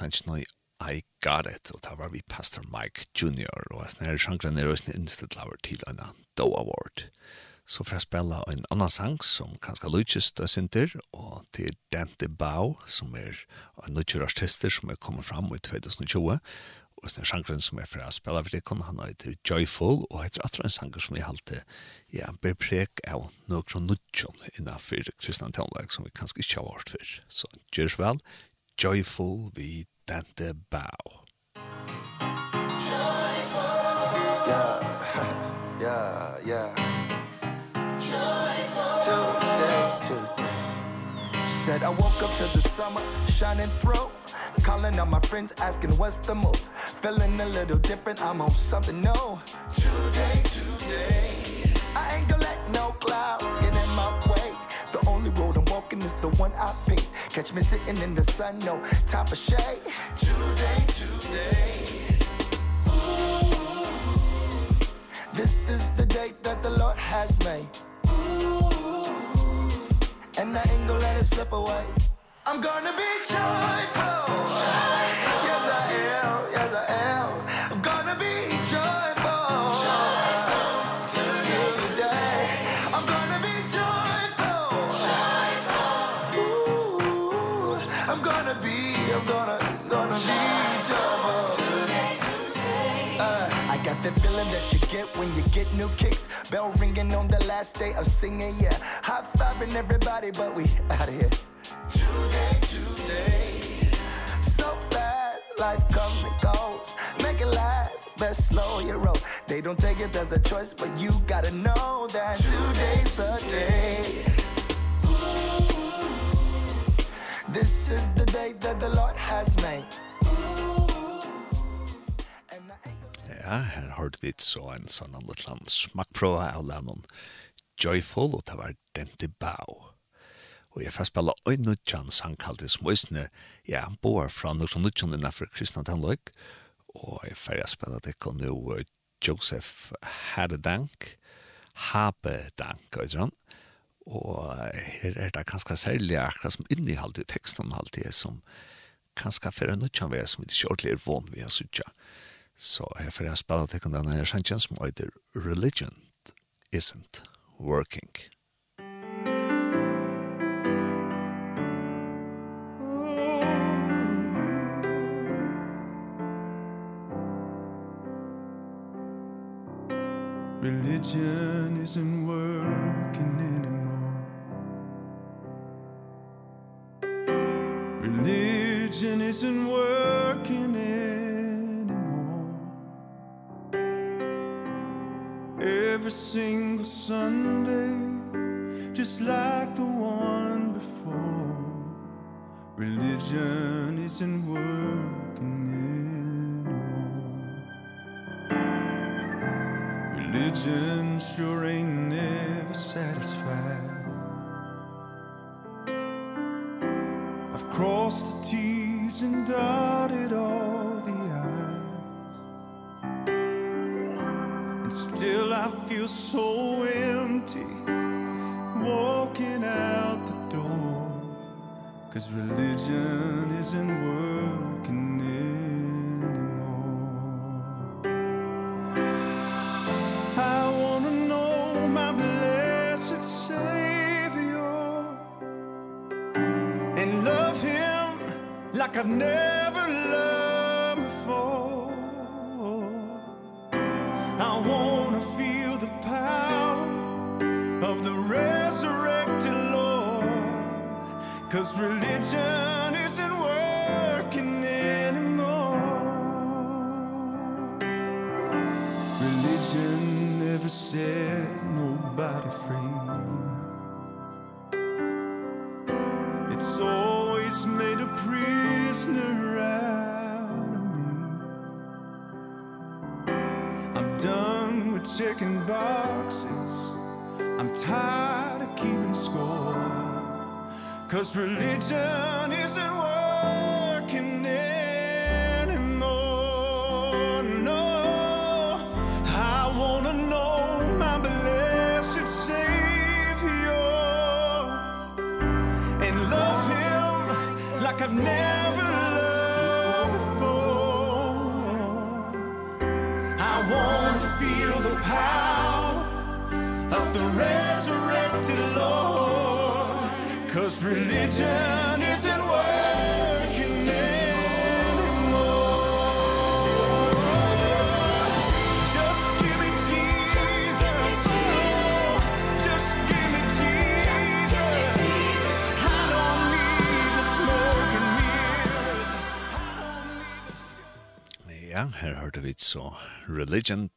sannsyn 0.10 0.46
I 0.82 1.04
got 1.22 1.46
it, 1.46 1.72
og 1.74 1.82
det 1.84 1.98
var 2.00 2.10
vi 2.10 2.22
Pastor 2.30 2.64
Mike 2.72 3.06
Jr. 3.14 3.68
Og 3.72 3.82
jeg 3.84 3.92
snarere 3.92 4.18
sjankren 4.18 4.58
er 4.58 4.70
også 4.70 4.94
innstilt 4.96 5.36
laver 5.36 5.60
til 5.64 5.82
en 5.88 6.00
Doe 6.38 6.56
Award. 6.56 7.10
Så 7.68 7.84
for 7.84 7.98
jeg 7.98 8.06
spille 8.08 8.40
en 8.48 8.64
annan 8.72 8.90
sang 8.90 9.20
som 9.24 9.58
kanskje 9.62 9.92
Luches 9.92 10.32
døsinter, 10.32 10.96
og 11.12 11.44
til 11.54 11.76
Dante 11.92 12.30
Bau, 12.30 12.80
som 12.88 13.14
er 13.16 13.44
en 13.86 13.94
nødgjør 13.94 14.24
artister 14.24 14.70
som 14.70 14.90
er 14.90 14.96
kommet 14.96 15.26
fram 15.26 15.52
i 15.54 15.60
2020. 15.60 16.40
Og 17.04 17.12
snarere 17.12 17.28
sjankren 17.28 17.62
som 17.62 17.78
er 17.80 17.86
for 17.86 18.00
å 18.00 18.10
spille 18.16 18.44
for 18.48 18.56
det, 18.56 18.64
han 18.88 19.04
heter 19.04 19.36
Joyful, 19.44 20.06
og 20.10 20.24
heter 20.24 20.48
atra 20.48 20.64
en 20.64 20.74
sanger 20.74 21.04
som 21.04 21.20
vi 21.20 21.28
halte, 21.28 21.64
ja, 22.16 22.32
ber 22.42 22.56
prek 22.56 23.04
av 23.08 23.28
nødgjør 23.52 23.84
nødgjør 23.84 24.48
innanfor 24.56 25.12
kristna 25.20 25.52
tøvnlag 25.52 25.92
som 25.92 26.08
vi 26.08 26.16
kanskje 26.16 26.40
ikke 26.40 26.64
har 26.64 26.72
vært 26.72 26.96
for. 26.96 27.16
Så 27.28 27.52
gjørs 27.76 28.00
vel, 28.00 28.24
Joyful 28.80 29.52
vid 29.60 29.92
Dante 30.10 30.54
Bao. 30.72 30.90
Yeah, 35.80 36.36
yeah, 36.46 36.46
yeah. 36.46 36.74
Today, 39.06 40.08
today. 40.08 41.46
Said 41.46 41.84
I 41.84 41.90
woke 41.90 42.24
up 42.24 42.34
to 42.34 42.44
the 42.56 42.60
summer 42.60 43.02
shining 43.28 43.70
through. 43.82 44.10
Calling 44.64 44.98
out 44.98 45.10
my 45.10 45.20
friends 45.20 45.54
asking 45.60 45.92
what's 45.92 46.18
the 46.18 46.34
move. 46.34 46.58
Feeling 46.58 47.40
a 47.40 47.46
little 47.46 47.78
different, 47.78 48.20
I'm 48.24 48.42
on 48.42 48.50
something 48.50 49.00
new. 49.00 49.40
Today, 49.72 50.42
today. 50.44 51.72
I 51.96 52.16
ain't 52.18 52.28
gonna 52.28 52.44
let 52.44 52.60
no 52.72 52.96
clouds 53.00 53.60
get 53.60 53.76
in 53.76 53.90
my 53.96 54.10
way. 54.28 54.52
The 54.92 55.08
only 55.08 55.30
road 55.40 55.56
I'm 55.56 55.66
walking 55.66 56.02
is 56.02 56.16
the 56.16 56.30
one 56.30 56.52
I 56.54 56.74
pick. 56.88 56.99
Catch 57.30 57.54
me 57.54 57.62
sitting 57.62 57.98
in 57.98 58.16
the 58.16 58.24
sun, 58.24 58.58
no 58.60 58.82
type 59.06 59.32
of 59.32 59.38
shade 59.38 59.80
Today, 60.16 60.84
today 60.88 62.18
Ooh. 62.88 63.86
This 65.34 65.70
is 65.70 65.94
the 65.94 66.08
day 66.08 66.34
that 66.42 66.64
the 66.64 66.72
Lord 66.72 66.98
has 66.98 67.38
made 67.44 67.68
Ooh. 68.10 69.06
And 70.40 70.58
I 70.58 70.64
ain't 70.72 70.88
gonna 70.88 71.00
let 71.02 71.18
it 71.18 71.24
slip 71.24 71.52
away 71.54 71.86
I'm 72.48 72.62
gonna 72.62 72.94
be 72.98 73.12
joyful 73.28 74.26
Joyful 74.50 75.46
yeah. 75.46 75.59
get 94.90 95.06
when 95.18 95.34
you 95.36 95.42
get 95.50 95.72
new 95.74 95.90
kicks. 95.98 96.28
Bell 96.50 96.74
ringing 96.80 97.14
on 97.14 97.28
the 97.28 97.44
last 97.46 97.78
day 97.78 97.94
of 97.98 98.06
singing 98.06 98.54
yeah. 98.60 98.76
High 99.04 99.24
fiving 99.38 99.76
everybody 99.76 100.32
but 100.32 100.56
we 100.56 100.64
out 100.90 101.08
of 101.08 101.14
here. 101.14 101.30
Today 101.90 102.58
today. 102.62 103.90
So 104.42 104.66
fast 104.92 105.60
life 105.60 105.88
comes 105.90 106.24
and 106.24 106.42
goes 106.42 106.96
make 107.24 107.42
it 107.42 107.48
last 107.48 108.10
best 108.18 108.48
slow 108.48 108.80
your 108.80 108.98
roll. 108.98 109.18
They 109.48 109.62
don't 109.62 109.80
take 109.80 110.00
it 110.00 110.16
as 110.16 110.32
a 110.32 110.40
choice 110.40 110.74
but 110.74 110.90
you 111.00 111.12
gotta 111.28 111.52
know 111.52 112.08
that 112.12 112.38
today's 112.38 113.16
the 113.16 113.34
day. 113.50 114.26
This 117.50 117.92
is 117.92 118.10
the 118.12 118.26
day 118.26 118.54
that 118.60 118.80
the 118.80 118.90
Lord 118.90 119.16
has 119.16 119.56
made. 119.62 119.86
Ooh. 120.26 120.69
Ja, 123.50 123.58
her 123.58 123.88
har 123.90 124.12
vi 124.22 124.30
så 124.38 124.68
en 124.76 124.84
sånn 124.94 125.16
annen 125.18 125.32
liten 125.32 125.64
smakprøve 125.74 126.44
av 126.54 126.68
Lennon 126.70 127.00
Joyful, 127.82 128.36
og 128.38 128.44
det 128.46 128.58
var 128.60 128.76
Dente 128.94 129.26
Bau. 129.42 129.88
Og 130.76 130.84
jeg 130.84 130.94
får 130.94 131.08
spille 131.10 131.34
Øyne 131.50 131.74
Jans, 131.82 132.20
han 132.22 132.38
kalte 132.38 132.70
Smøysene, 132.70 133.24
ja, 133.66 133.82
han 133.88 133.98
bor 134.06 134.30
fra 134.30 134.52
noen 134.54 134.62
Nordsjønudjøn 134.62 135.18
innenfor 135.18 135.50
Kristna 135.56 135.82
Danløk, 135.88 136.30
og 136.94 137.26
jeg 137.26 137.40
får 137.42 137.64
spille 137.74 138.04
det 138.06 138.20
kan 138.22 138.38
jo 138.46 138.78
Joseph 139.26 139.98
Herdank, 140.36 141.16
Habedank, 141.90 143.02
og 143.02 143.16
sånn. 143.16 143.34
Og 144.06 144.46
her 145.00 145.18
er 145.18 145.34
det 145.34 145.48
ganske 145.50 145.80
særlig 145.88 146.22
akkurat 146.22 146.60
som 146.60 146.70
innehalt 146.70 147.18
i 147.18 147.26
teksten 147.26 147.74
alltid, 147.74 148.14
som 148.14 148.44
ganske 149.18 149.50
for 149.58 149.74
en 149.74 149.82
nødjan 149.82 150.14
vi 150.14 150.22
er 150.22 150.30
som 150.30 150.46
ikke 150.46 150.70
ordentlig 150.70 150.94
er 150.94 151.06
vann 151.08 151.34
vi 151.34 151.42
har 151.42 151.50
suttet. 151.50 151.90
Så 152.62 152.84
her 153.00 153.10
får 153.10 153.24
jeg 153.24 153.38
spille 153.38 153.68
til 153.68 153.84
denne 153.84 154.12
her 154.12 154.26
sannsjen 154.28 154.60
som 154.60 154.78
heter 154.84 155.08
Religion 155.36 155.94
Isn't 156.76 157.24
Working. 157.60 158.12
Religion 170.62 171.78
isn't 171.78 172.28
working 172.28 173.40
anymore 173.56 174.20
Religion 178.02 179.22
isn't 179.22 179.68
working 179.68 180.76
anymore 180.76 181.09
every 186.10 186.18
single 186.18 186.84
Sunday 186.84 187.94
Just 188.96 189.22
like 189.22 189.76
the 189.76 189.86
one 189.86 190.74
before. 190.74 191.56
Religion 192.76 194.00
isn't 194.00 194.48
working 194.48 195.68
anymore. 196.66 197.28
Religion 200.18 201.20
sure 201.20 201.66
ain't 201.66 202.10
never 202.10 202.74
satisfied. 202.74 204.08
I've 207.54 207.70
crossed 207.70 208.26
the 208.26 208.48
T's 208.50 209.22
and 209.22 209.46
dotted 209.46 210.34
all 210.34 210.59
feel 216.00 216.08
so 216.08 216.84
empty 216.84 217.66
walking 218.90 219.66
out 219.66 220.20
the 220.26 220.34
door. 220.56 221.12
Cuz 222.10 222.32
religion 222.32 223.52
isn't 223.60 223.94
working 224.08 225.20
anymore. 225.50 226.54
I 230.38 230.62
want 230.82 231.04
to 231.10 231.14
know 231.32 231.88
my 232.00 232.12
blessed 232.14 233.24
savior 233.48 234.76
and 237.02 237.10
love 237.26 237.62
him 237.62 238.10
like 238.74 238.96
I've 238.96 239.14
never 239.28 239.84
loved. 240.14 240.49
Cause 251.60 251.78
religion 251.78 252.96
isn't 252.96 253.38
working 253.38 254.64
anymore. 254.64 255.76
Religion 259.20 260.40
never 260.40 260.70
set 260.70 261.66
nobody 261.66 262.50
free. 262.50 262.89
Cause 281.20 281.36
religion 281.36 282.54
isn't 282.54 282.98
worth 282.98 283.79
Cause 310.70 310.84
religion 310.84 312.02
isn't 312.14 312.44
working 312.48 313.90
anymore. 313.90 314.30
Just 318.94 319.26
give 319.42 319.58
me 319.64 319.70
Jesus. 319.90 321.18
Just 322.68 322.92
give 323.10 323.30
me 323.34 323.42
Jesus. 323.58 324.94
I 325.82 326.02
don't 326.14 326.46
need 326.54 327.12
the 327.18 327.26
smoke 327.36 327.94
and 327.98 328.08
mirrors. 328.20 329.10
I 329.58 329.74
don't 329.82 330.22
need 330.22 330.44
the 330.46 330.54
shit. 331.64 331.70
Ja, 331.72 331.84
her 332.02 332.14
hørte 332.16 332.42
vi 332.42 332.54
så 332.58 332.94
Religion 333.28 333.90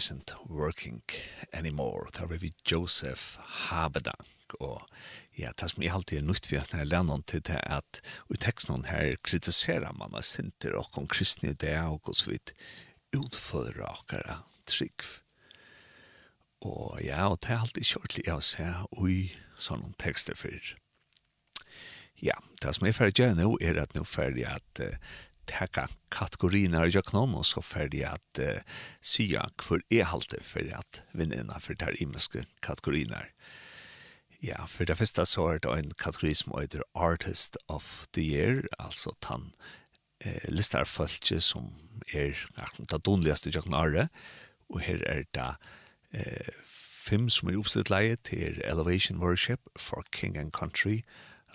isn't 0.00 0.32
working 0.48 1.02
anymore. 1.52 2.08
Det 2.12 2.26
var 2.26 2.36
vi 2.36 2.52
Joseph 2.64 3.38
Habedank, 3.38 4.54
og 4.60 4.82
ja, 5.36 5.52
det 5.52 5.68
som 5.70 5.82
jeg 5.82 5.92
alltid 5.92 6.18
er 6.18 6.26
nytt 6.28 6.48
ved 6.50 6.62
at 6.62 6.72
jeg 6.72 6.88
lærer 6.88 7.04
noen 7.08 7.24
til 7.28 7.42
det 7.44 7.58
er 7.58 7.82
at 7.82 8.00
i 8.32 8.40
teksten 8.40 8.86
her 8.88 9.12
kritiserer 9.26 9.92
man 9.98 10.16
av 10.16 10.24
sinter 10.24 10.78
og 10.78 10.96
om 10.96 11.08
kristne 11.10 11.52
ideer 11.52 11.92
og 11.92 12.08
hos 12.08 12.24
vidt 12.28 12.54
utfører 13.16 13.84
akkurat 13.90 14.60
trygg. 14.70 15.04
Og 16.64 17.00
ja, 17.04 17.26
og 17.28 17.40
det 17.44 17.52
er 17.52 17.60
alltid 17.60 17.92
kjørtlig 17.92 18.28
å 18.32 18.40
se 18.44 18.68
i 19.04 19.20
sånne 19.60 19.92
tekster 20.00 20.36
før. 20.36 20.74
Ja, 22.24 22.36
det 22.60 22.72
som 22.76 22.88
jeg 22.88 22.96
ferdig 22.96 23.20
gjør 23.20 23.36
nå 23.36 23.54
er 23.64 23.80
at 23.80 23.96
nå 23.96 24.04
ferdig 24.08 24.48
at 24.48 24.84
uh, 24.84 24.96
teka 25.50 25.88
kategorierna 26.10 26.86
i 26.86 26.94
jöknon 26.94 27.34
og 27.34 27.46
så 27.46 27.62
ferdig 27.62 28.04
att 28.04 28.38
uh, 28.38 28.60
sya 29.02 29.48
för 29.58 29.82
er 29.90 30.04
halte 30.04 30.40
för 30.42 30.74
att 30.74 31.02
vinna 31.12 31.60
för 31.60 31.74
det 31.74 31.84
här 31.84 32.02
imenska 32.02 32.44
her. 32.66 33.32
Ja, 34.42 34.66
för 34.66 34.84
det 34.84 34.96
første 34.96 35.26
så 35.26 35.48
er 35.52 35.58
det 35.58 35.78
en 35.78 35.90
kategori 35.90 36.34
som 36.34 36.60
heter 36.60 36.82
Artist 36.94 37.56
of 37.68 38.06
the 38.14 38.22
Year, 38.22 38.62
alltså 38.78 39.12
tan 39.20 39.52
eh, 40.24 40.48
listar 40.48 40.84
som 41.40 41.74
är 42.06 42.46
det 42.78 43.04
donligaste 43.04 43.48
i 43.48 43.52
jöknon 43.52 43.74
arre 43.74 44.08
och 44.68 44.80
här 44.80 45.02
är 45.02 45.26
det 45.30 45.56
eh, 46.12 46.48
fem 47.10 47.30
som 47.30 47.48
är 47.48 47.56
uppstått 47.56 47.90
leie 47.90 48.16
til 48.16 48.60
Elevation 48.64 49.18
Worship 49.18 49.60
for 49.76 50.04
King 50.12 50.36
and 50.38 50.52
Country, 50.52 51.02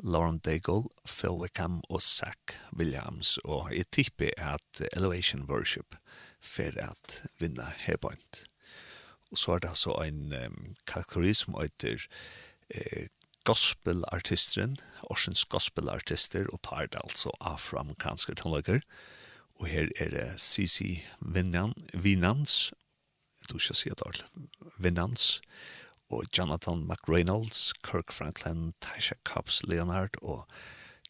Lauren 0.04 0.40
Daigle, 0.40 0.90
Phil 1.06 1.38
Wickham 1.40 1.82
og 1.90 2.02
Zach 2.02 2.58
Williams, 2.78 3.38
og 3.44 3.72
jeg 3.76 3.90
tipper 3.92 4.30
at 4.38 4.82
Elevation 4.94 5.46
Worship 5.50 5.96
for 6.42 6.76
at 6.82 7.22
vinna 7.40 7.72
herpoint. 7.78 8.46
Og 9.32 9.38
så 9.38 9.52
er 9.52 9.60
det 9.60 9.70
altså 9.70 9.92
en 10.06 10.34
um, 10.34 10.76
kategori 10.88 11.34
som 11.34 11.58
heter 11.60 12.06
eh, 12.70 13.08
gospelartisteren, 13.46 14.78
Orsens 15.04 15.46
gospelartister, 15.46 16.48
og 16.54 16.62
tar 16.64 16.88
det 16.88 17.02
altså 17.04 17.32
afroamerikanske 17.40 18.36
tonlager. 18.36 18.80
Og 19.60 19.68
her 19.68 19.90
er 20.00 20.10
det 20.10 20.40
Sisi 20.42 21.04
Vinans, 21.22 22.74
jeg 23.42 23.50
tror 23.50 23.60
ikke 23.60 23.72
jeg 23.72 23.82
sier 23.82 23.94
det, 23.94 24.26
Vinans, 24.78 25.42
og 26.10 26.26
Jonathan 26.38 26.86
McReynolds, 26.88 27.74
Kirk 27.84 28.12
Franklin, 28.12 28.74
Tasha 28.82 29.16
Cobbs 29.24 29.64
Leonard 29.64 30.18
og 30.22 30.46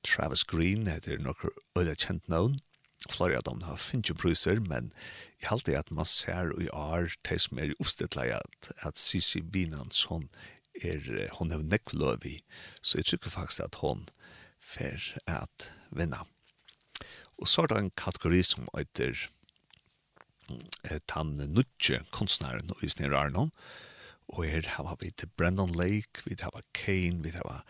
Travis 0.05 0.43
Green 0.43 0.87
heter 0.87 1.19
nokkur 1.19 1.51
øyla 1.77 1.95
kjent 1.99 2.29
navn. 2.29 2.59
Flere 3.09 3.37
av 3.37 3.45
dem 3.45 3.61
har 3.67 3.77
finnes 3.77 4.15
bruser, 4.17 4.59
men 4.59 4.91
jeg 5.41 5.49
halte 5.51 5.77
at 5.77 5.91
man 5.91 6.07
ser 6.09 6.53
i 6.61 6.69
er 6.73 7.11
de 7.29 7.39
som 7.39 7.59
er 7.61 7.75
oppstittlet 7.79 8.37
at, 8.39 8.71
at 8.81 8.97
Sisi 8.97 9.41
Binans 9.41 10.05
hun 10.09 10.29
er, 10.81 11.29
hon 11.37 11.51
er 11.51 11.61
nekvløv 11.61 12.25
i, 12.25 12.39
så 12.81 12.97
jeg 12.97 13.05
tror 13.05 13.29
faktisk 13.37 13.65
at 13.67 13.79
hon 13.83 14.07
fer 14.59 15.13
at 15.27 15.71
vinna. 15.91 16.23
Og 17.37 17.47
så 17.47 17.63
er 17.63 17.67
det 17.67 17.77
en 17.77 17.95
kategori 17.97 18.41
som 18.43 18.69
heter 18.73 19.27
Tan 21.09 21.35
Nutje, 21.35 22.01
konstnæren 22.11 22.71
og 22.71 22.83
Isner 22.83 23.13
Arnon, 23.17 23.51
Og 24.34 24.45
her 24.49 24.67
har 24.78 24.97
vi 25.01 25.11
til 25.11 25.30
Brandon 25.38 25.71
Lake, 25.76 26.26
vi 26.26 26.36
har 26.41 26.61
Kane, 26.73 27.23
vi 27.23 27.30
har 27.36 27.63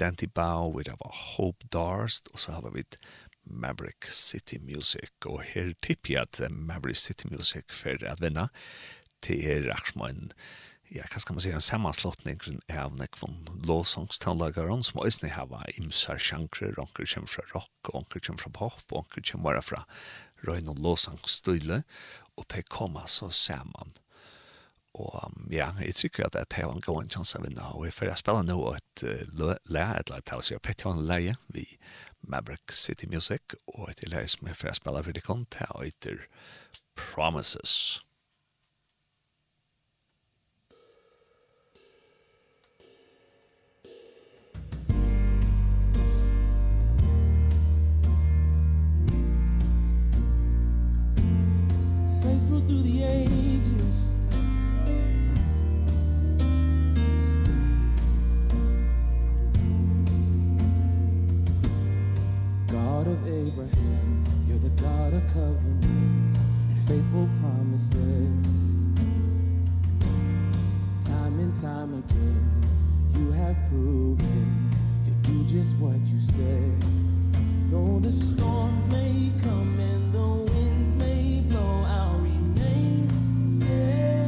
Dante 0.00 0.28
Bow, 0.28 0.78
vi 0.78 0.84
har 0.88 0.96
Hope 1.36 1.66
Darst, 1.72 2.28
og 2.32 2.40
så 2.40 2.52
har 2.52 2.70
vi 2.70 2.84
Maverick 3.44 4.12
City 4.12 4.56
Music. 4.60 5.10
Og 5.26 5.42
her 5.42 5.72
tipper 5.82 6.14
jeg 6.14 6.22
at 6.22 6.52
Maverick 6.52 6.98
City 6.98 7.26
Music 7.30 7.64
for 7.72 8.06
at 8.06 8.20
vinna 8.20 8.48
til 9.22 9.42
her 9.42 9.72
Aksmann, 9.74 10.30
ja, 10.90 11.04
hva 11.06 11.20
skal 11.22 11.36
man 11.36 11.44
si, 11.44 11.52
en 11.54 11.62
sammanslåttning 11.62 12.40
av 12.74 12.96
nekvån 12.98 13.60
låsångstallagaren 13.68 14.82
som 14.82 15.02
også 15.04 15.28
har 15.28 15.36
hava 15.36 15.60
imsar 15.78 16.18
sjankre, 16.18 16.72
onker 16.82 17.06
kommer 17.06 17.30
fra 17.30 17.44
rock, 17.54 17.92
onker 17.94 18.24
kommer 18.26 18.42
fra 18.42 18.54
pop, 18.56 18.82
onker 18.98 19.22
kommer 19.22 19.52
bare 19.52 19.62
fra 19.62 19.84
røyne 20.48 20.72
og 20.72 20.82
låsångstøyle, 20.82 21.82
og 22.34 22.48
de 22.50 22.64
kommer 22.66 23.06
så 23.06 23.30
saman. 23.30 23.94
Og 24.98 25.32
ja, 25.52 25.70
jeg 25.78 25.94
tykker 25.94 26.26
at 26.26 26.34
det 26.34 26.58
har 26.58 26.72
en 26.72 26.82
god 26.82 27.10
chans 27.12 27.36
av 27.38 27.44
vinner, 27.46 27.74
og 27.76 27.86
jeg 27.86 27.94
får 27.94 28.16
spille 28.18 28.42
nå 28.48 28.58
et 28.74 29.04
lære, 29.70 30.00
et 30.00 30.10
eller 30.10 30.18
annet, 30.18 30.44
så 30.44 30.54
jeg 30.56 30.64
petter 30.66 30.90
en 30.90 31.04
leie 31.06 31.36
vi 31.54 31.66
Maverick 32.26 32.72
City 32.72 33.06
Music, 33.06 33.54
og 33.66 33.90
et 33.90 34.02
leie 34.08 34.28
som 34.28 34.48
jeg 34.48 34.58
får 34.58 34.80
spille 34.82 35.04
for 35.04 35.16
det 35.16 35.24
kom 35.24 35.46
til, 35.46 35.66
og 35.70 35.86
etter 35.86 36.26
Promises. 36.96 38.02
Faithful 52.20 52.60
through 52.60 52.82
the 52.82 53.02
age 53.02 53.49
God 63.00 63.12
of 63.12 63.26
Abraham 63.26 64.24
You're 64.46 64.58
the 64.58 64.68
God 64.82 65.14
of 65.14 65.26
covenant 65.28 66.36
And 66.68 66.78
faithful 66.86 67.30
promises. 67.40 67.96
Time 71.06 71.38
and 71.38 71.54
time 71.54 71.94
again 71.94 72.62
You 73.16 73.32
have 73.32 73.56
proven 73.70 74.70
You 75.06 75.14
do 75.22 75.44
just 75.46 75.76
what 75.76 75.98
you 76.08 76.20
say 76.20 76.72
Though 77.70 78.00
the 78.00 78.10
storms 78.10 78.86
may 78.88 79.32
come 79.44 79.80
And 79.80 80.12
the 80.12 80.52
winds 80.52 80.94
may 80.96 81.42
blow 81.48 81.84
I'll 81.88 82.18
remain 82.18 83.48
still. 83.48 84.19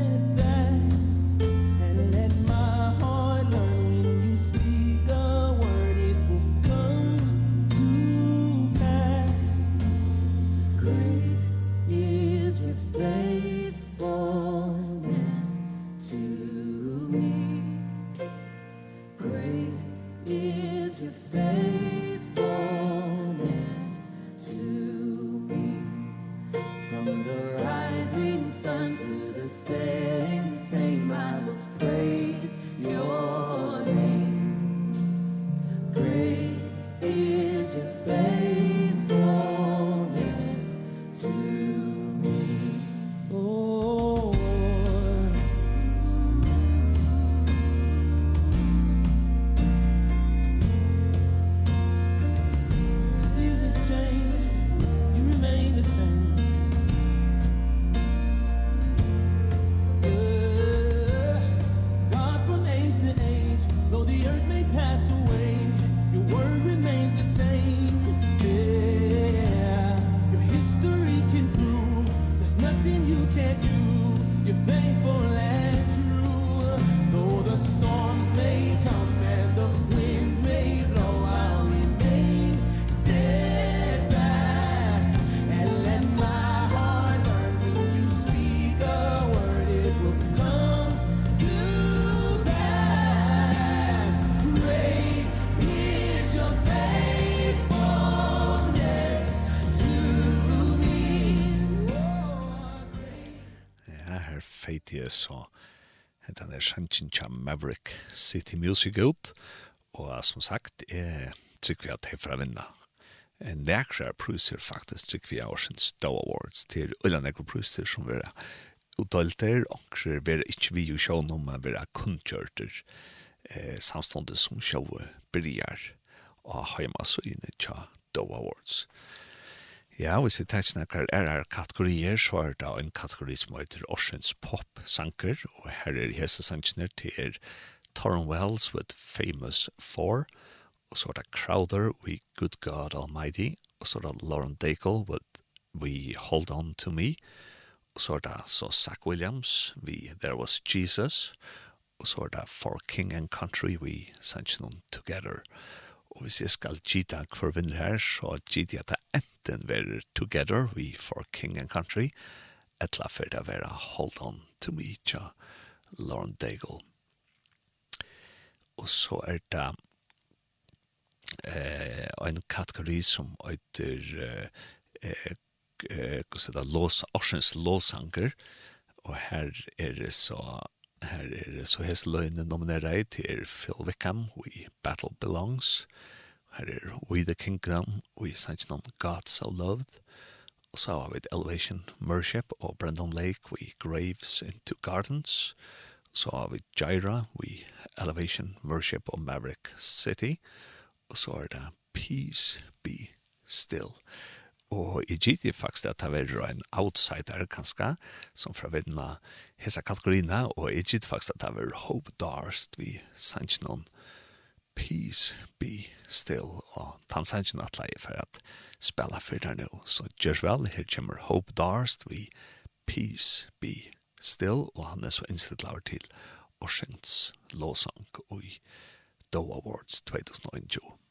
to 37.82 38.31
musikken 107.02 107.10
til 107.10 107.30
Maverick 107.30 107.90
City 108.12 108.54
Music 108.54 108.98
ut, 108.98 109.32
og 109.94 110.24
som 110.24 110.40
sagt, 110.40 110.84
jeg 110.90 111.32
trykker 111.62 111.82
vi 111.82 111.92
at 111.92 112.06
jeg 112.10 112.20
får 112.20 112.36
vinna. 112.38 112.64
Nækra 113.40 114.12
priser 114.18 114.58
faktisk 114.58 115.10
trykker 115.10 115.28
vi 115.30 115.40
av 115.40 115.56
sin 115.58 115.78
Stow 115.78 116.14
Awards 116.16 116.64
til 116.66 116.92
Ulla 117.04 117.20
Nækra 117.20 117.44
priser 117.44 117.84
som 117.84 118.06
vi 118.06 118.14
er 118.14 118.30
utdølter, 118.98 119.64
og 119.70 119.80
vi 120.04 120.32
er 120.32 120.44
ikke 120.46 120.74
vi 120.74 120.84
jo 120.84 120.96
sjå 120.96 121.22
noe, 121.22 121.38
men 121.38 121.62
vi 121.64 121.74
er 121.74 121.90
kunngjørter 121.92 122.70
eh, 123.50 123.78
samståndet 123.80 124.38
som 124.38 124.60
sjået 124.60 125.08
bryr 125.32 125.90
av 126.44 126.76
heimasøyene 126.76 127.50
til 127.58 127.88
Stow 128.12 128.28
Awards. 128.28 128.86
Awards. 128.86 128.86
Ja, 130.02 130.16
hvis 130.18 130.40
vi 130.40 130.44
tar 130.50 130.64
snakker 130.66 131.04
er 131.14 131.28
her 131.30 131.44
kategorier, 131.46 132.16
så 132.18 132.40
er 132.40 132.54
det 132.58 132.70
en 132.80 132.90
kategori 132.90 133.36
som 133.38 133.54
heter 133.54 133.84
Orsens 133.88 134.32
pop-sanker, 134.34 135.44
og 135.60 135.68
her 135.70 135.94
er 135.94 136.14
hese 136.16 136.42
sankene 136.42 136.88
til 136.98 137.36
Torren 137.94 138.26
Wells 138.26 138.74
with 138.74 138.96
Famous 138.98 139.70
Four, 139.78 140.26
og 140.90 140.98
så 140.98 141.12
er 141.12 141.20
det 141.20 141.30
Crowder 141.30 141.92
with 142.02 142.24
Good 142.34 142.58
God 142.60 142.96
Almighty, 142.98 143.54
og 143.78 143.86
så 143.86 143.98
er 143.98 144.08
det 144.08 144.22
Lauren 144.22 144.54
Daigle 144.54 145.06
with 145.06 145.44
We 145.74 146.16
Hold 146.18 146.50
On 146.50 146.74
To 146.74 146.90
Me, 146.90 147.14
og 147.94 148.00
så 148.00 148.14
er 148.14 148.26
det 148.26 148.40
så 148.46 148.72
Zach 148.72 149.06
Williams 149.06 149.76
with 149.86 150.18
There 150.18 150.34
Was 150.34 150.60
Jesus, 150.74 151.32
og 151.98 152.08
så 152.08 152.26
er 152.26 152.28
det 152.40 152.48
For 152.48 152.80
King 152.88 153.14
and 153.14 153.28
Country 153.28 153.76
with 153.76 154.10
Sankene 154.20 154.70
Together. 154.92 155.38
Og 155.38 155.46
Og 156.12 156.26
hvis 156.26 156.40
jeg 156.40 156.52
skal 156.52 156.80
gita 156.84 157.22
hver 157.32 157.54
vinner 157.56 157.78
her, 157.78 157.98
så 157.98 158.36
gita 158.50 158.76
jeg 158.76 158.84
at 158.88 158.96
enten 159.16 159.68
være 159.68 160.02
Together, 160.14 160.68
we 160.76 160.92
for 160.96 161.24
King 161.32 161.58
and 161.58 161.68
Country, 161.72 162.10
etla 162.80 163.08
for 163.08 163.30
det 163.32 163.46
være 163.48 163.68
Hold 163.68 164.20
On 164.20 164.42
To 164.60 164.72
Me, 164.72 164.94
tja, 165.04 165.32
Lauren 165.98 166.34
Daigle. 166.40 166.80
Og 168.76 168.88
så 168.88 169.20
er 169.28 169.38
det 169.52 169.68
eh, 171.48 172.08
en 172.26 172.42
kategori 172.48 173.00
som 173.02 173.34
heter 173.46 174.48
eh, 175.02 175.32
eh, 175.90 176.22
lås, 176.72 177.04
Orsens 177.14 177.54
låsanker, 177.54 178.30
og 179.04 179.16
her 179.16 179.50
er 179.78 179.92
det 179.98 180.12
så 180.14 180.38
Her 181.02 181.26
er 181.58 181.64
så 181.64 181.82
hest 181.82 182.06
løgne 182.06 182.44
nominere 182.44 183.02
til 183.04 183.46
Phil 183.46 183.86
Wickham 183.86 184.24
i 184.46 184.66
Battle 184.82 185.10
Belongs. 185.20 185.88
Her 186.52 186.64
er 186.64 186.98
We 187.10 187.24
the 187.24 187.34
Kingdom 187.34 188.02
i 188.26 188.30
Sanchinon 188.30 188.82
God 188.98 189.26
So 189.26 189.50
Loved. 189.50 189.98
Og 190.72 190.78
så 190.78 190.90
har 190.90 191.10
vi 191.12 191.20
Elevation 191.32 191.84
Mership 191.98 192.52
og 192.60 192.76
Brandon 192.78 193.10
Lake 193.10 193.40
i 193.60 193.72
Graves 193.78 194.42
into 194.42 194.74
Gardens. 194.82 195.56
Så 196.12 196.30
har 196.30 196.48
vi 196.48 196.58
Gyra 196.78 197.24
i 197.44 197.64
Elevation 198.00 198.56
Mership 198.62 199.02
og 199.06 199.20
Maverick 199.20 199.74
City. 199.78 200.34
Og 201.08 201.16
så 201.16 201.30
er 201.30 201.46
det 201.46 201.68
Peace 201.92 202.64
Be 202.82 202.96
Still. 203.46 203.90
Og 204.72 205.04
i 205.08 205.18
GT 205.20 205.50
er 205.50 205.56
faktisk 205.56 205.90
at 205.90 206.00
det 206.00 206.10
var 206.32 206.48
en 206.48 206.62
outsider 206.72 207.44
kanskje, 207.50 207.94
som 208.34 208.54
fra 208.56 208.70
verden 208.72 208.98
av 208.98 209.18
kategorina, 209.84 210.46
og 210.56 210.72
i 210.72 210.82
GT 210.82 211.04
faktisk 211.06 211.34
at 211.36 211.44
det 211.44 211.54
var 211.56 211.76
hope 211.86 212.12
darst 212.20 212.78
vi 212.80 213.00
sannsyn 213.14 213.84
peace 214.74 215.34
be 215.60 215.92
still, 216.08 216.62
og 216.72 217.00
tan 217.08 217.28
sannsyn 217.28 217.60
at 217.60 217.76
leie 217.78 218.00
for 218.00 218.16
at 218.16 218.40
spela 218.80 219.20
for 219.20 219.36
det 219.44 219.58
nå. 219.60 219.68
Så 219.84 220.08
gjørs 220.16 220.42
vel, 220.42 220.66
her 220.66 220.88
kommer 220.88 221.20
hope 221.28 221.52
darst 221.52 222.08
vi 222.10 222.30
peace 222.86 223.50
be 223.60 223.92
still, 224.20 224.70
og 224.74 224.86
han 224.94 225.04
er 225.04 225.10
så 225.10 225.28
innstilt 225.28 225.62
laver 225.62 225.84
til 225.84 226.08
Orsens 226.60 227.32
låsang 227.52 228.08
og 228.28 228.44
i 228.44 228.58
Doe 229.32 229.60
Awards 229.60 230.00
2019. 230.00 231.01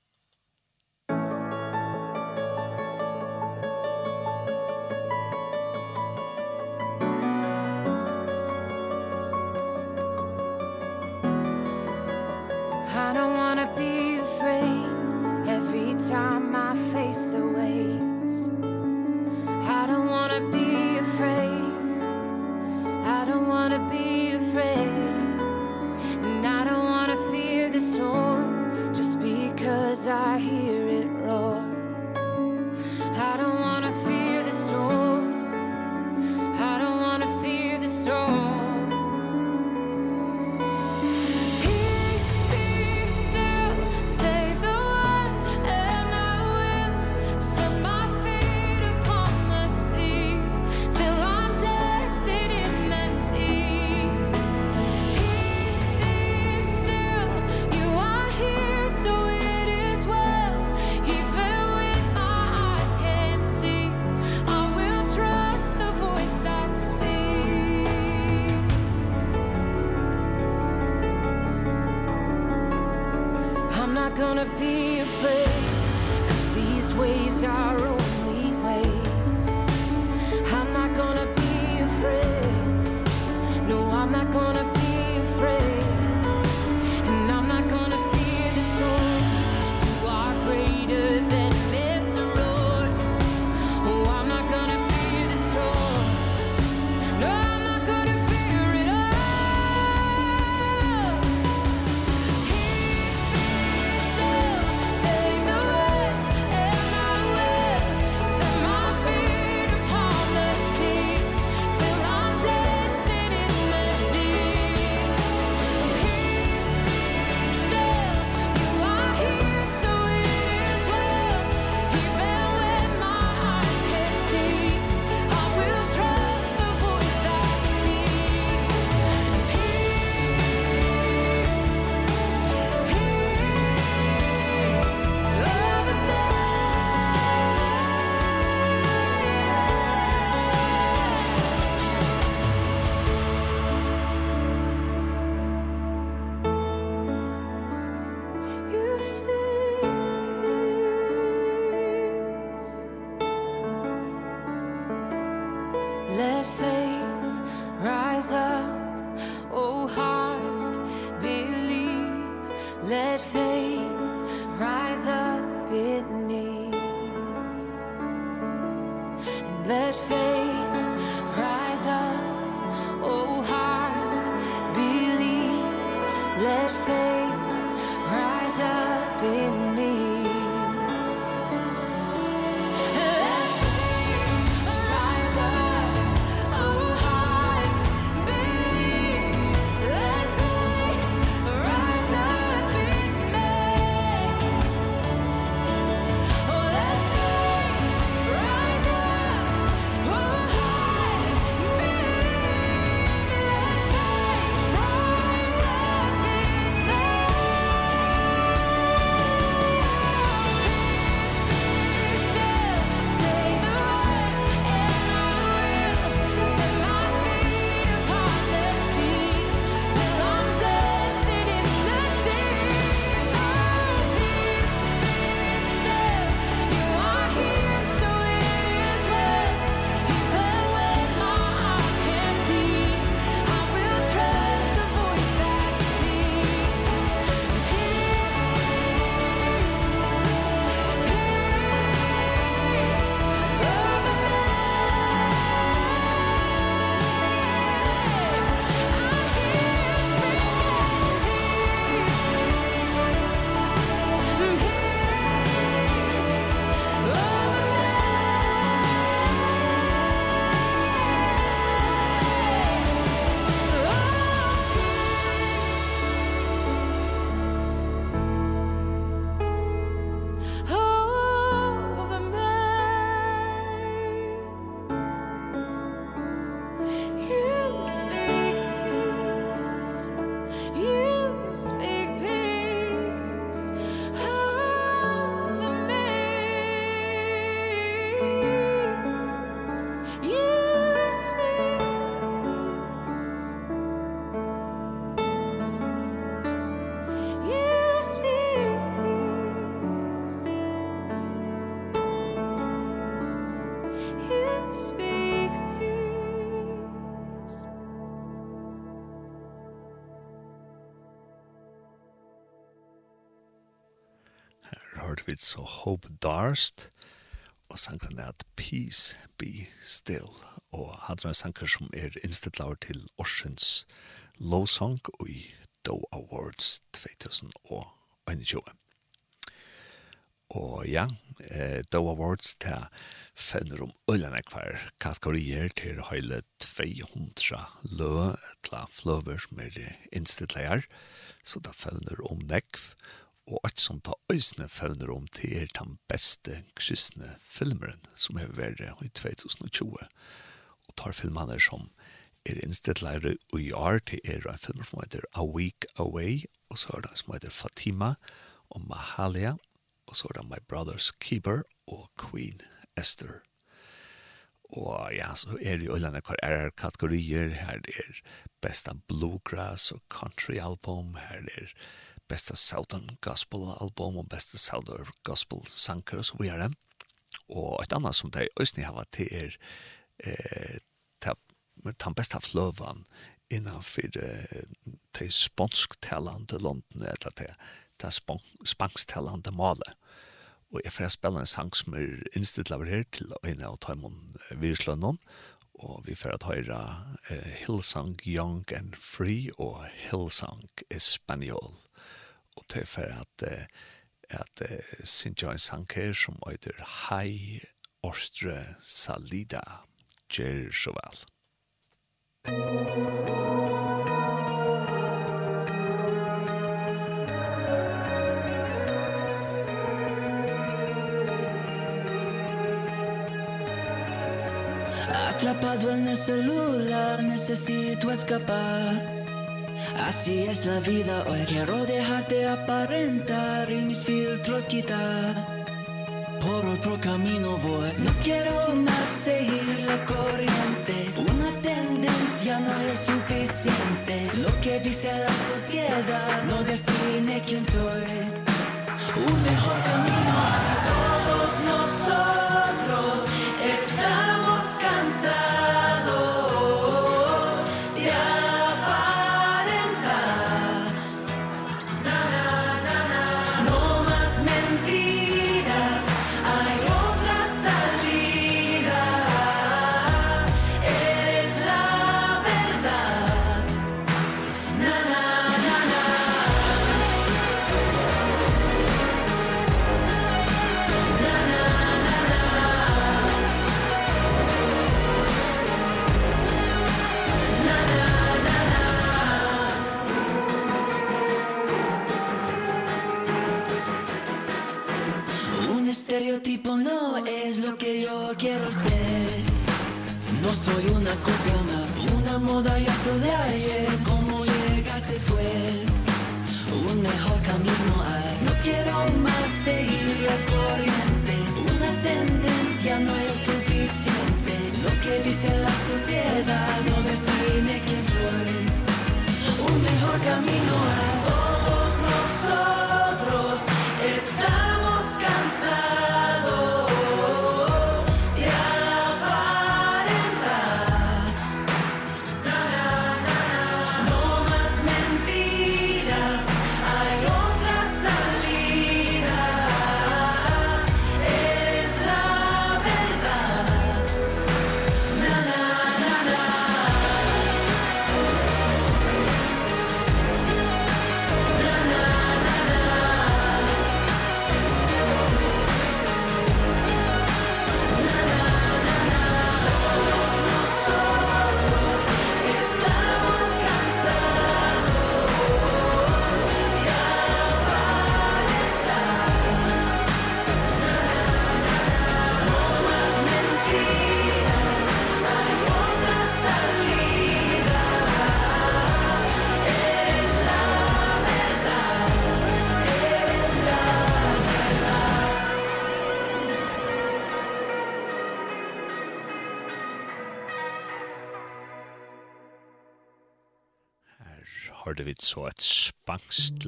vi 315.31 315.35
så 315.35 315.61
Hope 315.61 316.07
Darst, 316.23 316.89
og 317.69 317.79
sangen 317.79 318.19
er 318.19 318.25
at 318.25 318.43
Peace 318.55 319.17
Be 319.37 319.67
Still, 319.83 320.27
og 320.71 320.95
hadde 321.07 321.27
en 321.27 321.33
sanger 321.33 321.65
som 321.65 321.89
er 321.93 322.09
innstittlaver 322.23 322.75
til 322.75 323.07
Orsens 323.17 323.87
Lovsong 324.39 324.99
og 325.19 325.29
i 325.29 325.53
Doe 325.85 326.03
Awards 326.11 326.81
2021. 326.93 328.80
Og 330.51 330.83
ja, 330.89 331.05
eh, 331.47 331.79
Doe 331.93 332.11
Awards 332.11 332.57
til 332.59 332.87
fenner 333.39 333.85
om 333.85 333.93
øllene 334.11 334.41
hver 334.51 334.89
kategorier 334.99 335.71
til 335.79 336.01
hele 336.09 336.41
200 336.59 337.61
lø 337.95 338.33
til 338.67 338.91
fløver 338.91 339.39
som 339.39 339.61
er 339.63 339.79
innstittleier, 340.11 340.83
så 341.43 341.61
det 341.63 341.75
fenner 341.77 342.19
om 342.27 342.43
nekv, 342.51 342.91
og 343.47 343.63
alt 343.67 343.79
som 343.81 343.99
tar 344.03 344.19
øsne 344.31 344.67
fevner 344.69 345.11
om 345.11 345.25
til 345.33 345.63
er 345.63 345.71
den 345.75 345.97
beste 346.11 346.61
kristne 346.77 347.35
filmeren 347.41 348.03
som 348.15 348.37
har 348.39 348.53
vært 348.55 348.83
i 348.83 349.09
2020. 349.09 349.97
Og 350.87 350.95
tar 350.99 351.15
filmene 351.17 351.57
som 351.59 351.89
er 352.45 352.61
innstittleire 352.63 353.35
og 353.51 353.59
i 353.61 353.71
år 353.71 353.99
til 354.07 354.21
er 354.25 354.45
en 354.47 354.61
film 354.61 354.85
som 354.87 355.01
heter 355.01 355.25
A 355.33 355.43
Week 355.45 355.85
Away, 355.95 356.45
og 356.69 356.79
så 356.79 356.95
er 356.97 357.07
det 357.07 357.17
som 357.19 357.33
heter 357.33 357.53
Fatima 357.53 358.15
og 358.69 358.87
Mahalia, 358.87 359.57
og 360.07 360.15
så 360.15 360.29
er 360.29 360.39
det 360.39 360.49
My 360.49 360.59
Brother's 360.71 361.11
Keeper 361.19 361.63
og 361.87 362.09
Queen 362.19 362.61
Esther. 362.97 363.41
Og 364.71 365.11
ja, 365.15 365.33
så 365.35 365.57
er 365.61 365.77
det 365.77 365.89
jo 365.89 365.95
alle 365.97 366.11
hver 366.23 366.39
er 366.43 366.69
kategorier. 366.79 367.51
Her 367.59 367.81
er 367.91 368.21
besta 368.63 368.93
bluegrass 369.07 369.91
og 369.91 369.99
country 370.09 370.61
album. 370.63 371.17
Her 371.19 371.43
er 371.57 371.73
besta 372.31 372.55
southern 372.55 373.09
gospel 373.21 373.67
album 373.81 374.17
og 374.21 374.29
besta 374.31 374.57
southern 374.57 375.11
gospel 375.27 375.65
sanker 375.67 376.23
og 376.23 376.25
så 376.25 376.39
videre. 376.39 376.69
Og 377.51 377.81
et 377.81 377.93
annet 377.93 378.15
som 378.15 378.31
det 378.31 378.45
er 378.45 378.63
Østene 378.63 378.87
har 378.87 378.95
vært 378.95 379.11
til 379.17 379.27
er 379.35 379.59
eh, 380.23 380.79
den 381.83 382.15
besta 382.15 382.39
fløven 382.39 383.03
innanfor 383.51 384.15
eh, 384.23 384.63
de 385.19 385.27
spansktalende 385.31 386.61
London 386.63 387.03
eller 387.03 387.35
det 387.35 387.51
det 388.01 388.13
spangstalande 388.67 389.53
malet. 389.55 389.95
Og 390.71 390.81
jeg 390.85 390.93
får 390.95 391.11
spille 391.11 391.41
en 391.41 391.49
sang 391.49 391.71
som 391.75 391.95
er 391.99 392.21
innstilt 392.35 392.71
av 392.71 392.85
her 392.87 393.03
til 393.11 393.33
å 393.35 393.41
inne 393.47 393.71
og 393.71 393.81
ta 393.83 393.95
imot 393.95 394.37
Virslønnen, 394.61 395.19
og 395.81 396.03
vi 396.05 396.15
får 396.15 396.37
høre 396.45 396.79
eh, 397.33 397.51
Hillsong 397.63 398.19
Young 398.27 398.63
and 398.77 398.95
Free 398.95 399.49
og 399.57 399.87
Hillsong 399.89 400.69
Espanol. 400.93 401.73
Og 402.55 402.63
det 402.69 402.83
er 402.83 402.89
for 402.91 403.17
at, 403.23 403.45
uh, 403.47 403.65
at 404.29 404.63
uh, 404.67 404.77
synes 405.03 405.41
jeg 405.41 405.51
en 405.51 405.63
sang 405.65 405.87
her 405.95 406.13
som 406.13 406.37
heter 406.45 406.77
Hei 407.07 407.61
Årstre 408.03 408.75
Salida. 408.83 409.63
Gjør 410.31 410.71
så 410.71 410.95
vel. 410.99 411.23
Thank 412.43 413.29
you. 413.29 414.00
Atrapado 425.41 425.89
en 425.89 426.07
el 426.07 426.17
celular, 426.17 427.23
necesito 427.23 428.11
escapar. 428.11 429.25
Así 430.05 430.43
es 430.43 430.67
la 430.67 430.79
vida 430.81 431.23
hoy. 431.27 431.39
Quiero 431.47 431.83
dejarte 431.83 432.47
aparentar 432.47 433.71
y 433.71 433.83
mis 433.83 434.03
filtros 434.03 434.67
quitar. 434.67 435.65
Por 436.39 436.63
otro 436.67 437.01
camino 437.01 437.57
voy. 437.57 437.91
No 437.97 438.11
quiero 438.21 438.75
más 438.75 439.07
seguir 439.23 439.83
la 439.87 440.05
corriente. 440.05 441.11
Una 441.17 441.59
tendencia 441.59 442.59
no 442.59 442.79
es 442.81 442.99
suficiente. 442.99 444.31
Lo 444.35 444.61
que 444.61 444.79
dice 444.79 445.11
la 445.11 445.55
sociedad 445.55 446.43
no 446.43 446.61
define 446.63 447.41
quién 447.47 447.65
soy. 447.65 448.05
Un 449.25 449.41
mejor 449.41 449.81
camino 449.89 450.33
hay 450.37 450.90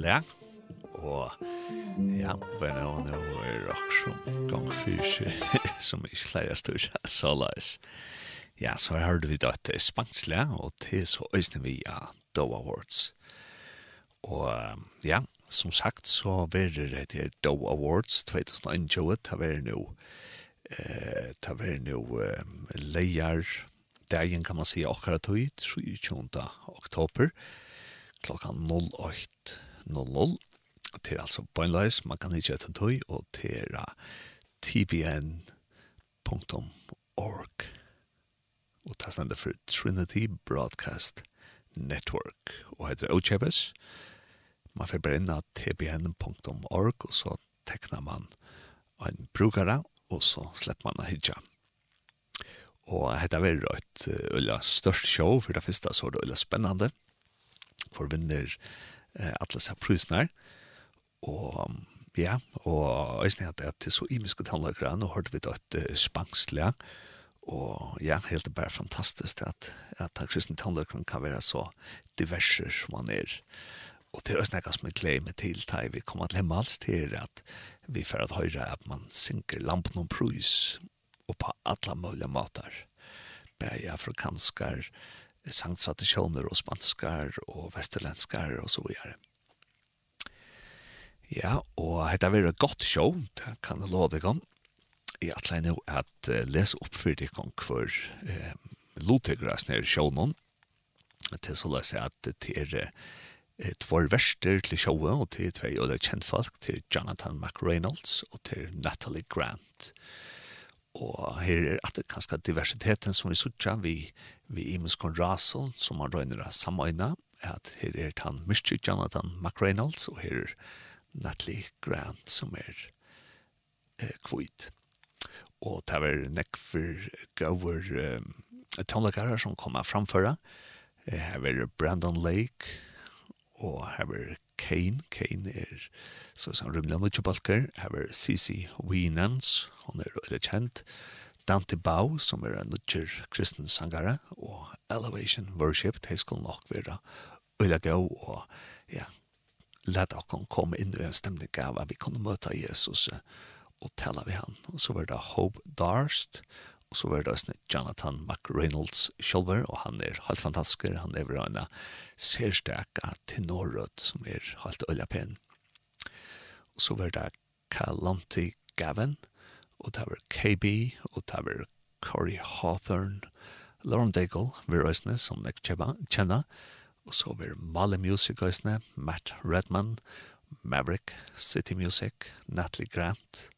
le. 0.03 0.19
Og 1.03 1.31
ja, 2.19 2.35
men 2.61 2.77
nå 2.79 2.91
er 3.43 3.57
det 3.57 3.63
rock 3.67 3.95
som 3.99 4.47
gang 4.51 4.69
fyrt 4.81 5.23
som 5.89 6.05
ikke 6.07 6.31
leier 6.37 6.59
stort 6.59 6.89
så 7.07 7.33
løs. 7.37 7.77
Ja, 8.61 8.77
så 8.77 8.99
har 9.01 9.19
vi 9.25 9.39
da 9.41 9.51
et 9.55 9.73
spansle, 9.81 10.45
og 10.53 10.75
til 10.79 11.07
så 11.09 11.25
øsne 11.35 11.63
vi 11.63 11.79
ja, 11.87 11.97
Doe 12.35 12.61
Awards. 12.61 13.13
Og 14.23 14.53
ja, 15.03 15.19
som 15.49 15.73
sagt 15.75 16.07
så 16.07 16.45
verer 16.51 16.91
det 16.93 17.09
til 17.15 17.33
Doe 17.43 17.71
Awards 17.73 18.23
2021, 18.23 19.17
det 19.25 19.39
verer 19.39 19.65
nå 19.65 19.87
eh 20.73 21.33
ta 21.41 21.53
ver 21.53 21.79
nu 21.79 21.99
lejar 22.71 23.45
dagen 24.09 24.43
kan 24.43 24.55
man 24.55 24.65
säga 24.65 24.89
akkurat 24.89 25.25
höjt 25.25 25.59
27 25.59 26.29
oktober 26.67 27.31
klockan 28.21 28.55
08 28.65 29.59
00. 29.85 30.37
Det 30.93 31.01
Til 31.03 31.17
altså 31.17 31.45
bøgnleis, 31.55 32.05
man 32.05 32.17
kan 32.17 32.35
ikke 32.35 32.53
etter 32.53 32.73
tøy, 32.73 32.99
og 33.07 33.25
til 33.33 33.75
uh, 33.75 33.93
tbn.org. 34.61 35.43
Og 38.85 38.95
det 38.99 39.13
stender 39.13 39.35
for 39.35 39.51
Trinity 39.67 40.27
Broadcast 40.45 41.23
Network. 41.75 42.53
Og 42.79 42.89
heter 42.89 43.11
Ochebes. 43.11 43.73
Man 44.73 44.87
får 44.87 45.01
bare 45.05 45.21
inn 45.21 45.29
av 45.29 45.43
tbn.org, 45.57 47.07
og 47.07 47.13
så 47.13 47.35
tekner 47.69 48.01
man 48.01 48.27
en 49.03 49.27
brukere, 49.35 49.81
og 50.09 50.23
så 50.23 50.45
slipper 50.55 50.89
man 50.89 51.03
å 51.03 51.09
hitja. 51.09 51.35
Og 52.91 53.13
hetta 53.15 53.39
var 53.39 53.61
et 53.77 54.07
øyla 54.33 54.59
størst 54.63 55.07
show, 55.07 55.39
for 55.39 55.55
det 55.55 55.63
første 55.63 55.93
så 55.93 56.07
var 56.07 56.15
det 56.15 56.23
øyla 56.25 56.39
spennende. 56.39 56.89
For 57.93 58.09
vinner 58.11 58.55
eh, 59.19 59.33
alle 59.39 59.63
seg 59.63 59.79
prusene 59.83 60.27
og 61.23 61.73
ja, 62.19 62.37
og 62.69 63.23
jeg 63.25 63.33
snitt 63.33 63.63
at 63.63 63.79
det 63.81 63.89
er 63.89 63.95
så 63.95 64.05
imiske 64.13 64.45
tannløkere 64.45 64.93
nå 64.99 65.09
hørte 65.15 65.33
vi 65.33 65.41
da 65.41 65.55
et 65.57 65.79
uh, 65.81 65.95
spangsle 65.97 66.73
og 67.49 67.97
ja, 68.05 68.19
helt 68.29 68.47
bare 68.55 68.71
fantastisk 68.71 69.41
at, 69.43 69.71
at 69.99 70.21
kristne 70.29 70.55
tannløkere 70.59 71.03
kan 71.09 71.23
være 71.25 71.41
så 71.41 71.65
diverse 72.19 72.69
som 72.69 72.99
man 72.99 73.09
er 73.11 73.41
og 74.13 74.21
det 74.27 74.37
er 74.37 74.45
snakka 74.45 74.75
som 74.75 74.87
jeg 74.87 74.99
gleder 74.99 75.25
med 75.25 75.39
til 75.41 75.63
da 75.65 75.81
vi 75.89 76.03
kommer 76.05 76.29
til 76.29 76.53
alls 76.53 76.77
til 76.77 77.15
at 77.17 77.41
vi 77.89 78.05
får 78.05 78.27
at 78.27 78.37
høyre 78.37 78.69
at 78.69 78.87
man 78.87 79.07
synker 79.09 79.63
lampen 79.65 80.03
om 80.03 80.07
prus 80.07 80.79
og 81.27 81.39
på 81.41 81.51
alle 81.65 81.97
mulige 81.97 82.29
måter 82.29 82.83
bare 83.59 83.91
afrikanskar 83.91 84.85
sangtraditioner 85.47 86.47
og 86.47 86.57
spanskar 86.57 87.35
og 87.47 87.71
vesterlenskar 87.75 88.59
og 88.61 88.69
så 88.71 88.83
videre. 88.87 89.15
Ja, 91.33 91.57
og 91.79 92.11
dette 92.11 92.29
var 92.29 92.47
et 92.47 92.61
godt 92.61 92.83
show, 92.85 93.15
det 93.39 93.55
kan 93.65 93.81
jeg 93.81 93.91
lov 93.91 94.11
deg 94.13 94.25
om. 94.29 94.41
Jeg 95.23 95.33
atler 95.37 95.63
nå 95.63 95.75
at 95.87 96.29
lese 96.51 96.77
opp 96.83 96.95
for 96.99 97.15
deg 97.17 97.31
om 97.41 97.51
hver 97.63 97.89
eh, 98.27 98.53
Lotegras 99.07 99.67
nere 99.69 99.87
showen. 99.87 100.35
Til 101.41 101.57
så 101.57 101.71
løs 101.71 101.93
jeg 101.95 102.11
at 102.11 102.29
det 102.29 102.53
er 102.59 102.75
eh, 102.83 103.73
två 103.81 104.03
verster 104.11 104.61
til 104.61 104.77
showen, 104.77 105.23
og 105.23 105.31
til 105.33 105.53
tvei 105.55 105.73
og 105.79 105.89
det 105.89 105.97
er 105.97 106.05
kjent 106.11 106.27
folk, 106.27 106.53
til 106.61 106.83
Jonathan 106.93 107.39
McReynolds 107.39 108.21
og 108.31 108.43
til 108.49 108.69
Natalie 108.83 109.25
Grant. 109.29 109.93
Og 110.93 111.39
her 111.41 111.73
er 111.73 111.79
at 111.81 111.95
det 111.97 112.05
kanskje 112.11 112.37
diversiteten 112.45 113.15
som 113.17 113.31
vi 113.31 113.37
sutja, 113.37 113.75
vi, 113.81 114.11
vi 114.45 114.73
imenskon 114.75 115.15
rasen 115.17 115.71
som 115.73 115.97
man 116.01 116.13
røyner 116.13 116.43
av 116.45 116.53
samøyna, 116.53 117.13
at 117.43 117.73
her 117.81 117.97
er 117.99 118.13
han 118.23 118.43
Mr. 118.47 118.77
Jonathan 118.77 119.33
McReynolds, 119.41 120.07
og 120.07 120.21
her 120.21 120.45
er 120.45 120.53
Natalie 121.13 121.65
Grant 121.83 122.29
som 122.29 122.53
er 122.57 122.85
eh, 123.99 124.15
kvitt. 124.25 124.69
Og 125.63 125.81
det 125.89 125.99
var 126.03 126.23
nekk 126.37 126.59
for 126.59 127.09
gauer 127.39 127.89
eh, 127.99 128.85
tonlekarer 128.89 129.41
som 129.41 129.57
kom 129.59 129.77
framføra. 129.85 130.37
Her 131.09 131.41
var 131.43 131.65
Brandon 131.77 132.21
Lake, 132.21 132.77
og 133.59 133.83
her 133.97 134.07
var 134.09 134.35
Kane. 134.57 135.03
Kane 135.11 135.51
er 135.53 135.87
så 136.35 136.53
som 136.53 136.71
rymlig 136.73 136.95
andre 136.95 137.09
tjobalker. 137.09 137.67
Her 137.77 137.89
var 137.91 138.07
Sisi 138.11 138.67
Wienans, 138.79 139.69
hun 139.85 140.01
er 140.01 140.15
veldig 140.21 140.41
kjent. 140.49 140.83
Dante 141.47 141.77
Bau, 141.77 142.17
som 142.17 142.43
er 142.43 142.55
en 142.59 142.71
nødger 142.71 143.25
kristen 143.29 143.67
sangare, 143.67 144.17
og 144.31 144.67
Elevation 144.89 145.49
Worship, 145.59 145.99
det 146.09 146.19
skulle 146.19 146.43
nok 146.43 146.63
være 146.69 146.97
veldig 147.59 147.81
gøy, 147.81 148.07
og 148.27 148.45
ja, 148.91 149.05
let 149.85 150.13
dere 150.13 150.45
komme 150.49 150.79
inn 150.79 150.93
i 150.95 151.03
en 151.03 151.15
stemning 151.15 151.51
av 151.59 151.81
at 151.81 151.91
vi 151.91 151.99
kunne 151.99 152.23
møte 152.23 152.55
Jesus 152.55 153.09
og 153.83 153.91
tala 153.99 154.23
vi 154.25 154.37
han. 154.37 154.55
Og 154.71 154.79
så 154.79 154.95
var 154.95 155.09
det 155.09 155.19
Hope 155.33 155.59
Darst, 155.65 156.41
Og 156.93 156.97
så 156.99 157.07
var 157.09 157.23
det 157.25 157.31
også 157.33 157.55
Jonathan 157.73 158.19
McReynolds 158.29 159.07
sjølver, 159.17 159.63
og 159.65 159.79
han 159.81 159.95
er 160.05 160.19
helt 160.27 160.41
fantastisk. 160.45 160.83
Han 160.93 161.15
er 161.17 161.31
en 161.41 161.55
særstaka 162.21 163.15
tenorrød 163.25 163.97
som 163.97 164.21
er 164.29 164.45
helt 164.61 164.83
øyla 164.85 165.07
pen. 165.09 165.39
Og 166.77 166.85
så 166.85 166.93
var 166.93 167.09
det 167.09 167.31
Kalanti 167.73 168.51
Gavin, 168.77 169.17
og 169.79 169.95
det 169.95 170.05
var 170.05 170.21
KB, 170.29 170.93
og 171.17 171.23
det 171.25 171.41
var 171.47 171.65
Corey 172.05 172.37
Hawthorne, 172.37 173.25
Lauren 173.83 174.11
Daigle, 174.11 174.53
vi 174.67 174.77
røysene, 174.77 175.17
som 175.17 175.41
jeg 175.45 175.65
kjenner, 175.65 176.43
og 177.09 177.17
så 177.17 177.33
var 177.33 177.57
Mali 177.57 177.97
Music 177.97 178.37
røysene, 178.41 178.81
Matt 178.95 179.33
Redman, 179.41 179.97
Maverick, 180.61 181.09
City 181.35 181.73
Music, 181.73 182.29
Natalie 182.45 182.87
Grant, 182.93 183.49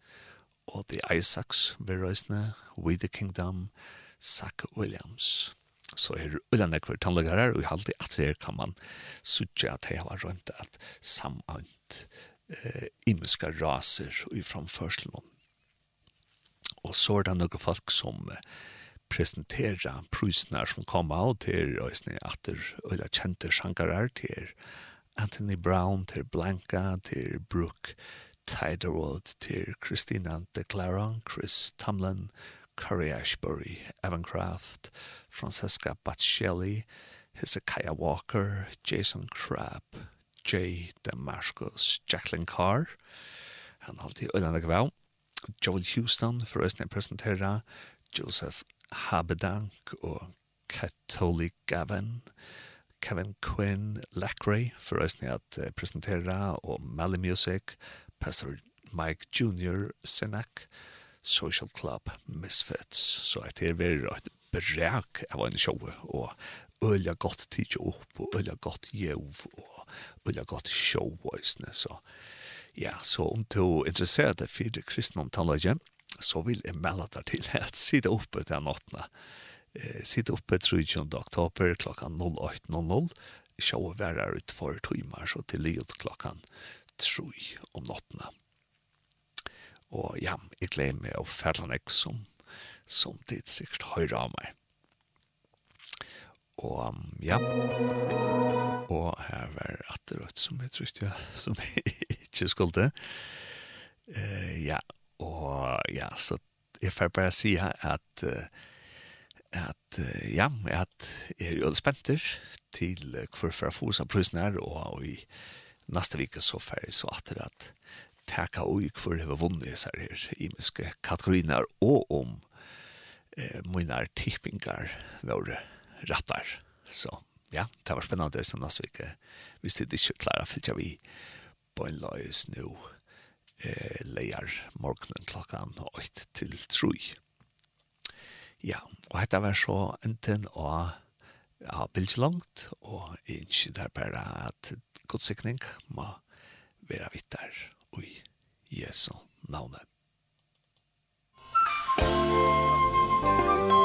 og 0.68 0.88
The 0.90 1.02
Isaacs, 1.18 1.76
Verøysene, 1.80 2.54
We 2.78 2.98
the 2.98 3.08
Kingdom, 3.08 3.70
Zach 4.22 4.66
Williams. 4.78 5.56
Så 5.96 6.16
er 6.18 6.38
Ulla 6.52 6.68
Nekver 6.68 6.98
tannlegare, 7.00 7.54
og 7.54 7.62
i 7.62 7.70
halde 7.70 7.94
at 8.00 8.18
her 8.20 8.34
kan 8.42 8.58
man 8.58 8.74
sutja 9.24 9.76
at 9.76 9.88
hei 9.92 10.02
var 10.04 10.24
rundt 10.26 10.50
at 10.60 10.80
samant 11.02 12.00
eh, 12.50 12.88
imiska 13.08 13.54
raser 13.62 14.26
i 14.36 14.42
framførselen. 14.42 15.24
Og 16.84 16.96
så 16.96 17.20
er 17.20 17.30
det 17.30 17.38
noen 17.40 17.62
folk 17.62 17.94
som 17.94 18.28
eh, 18.34 18.42
presentera 19.14 20.00
prysnar 20.12 20.68
som 20.70 20.88
kom 20.90 21.14
av 21.14 21.38
til 21.46 21.78
Øysne 21.80 22.18
Atter, 22.26 22.60
eller 22.92 23.12
kjente 23.14 23.54
sjankarar 23.54 24.10
til 24.18 24.50
Anthony 25.16 25.56
Brown, 25.56 26.04
til 26.10 26.26
Blanca, 26.28 26.98
til 27.04 27.40
Brooke 27.40 27.96
Tidewold 28.48 29.36
til 29.40 29.74
Christina 29.86 30.40
de 30.56 30.64
Claron, 30.72 31.22
Chris 31.30 31.74
Tomlin, 31.78 32.32
Curry 32.78 33.10
Ashbury, 33.10 33.78
Evan 34.04 34.24
Craft, 34.24 34.92
Francesca 35.30 35.94
Baccelli, 36.04 36.84
Hezekiah 37.34 37.94
Walker, 37.94 38.68
Jason 38.92 39.28
Crabb, 39.36 39.84
Jay 40.52 40.90
Damascus, 41.04 42.00
Jacqueline 42.14 42.46
Carr, 42.46 42.86
han 43.80 43.96
alltid 44.00 44.30
øyne 44.36 44.68
vel, 44.68 44.92
Joel 45.66 45.86
Houston, 45.96 46.46
for 46.46 46.64
øyne 46.64 46.90
presentera, 46.90 47.60
Joseph 48.20 48.62
Habedank 48.92 49.94
og 50.02 50.28
Katoli 50.70 51.50
Gavin, 51.66 52.22
Kevin 53.02 53.36
Quinn 53.42 54.02
Lacray, 54.12 54.70
for 54.80 54.96
øyne 54.96 55.34
at 55.34 55.74
presentera, 55.76 56.56
og 56.64 56.82
Mally 56.82 57.18
Music, 57.18 57.64
Pastor 58.20 58.60
Mike 58.92 59.28
Jr. 59.32 59.92
Senak, 60.04 60.68
Social 61.22 61.70
Club 61.70 62.12
Misfits. 62.26 63.00
Så 63.00 63.40
at 63.46 63.60
det 63.60 63.70
er 63.70 63.80
veldig 63.80 64.12
et 64.14 64.30
brek 64.56 65.24
av 65.32 65.46
en 65.48 65.58
show, 65.60 65.80
og 66.04 66.32
øyla 66.86 67.16
godt 67.20 67.48
tidsi 67.52 67.82
opp, 67.82 68.20
og 68.20 68.38
øyla 68.38 68.56
godt 68.62 68.90
jøv, 68.94 69.46
og 69.58 70.30
øyla 70.30 70.46
godt 70.48 70.70
show, 70.70 71.18
så 71.72 72.00
ja, 72.76 72.98
så 73.02 73.24
om 73.24 73.46
du 73.56 73.82
er 73.82 73.88
interessert 73.88 74.42
i 74.44 74.48
fyrre 74.52 74.84
kristne 74.84 75.24
omtallage, 75.24 75.78
så 76.20 76.42
vil 76.44 76.62
jeg 76.66 76.76
melde 76.76 77.08
deg 77.16 77.28
til 77.32 77.48
at 77.56 77.76
sitte 77.76 78.12
oppe 78.12 78.44
til 78.44 78.64
nåttene. 78.64 79.08
Eh, 79.76 80.04
sitte 80.04 80.36
oppe 80.36 80.60
30. 80.60 81.08
oktober 81.16 81.76
klokka 81.80 82.10
08.00, 82.12 83.12
sjå 83.60 83.80
være 84.00 84.28
ut 84.36 84.52
for 84.52 84.80
timer, 84.84 85.28
så 85.28 85.44
til 85.48 85.64
livet 85.64 85.96
klokkan 86.00 86.42
troi 87.02 87.56
om 87.74 87.86
nottene. 87.88 88.32
Og 89.96 90.18
ja, 90.22 90.36
jeg 90.60 90.74
gleder 90.76 91.00
meg 91.00 91.16
av 91.20 91.30
Ferlanek 91.30 91.92
som, 91.94 92.26
som 92.86 93.18
tid 93.30 93.48
sikkert 93.50 93.90
høyre 93.96 94.26
av 94.26 94.34
meg. 94.36 94.54
Og 96.66 96.96
ja, 97.24 97.38
og 98.90 99.10
her 99.28 99.50
var 99.58 99.82
atterøtt 99.92 100.40
som 100.40 100.62
jeg 100.64 100.72
trykte, 100.72 101.12
som 101.44 101.58
jeg 101.60 101.96
ikke 102.16 102.50
skulle. 102.52 102.90
Uh, 104.06 104.54
ja, 104.62 104.80
og 105.24 105.82
ja, 105.94 106.10
så 106.16 106.38
jeg 106.82 106.94
får 106.94 107.12
bare 107.16 107.34
si 107.34 107.56
her 107.60 107.76
at 107.86 108.26
uh, 108.28 108.48
at 109.56 110.00
uh, 110.00 110.36
ja, 110.36 110.50
at 110.68 111.08
jeg 111.40 111.54
er 111.54 111.62
jo 111.62 111.72
spenter 111.76 112.22
til 112.76 113.16
uh, 113.16 113.24
hvorfor 113.32 113.70
jeg 113.70 113.74
får 113.74 113.96
seg 114.00 114.10
prøysene 114.12 114.44
her, 114.44 114.60
og, 114.60 114.98
og 114.98 115.06
i 115.08 115.16
neste 115.86 116.18
vike 116.18 116.42
så 116.42 116.60
färg 116.60 116.92
så 116.92 117.08
at 117.08 117.26
det 117.26 117.44
att 117.44 117.74
tacka 118.26 118.62
oj 118.66 118.92
för 118.96 119.16
det 119.16 119.26
var 119.26 119.38
vunnit 119.38 119.78
så 119.78 119.90
här 119.94 120.30
i 120.38 120.50
myske 120.58 120.94
kategorier 121.02 121.66
og 121.82 122.12
om 122.12 122.42
eh 123.38 123.62
mine 123.66 124.08
tippingar 124.16 124.90
var 125.22 125.60
rattar 126.10 126.64
så 126.84 127.22
ja 127.52 127.68
det 127.84 127.94
var 127.94 128.02
spennende 128.02 128.44
sen 128.44 128.60
nästa 128.60 128.84
vecka 128.84 129.16
vi 129.62 129.70
sitter 129.70 129.94
inte 129.94 130.14
klara 130.24 130.46
för 130.46 130.62
jag 130.68 130.76
vi 130.76 131.00
på 131.76 131.88
en 131.88 131.98
lös 131.98 132.48
nå 132.48 132.78
eh 133.58 134.06
leier 134.06 134.70
morgenen 134.74 135.26
klockan 135.26 135.74
8 135.94 136.26
til 136.34 136.58
3 136.58 136.90
ja 138.62 138.80
og 139.10 139.20
dette 139.20 139.40
var 139.40 139.54
så 139.54 139.98
enten 140.02 140.48
och 140.48 140.90
ja, 141.64 141.86
bildslangt, 141.94 142.70
og 142.82 143.16
ikke 143.26 143.74
der 143.76 143.92
bare 143.94 144.24
at 144.48 144.74
godsikning 145.08 145.60
må 145.88 146.08
være 146.90 147.06
vera 147.06 147.10
vittar 147.14 147.52
i 148.02 148.22
Jesu 148.70 149.14
navnet. 149.50 149.82
Thank. 151.98 153.85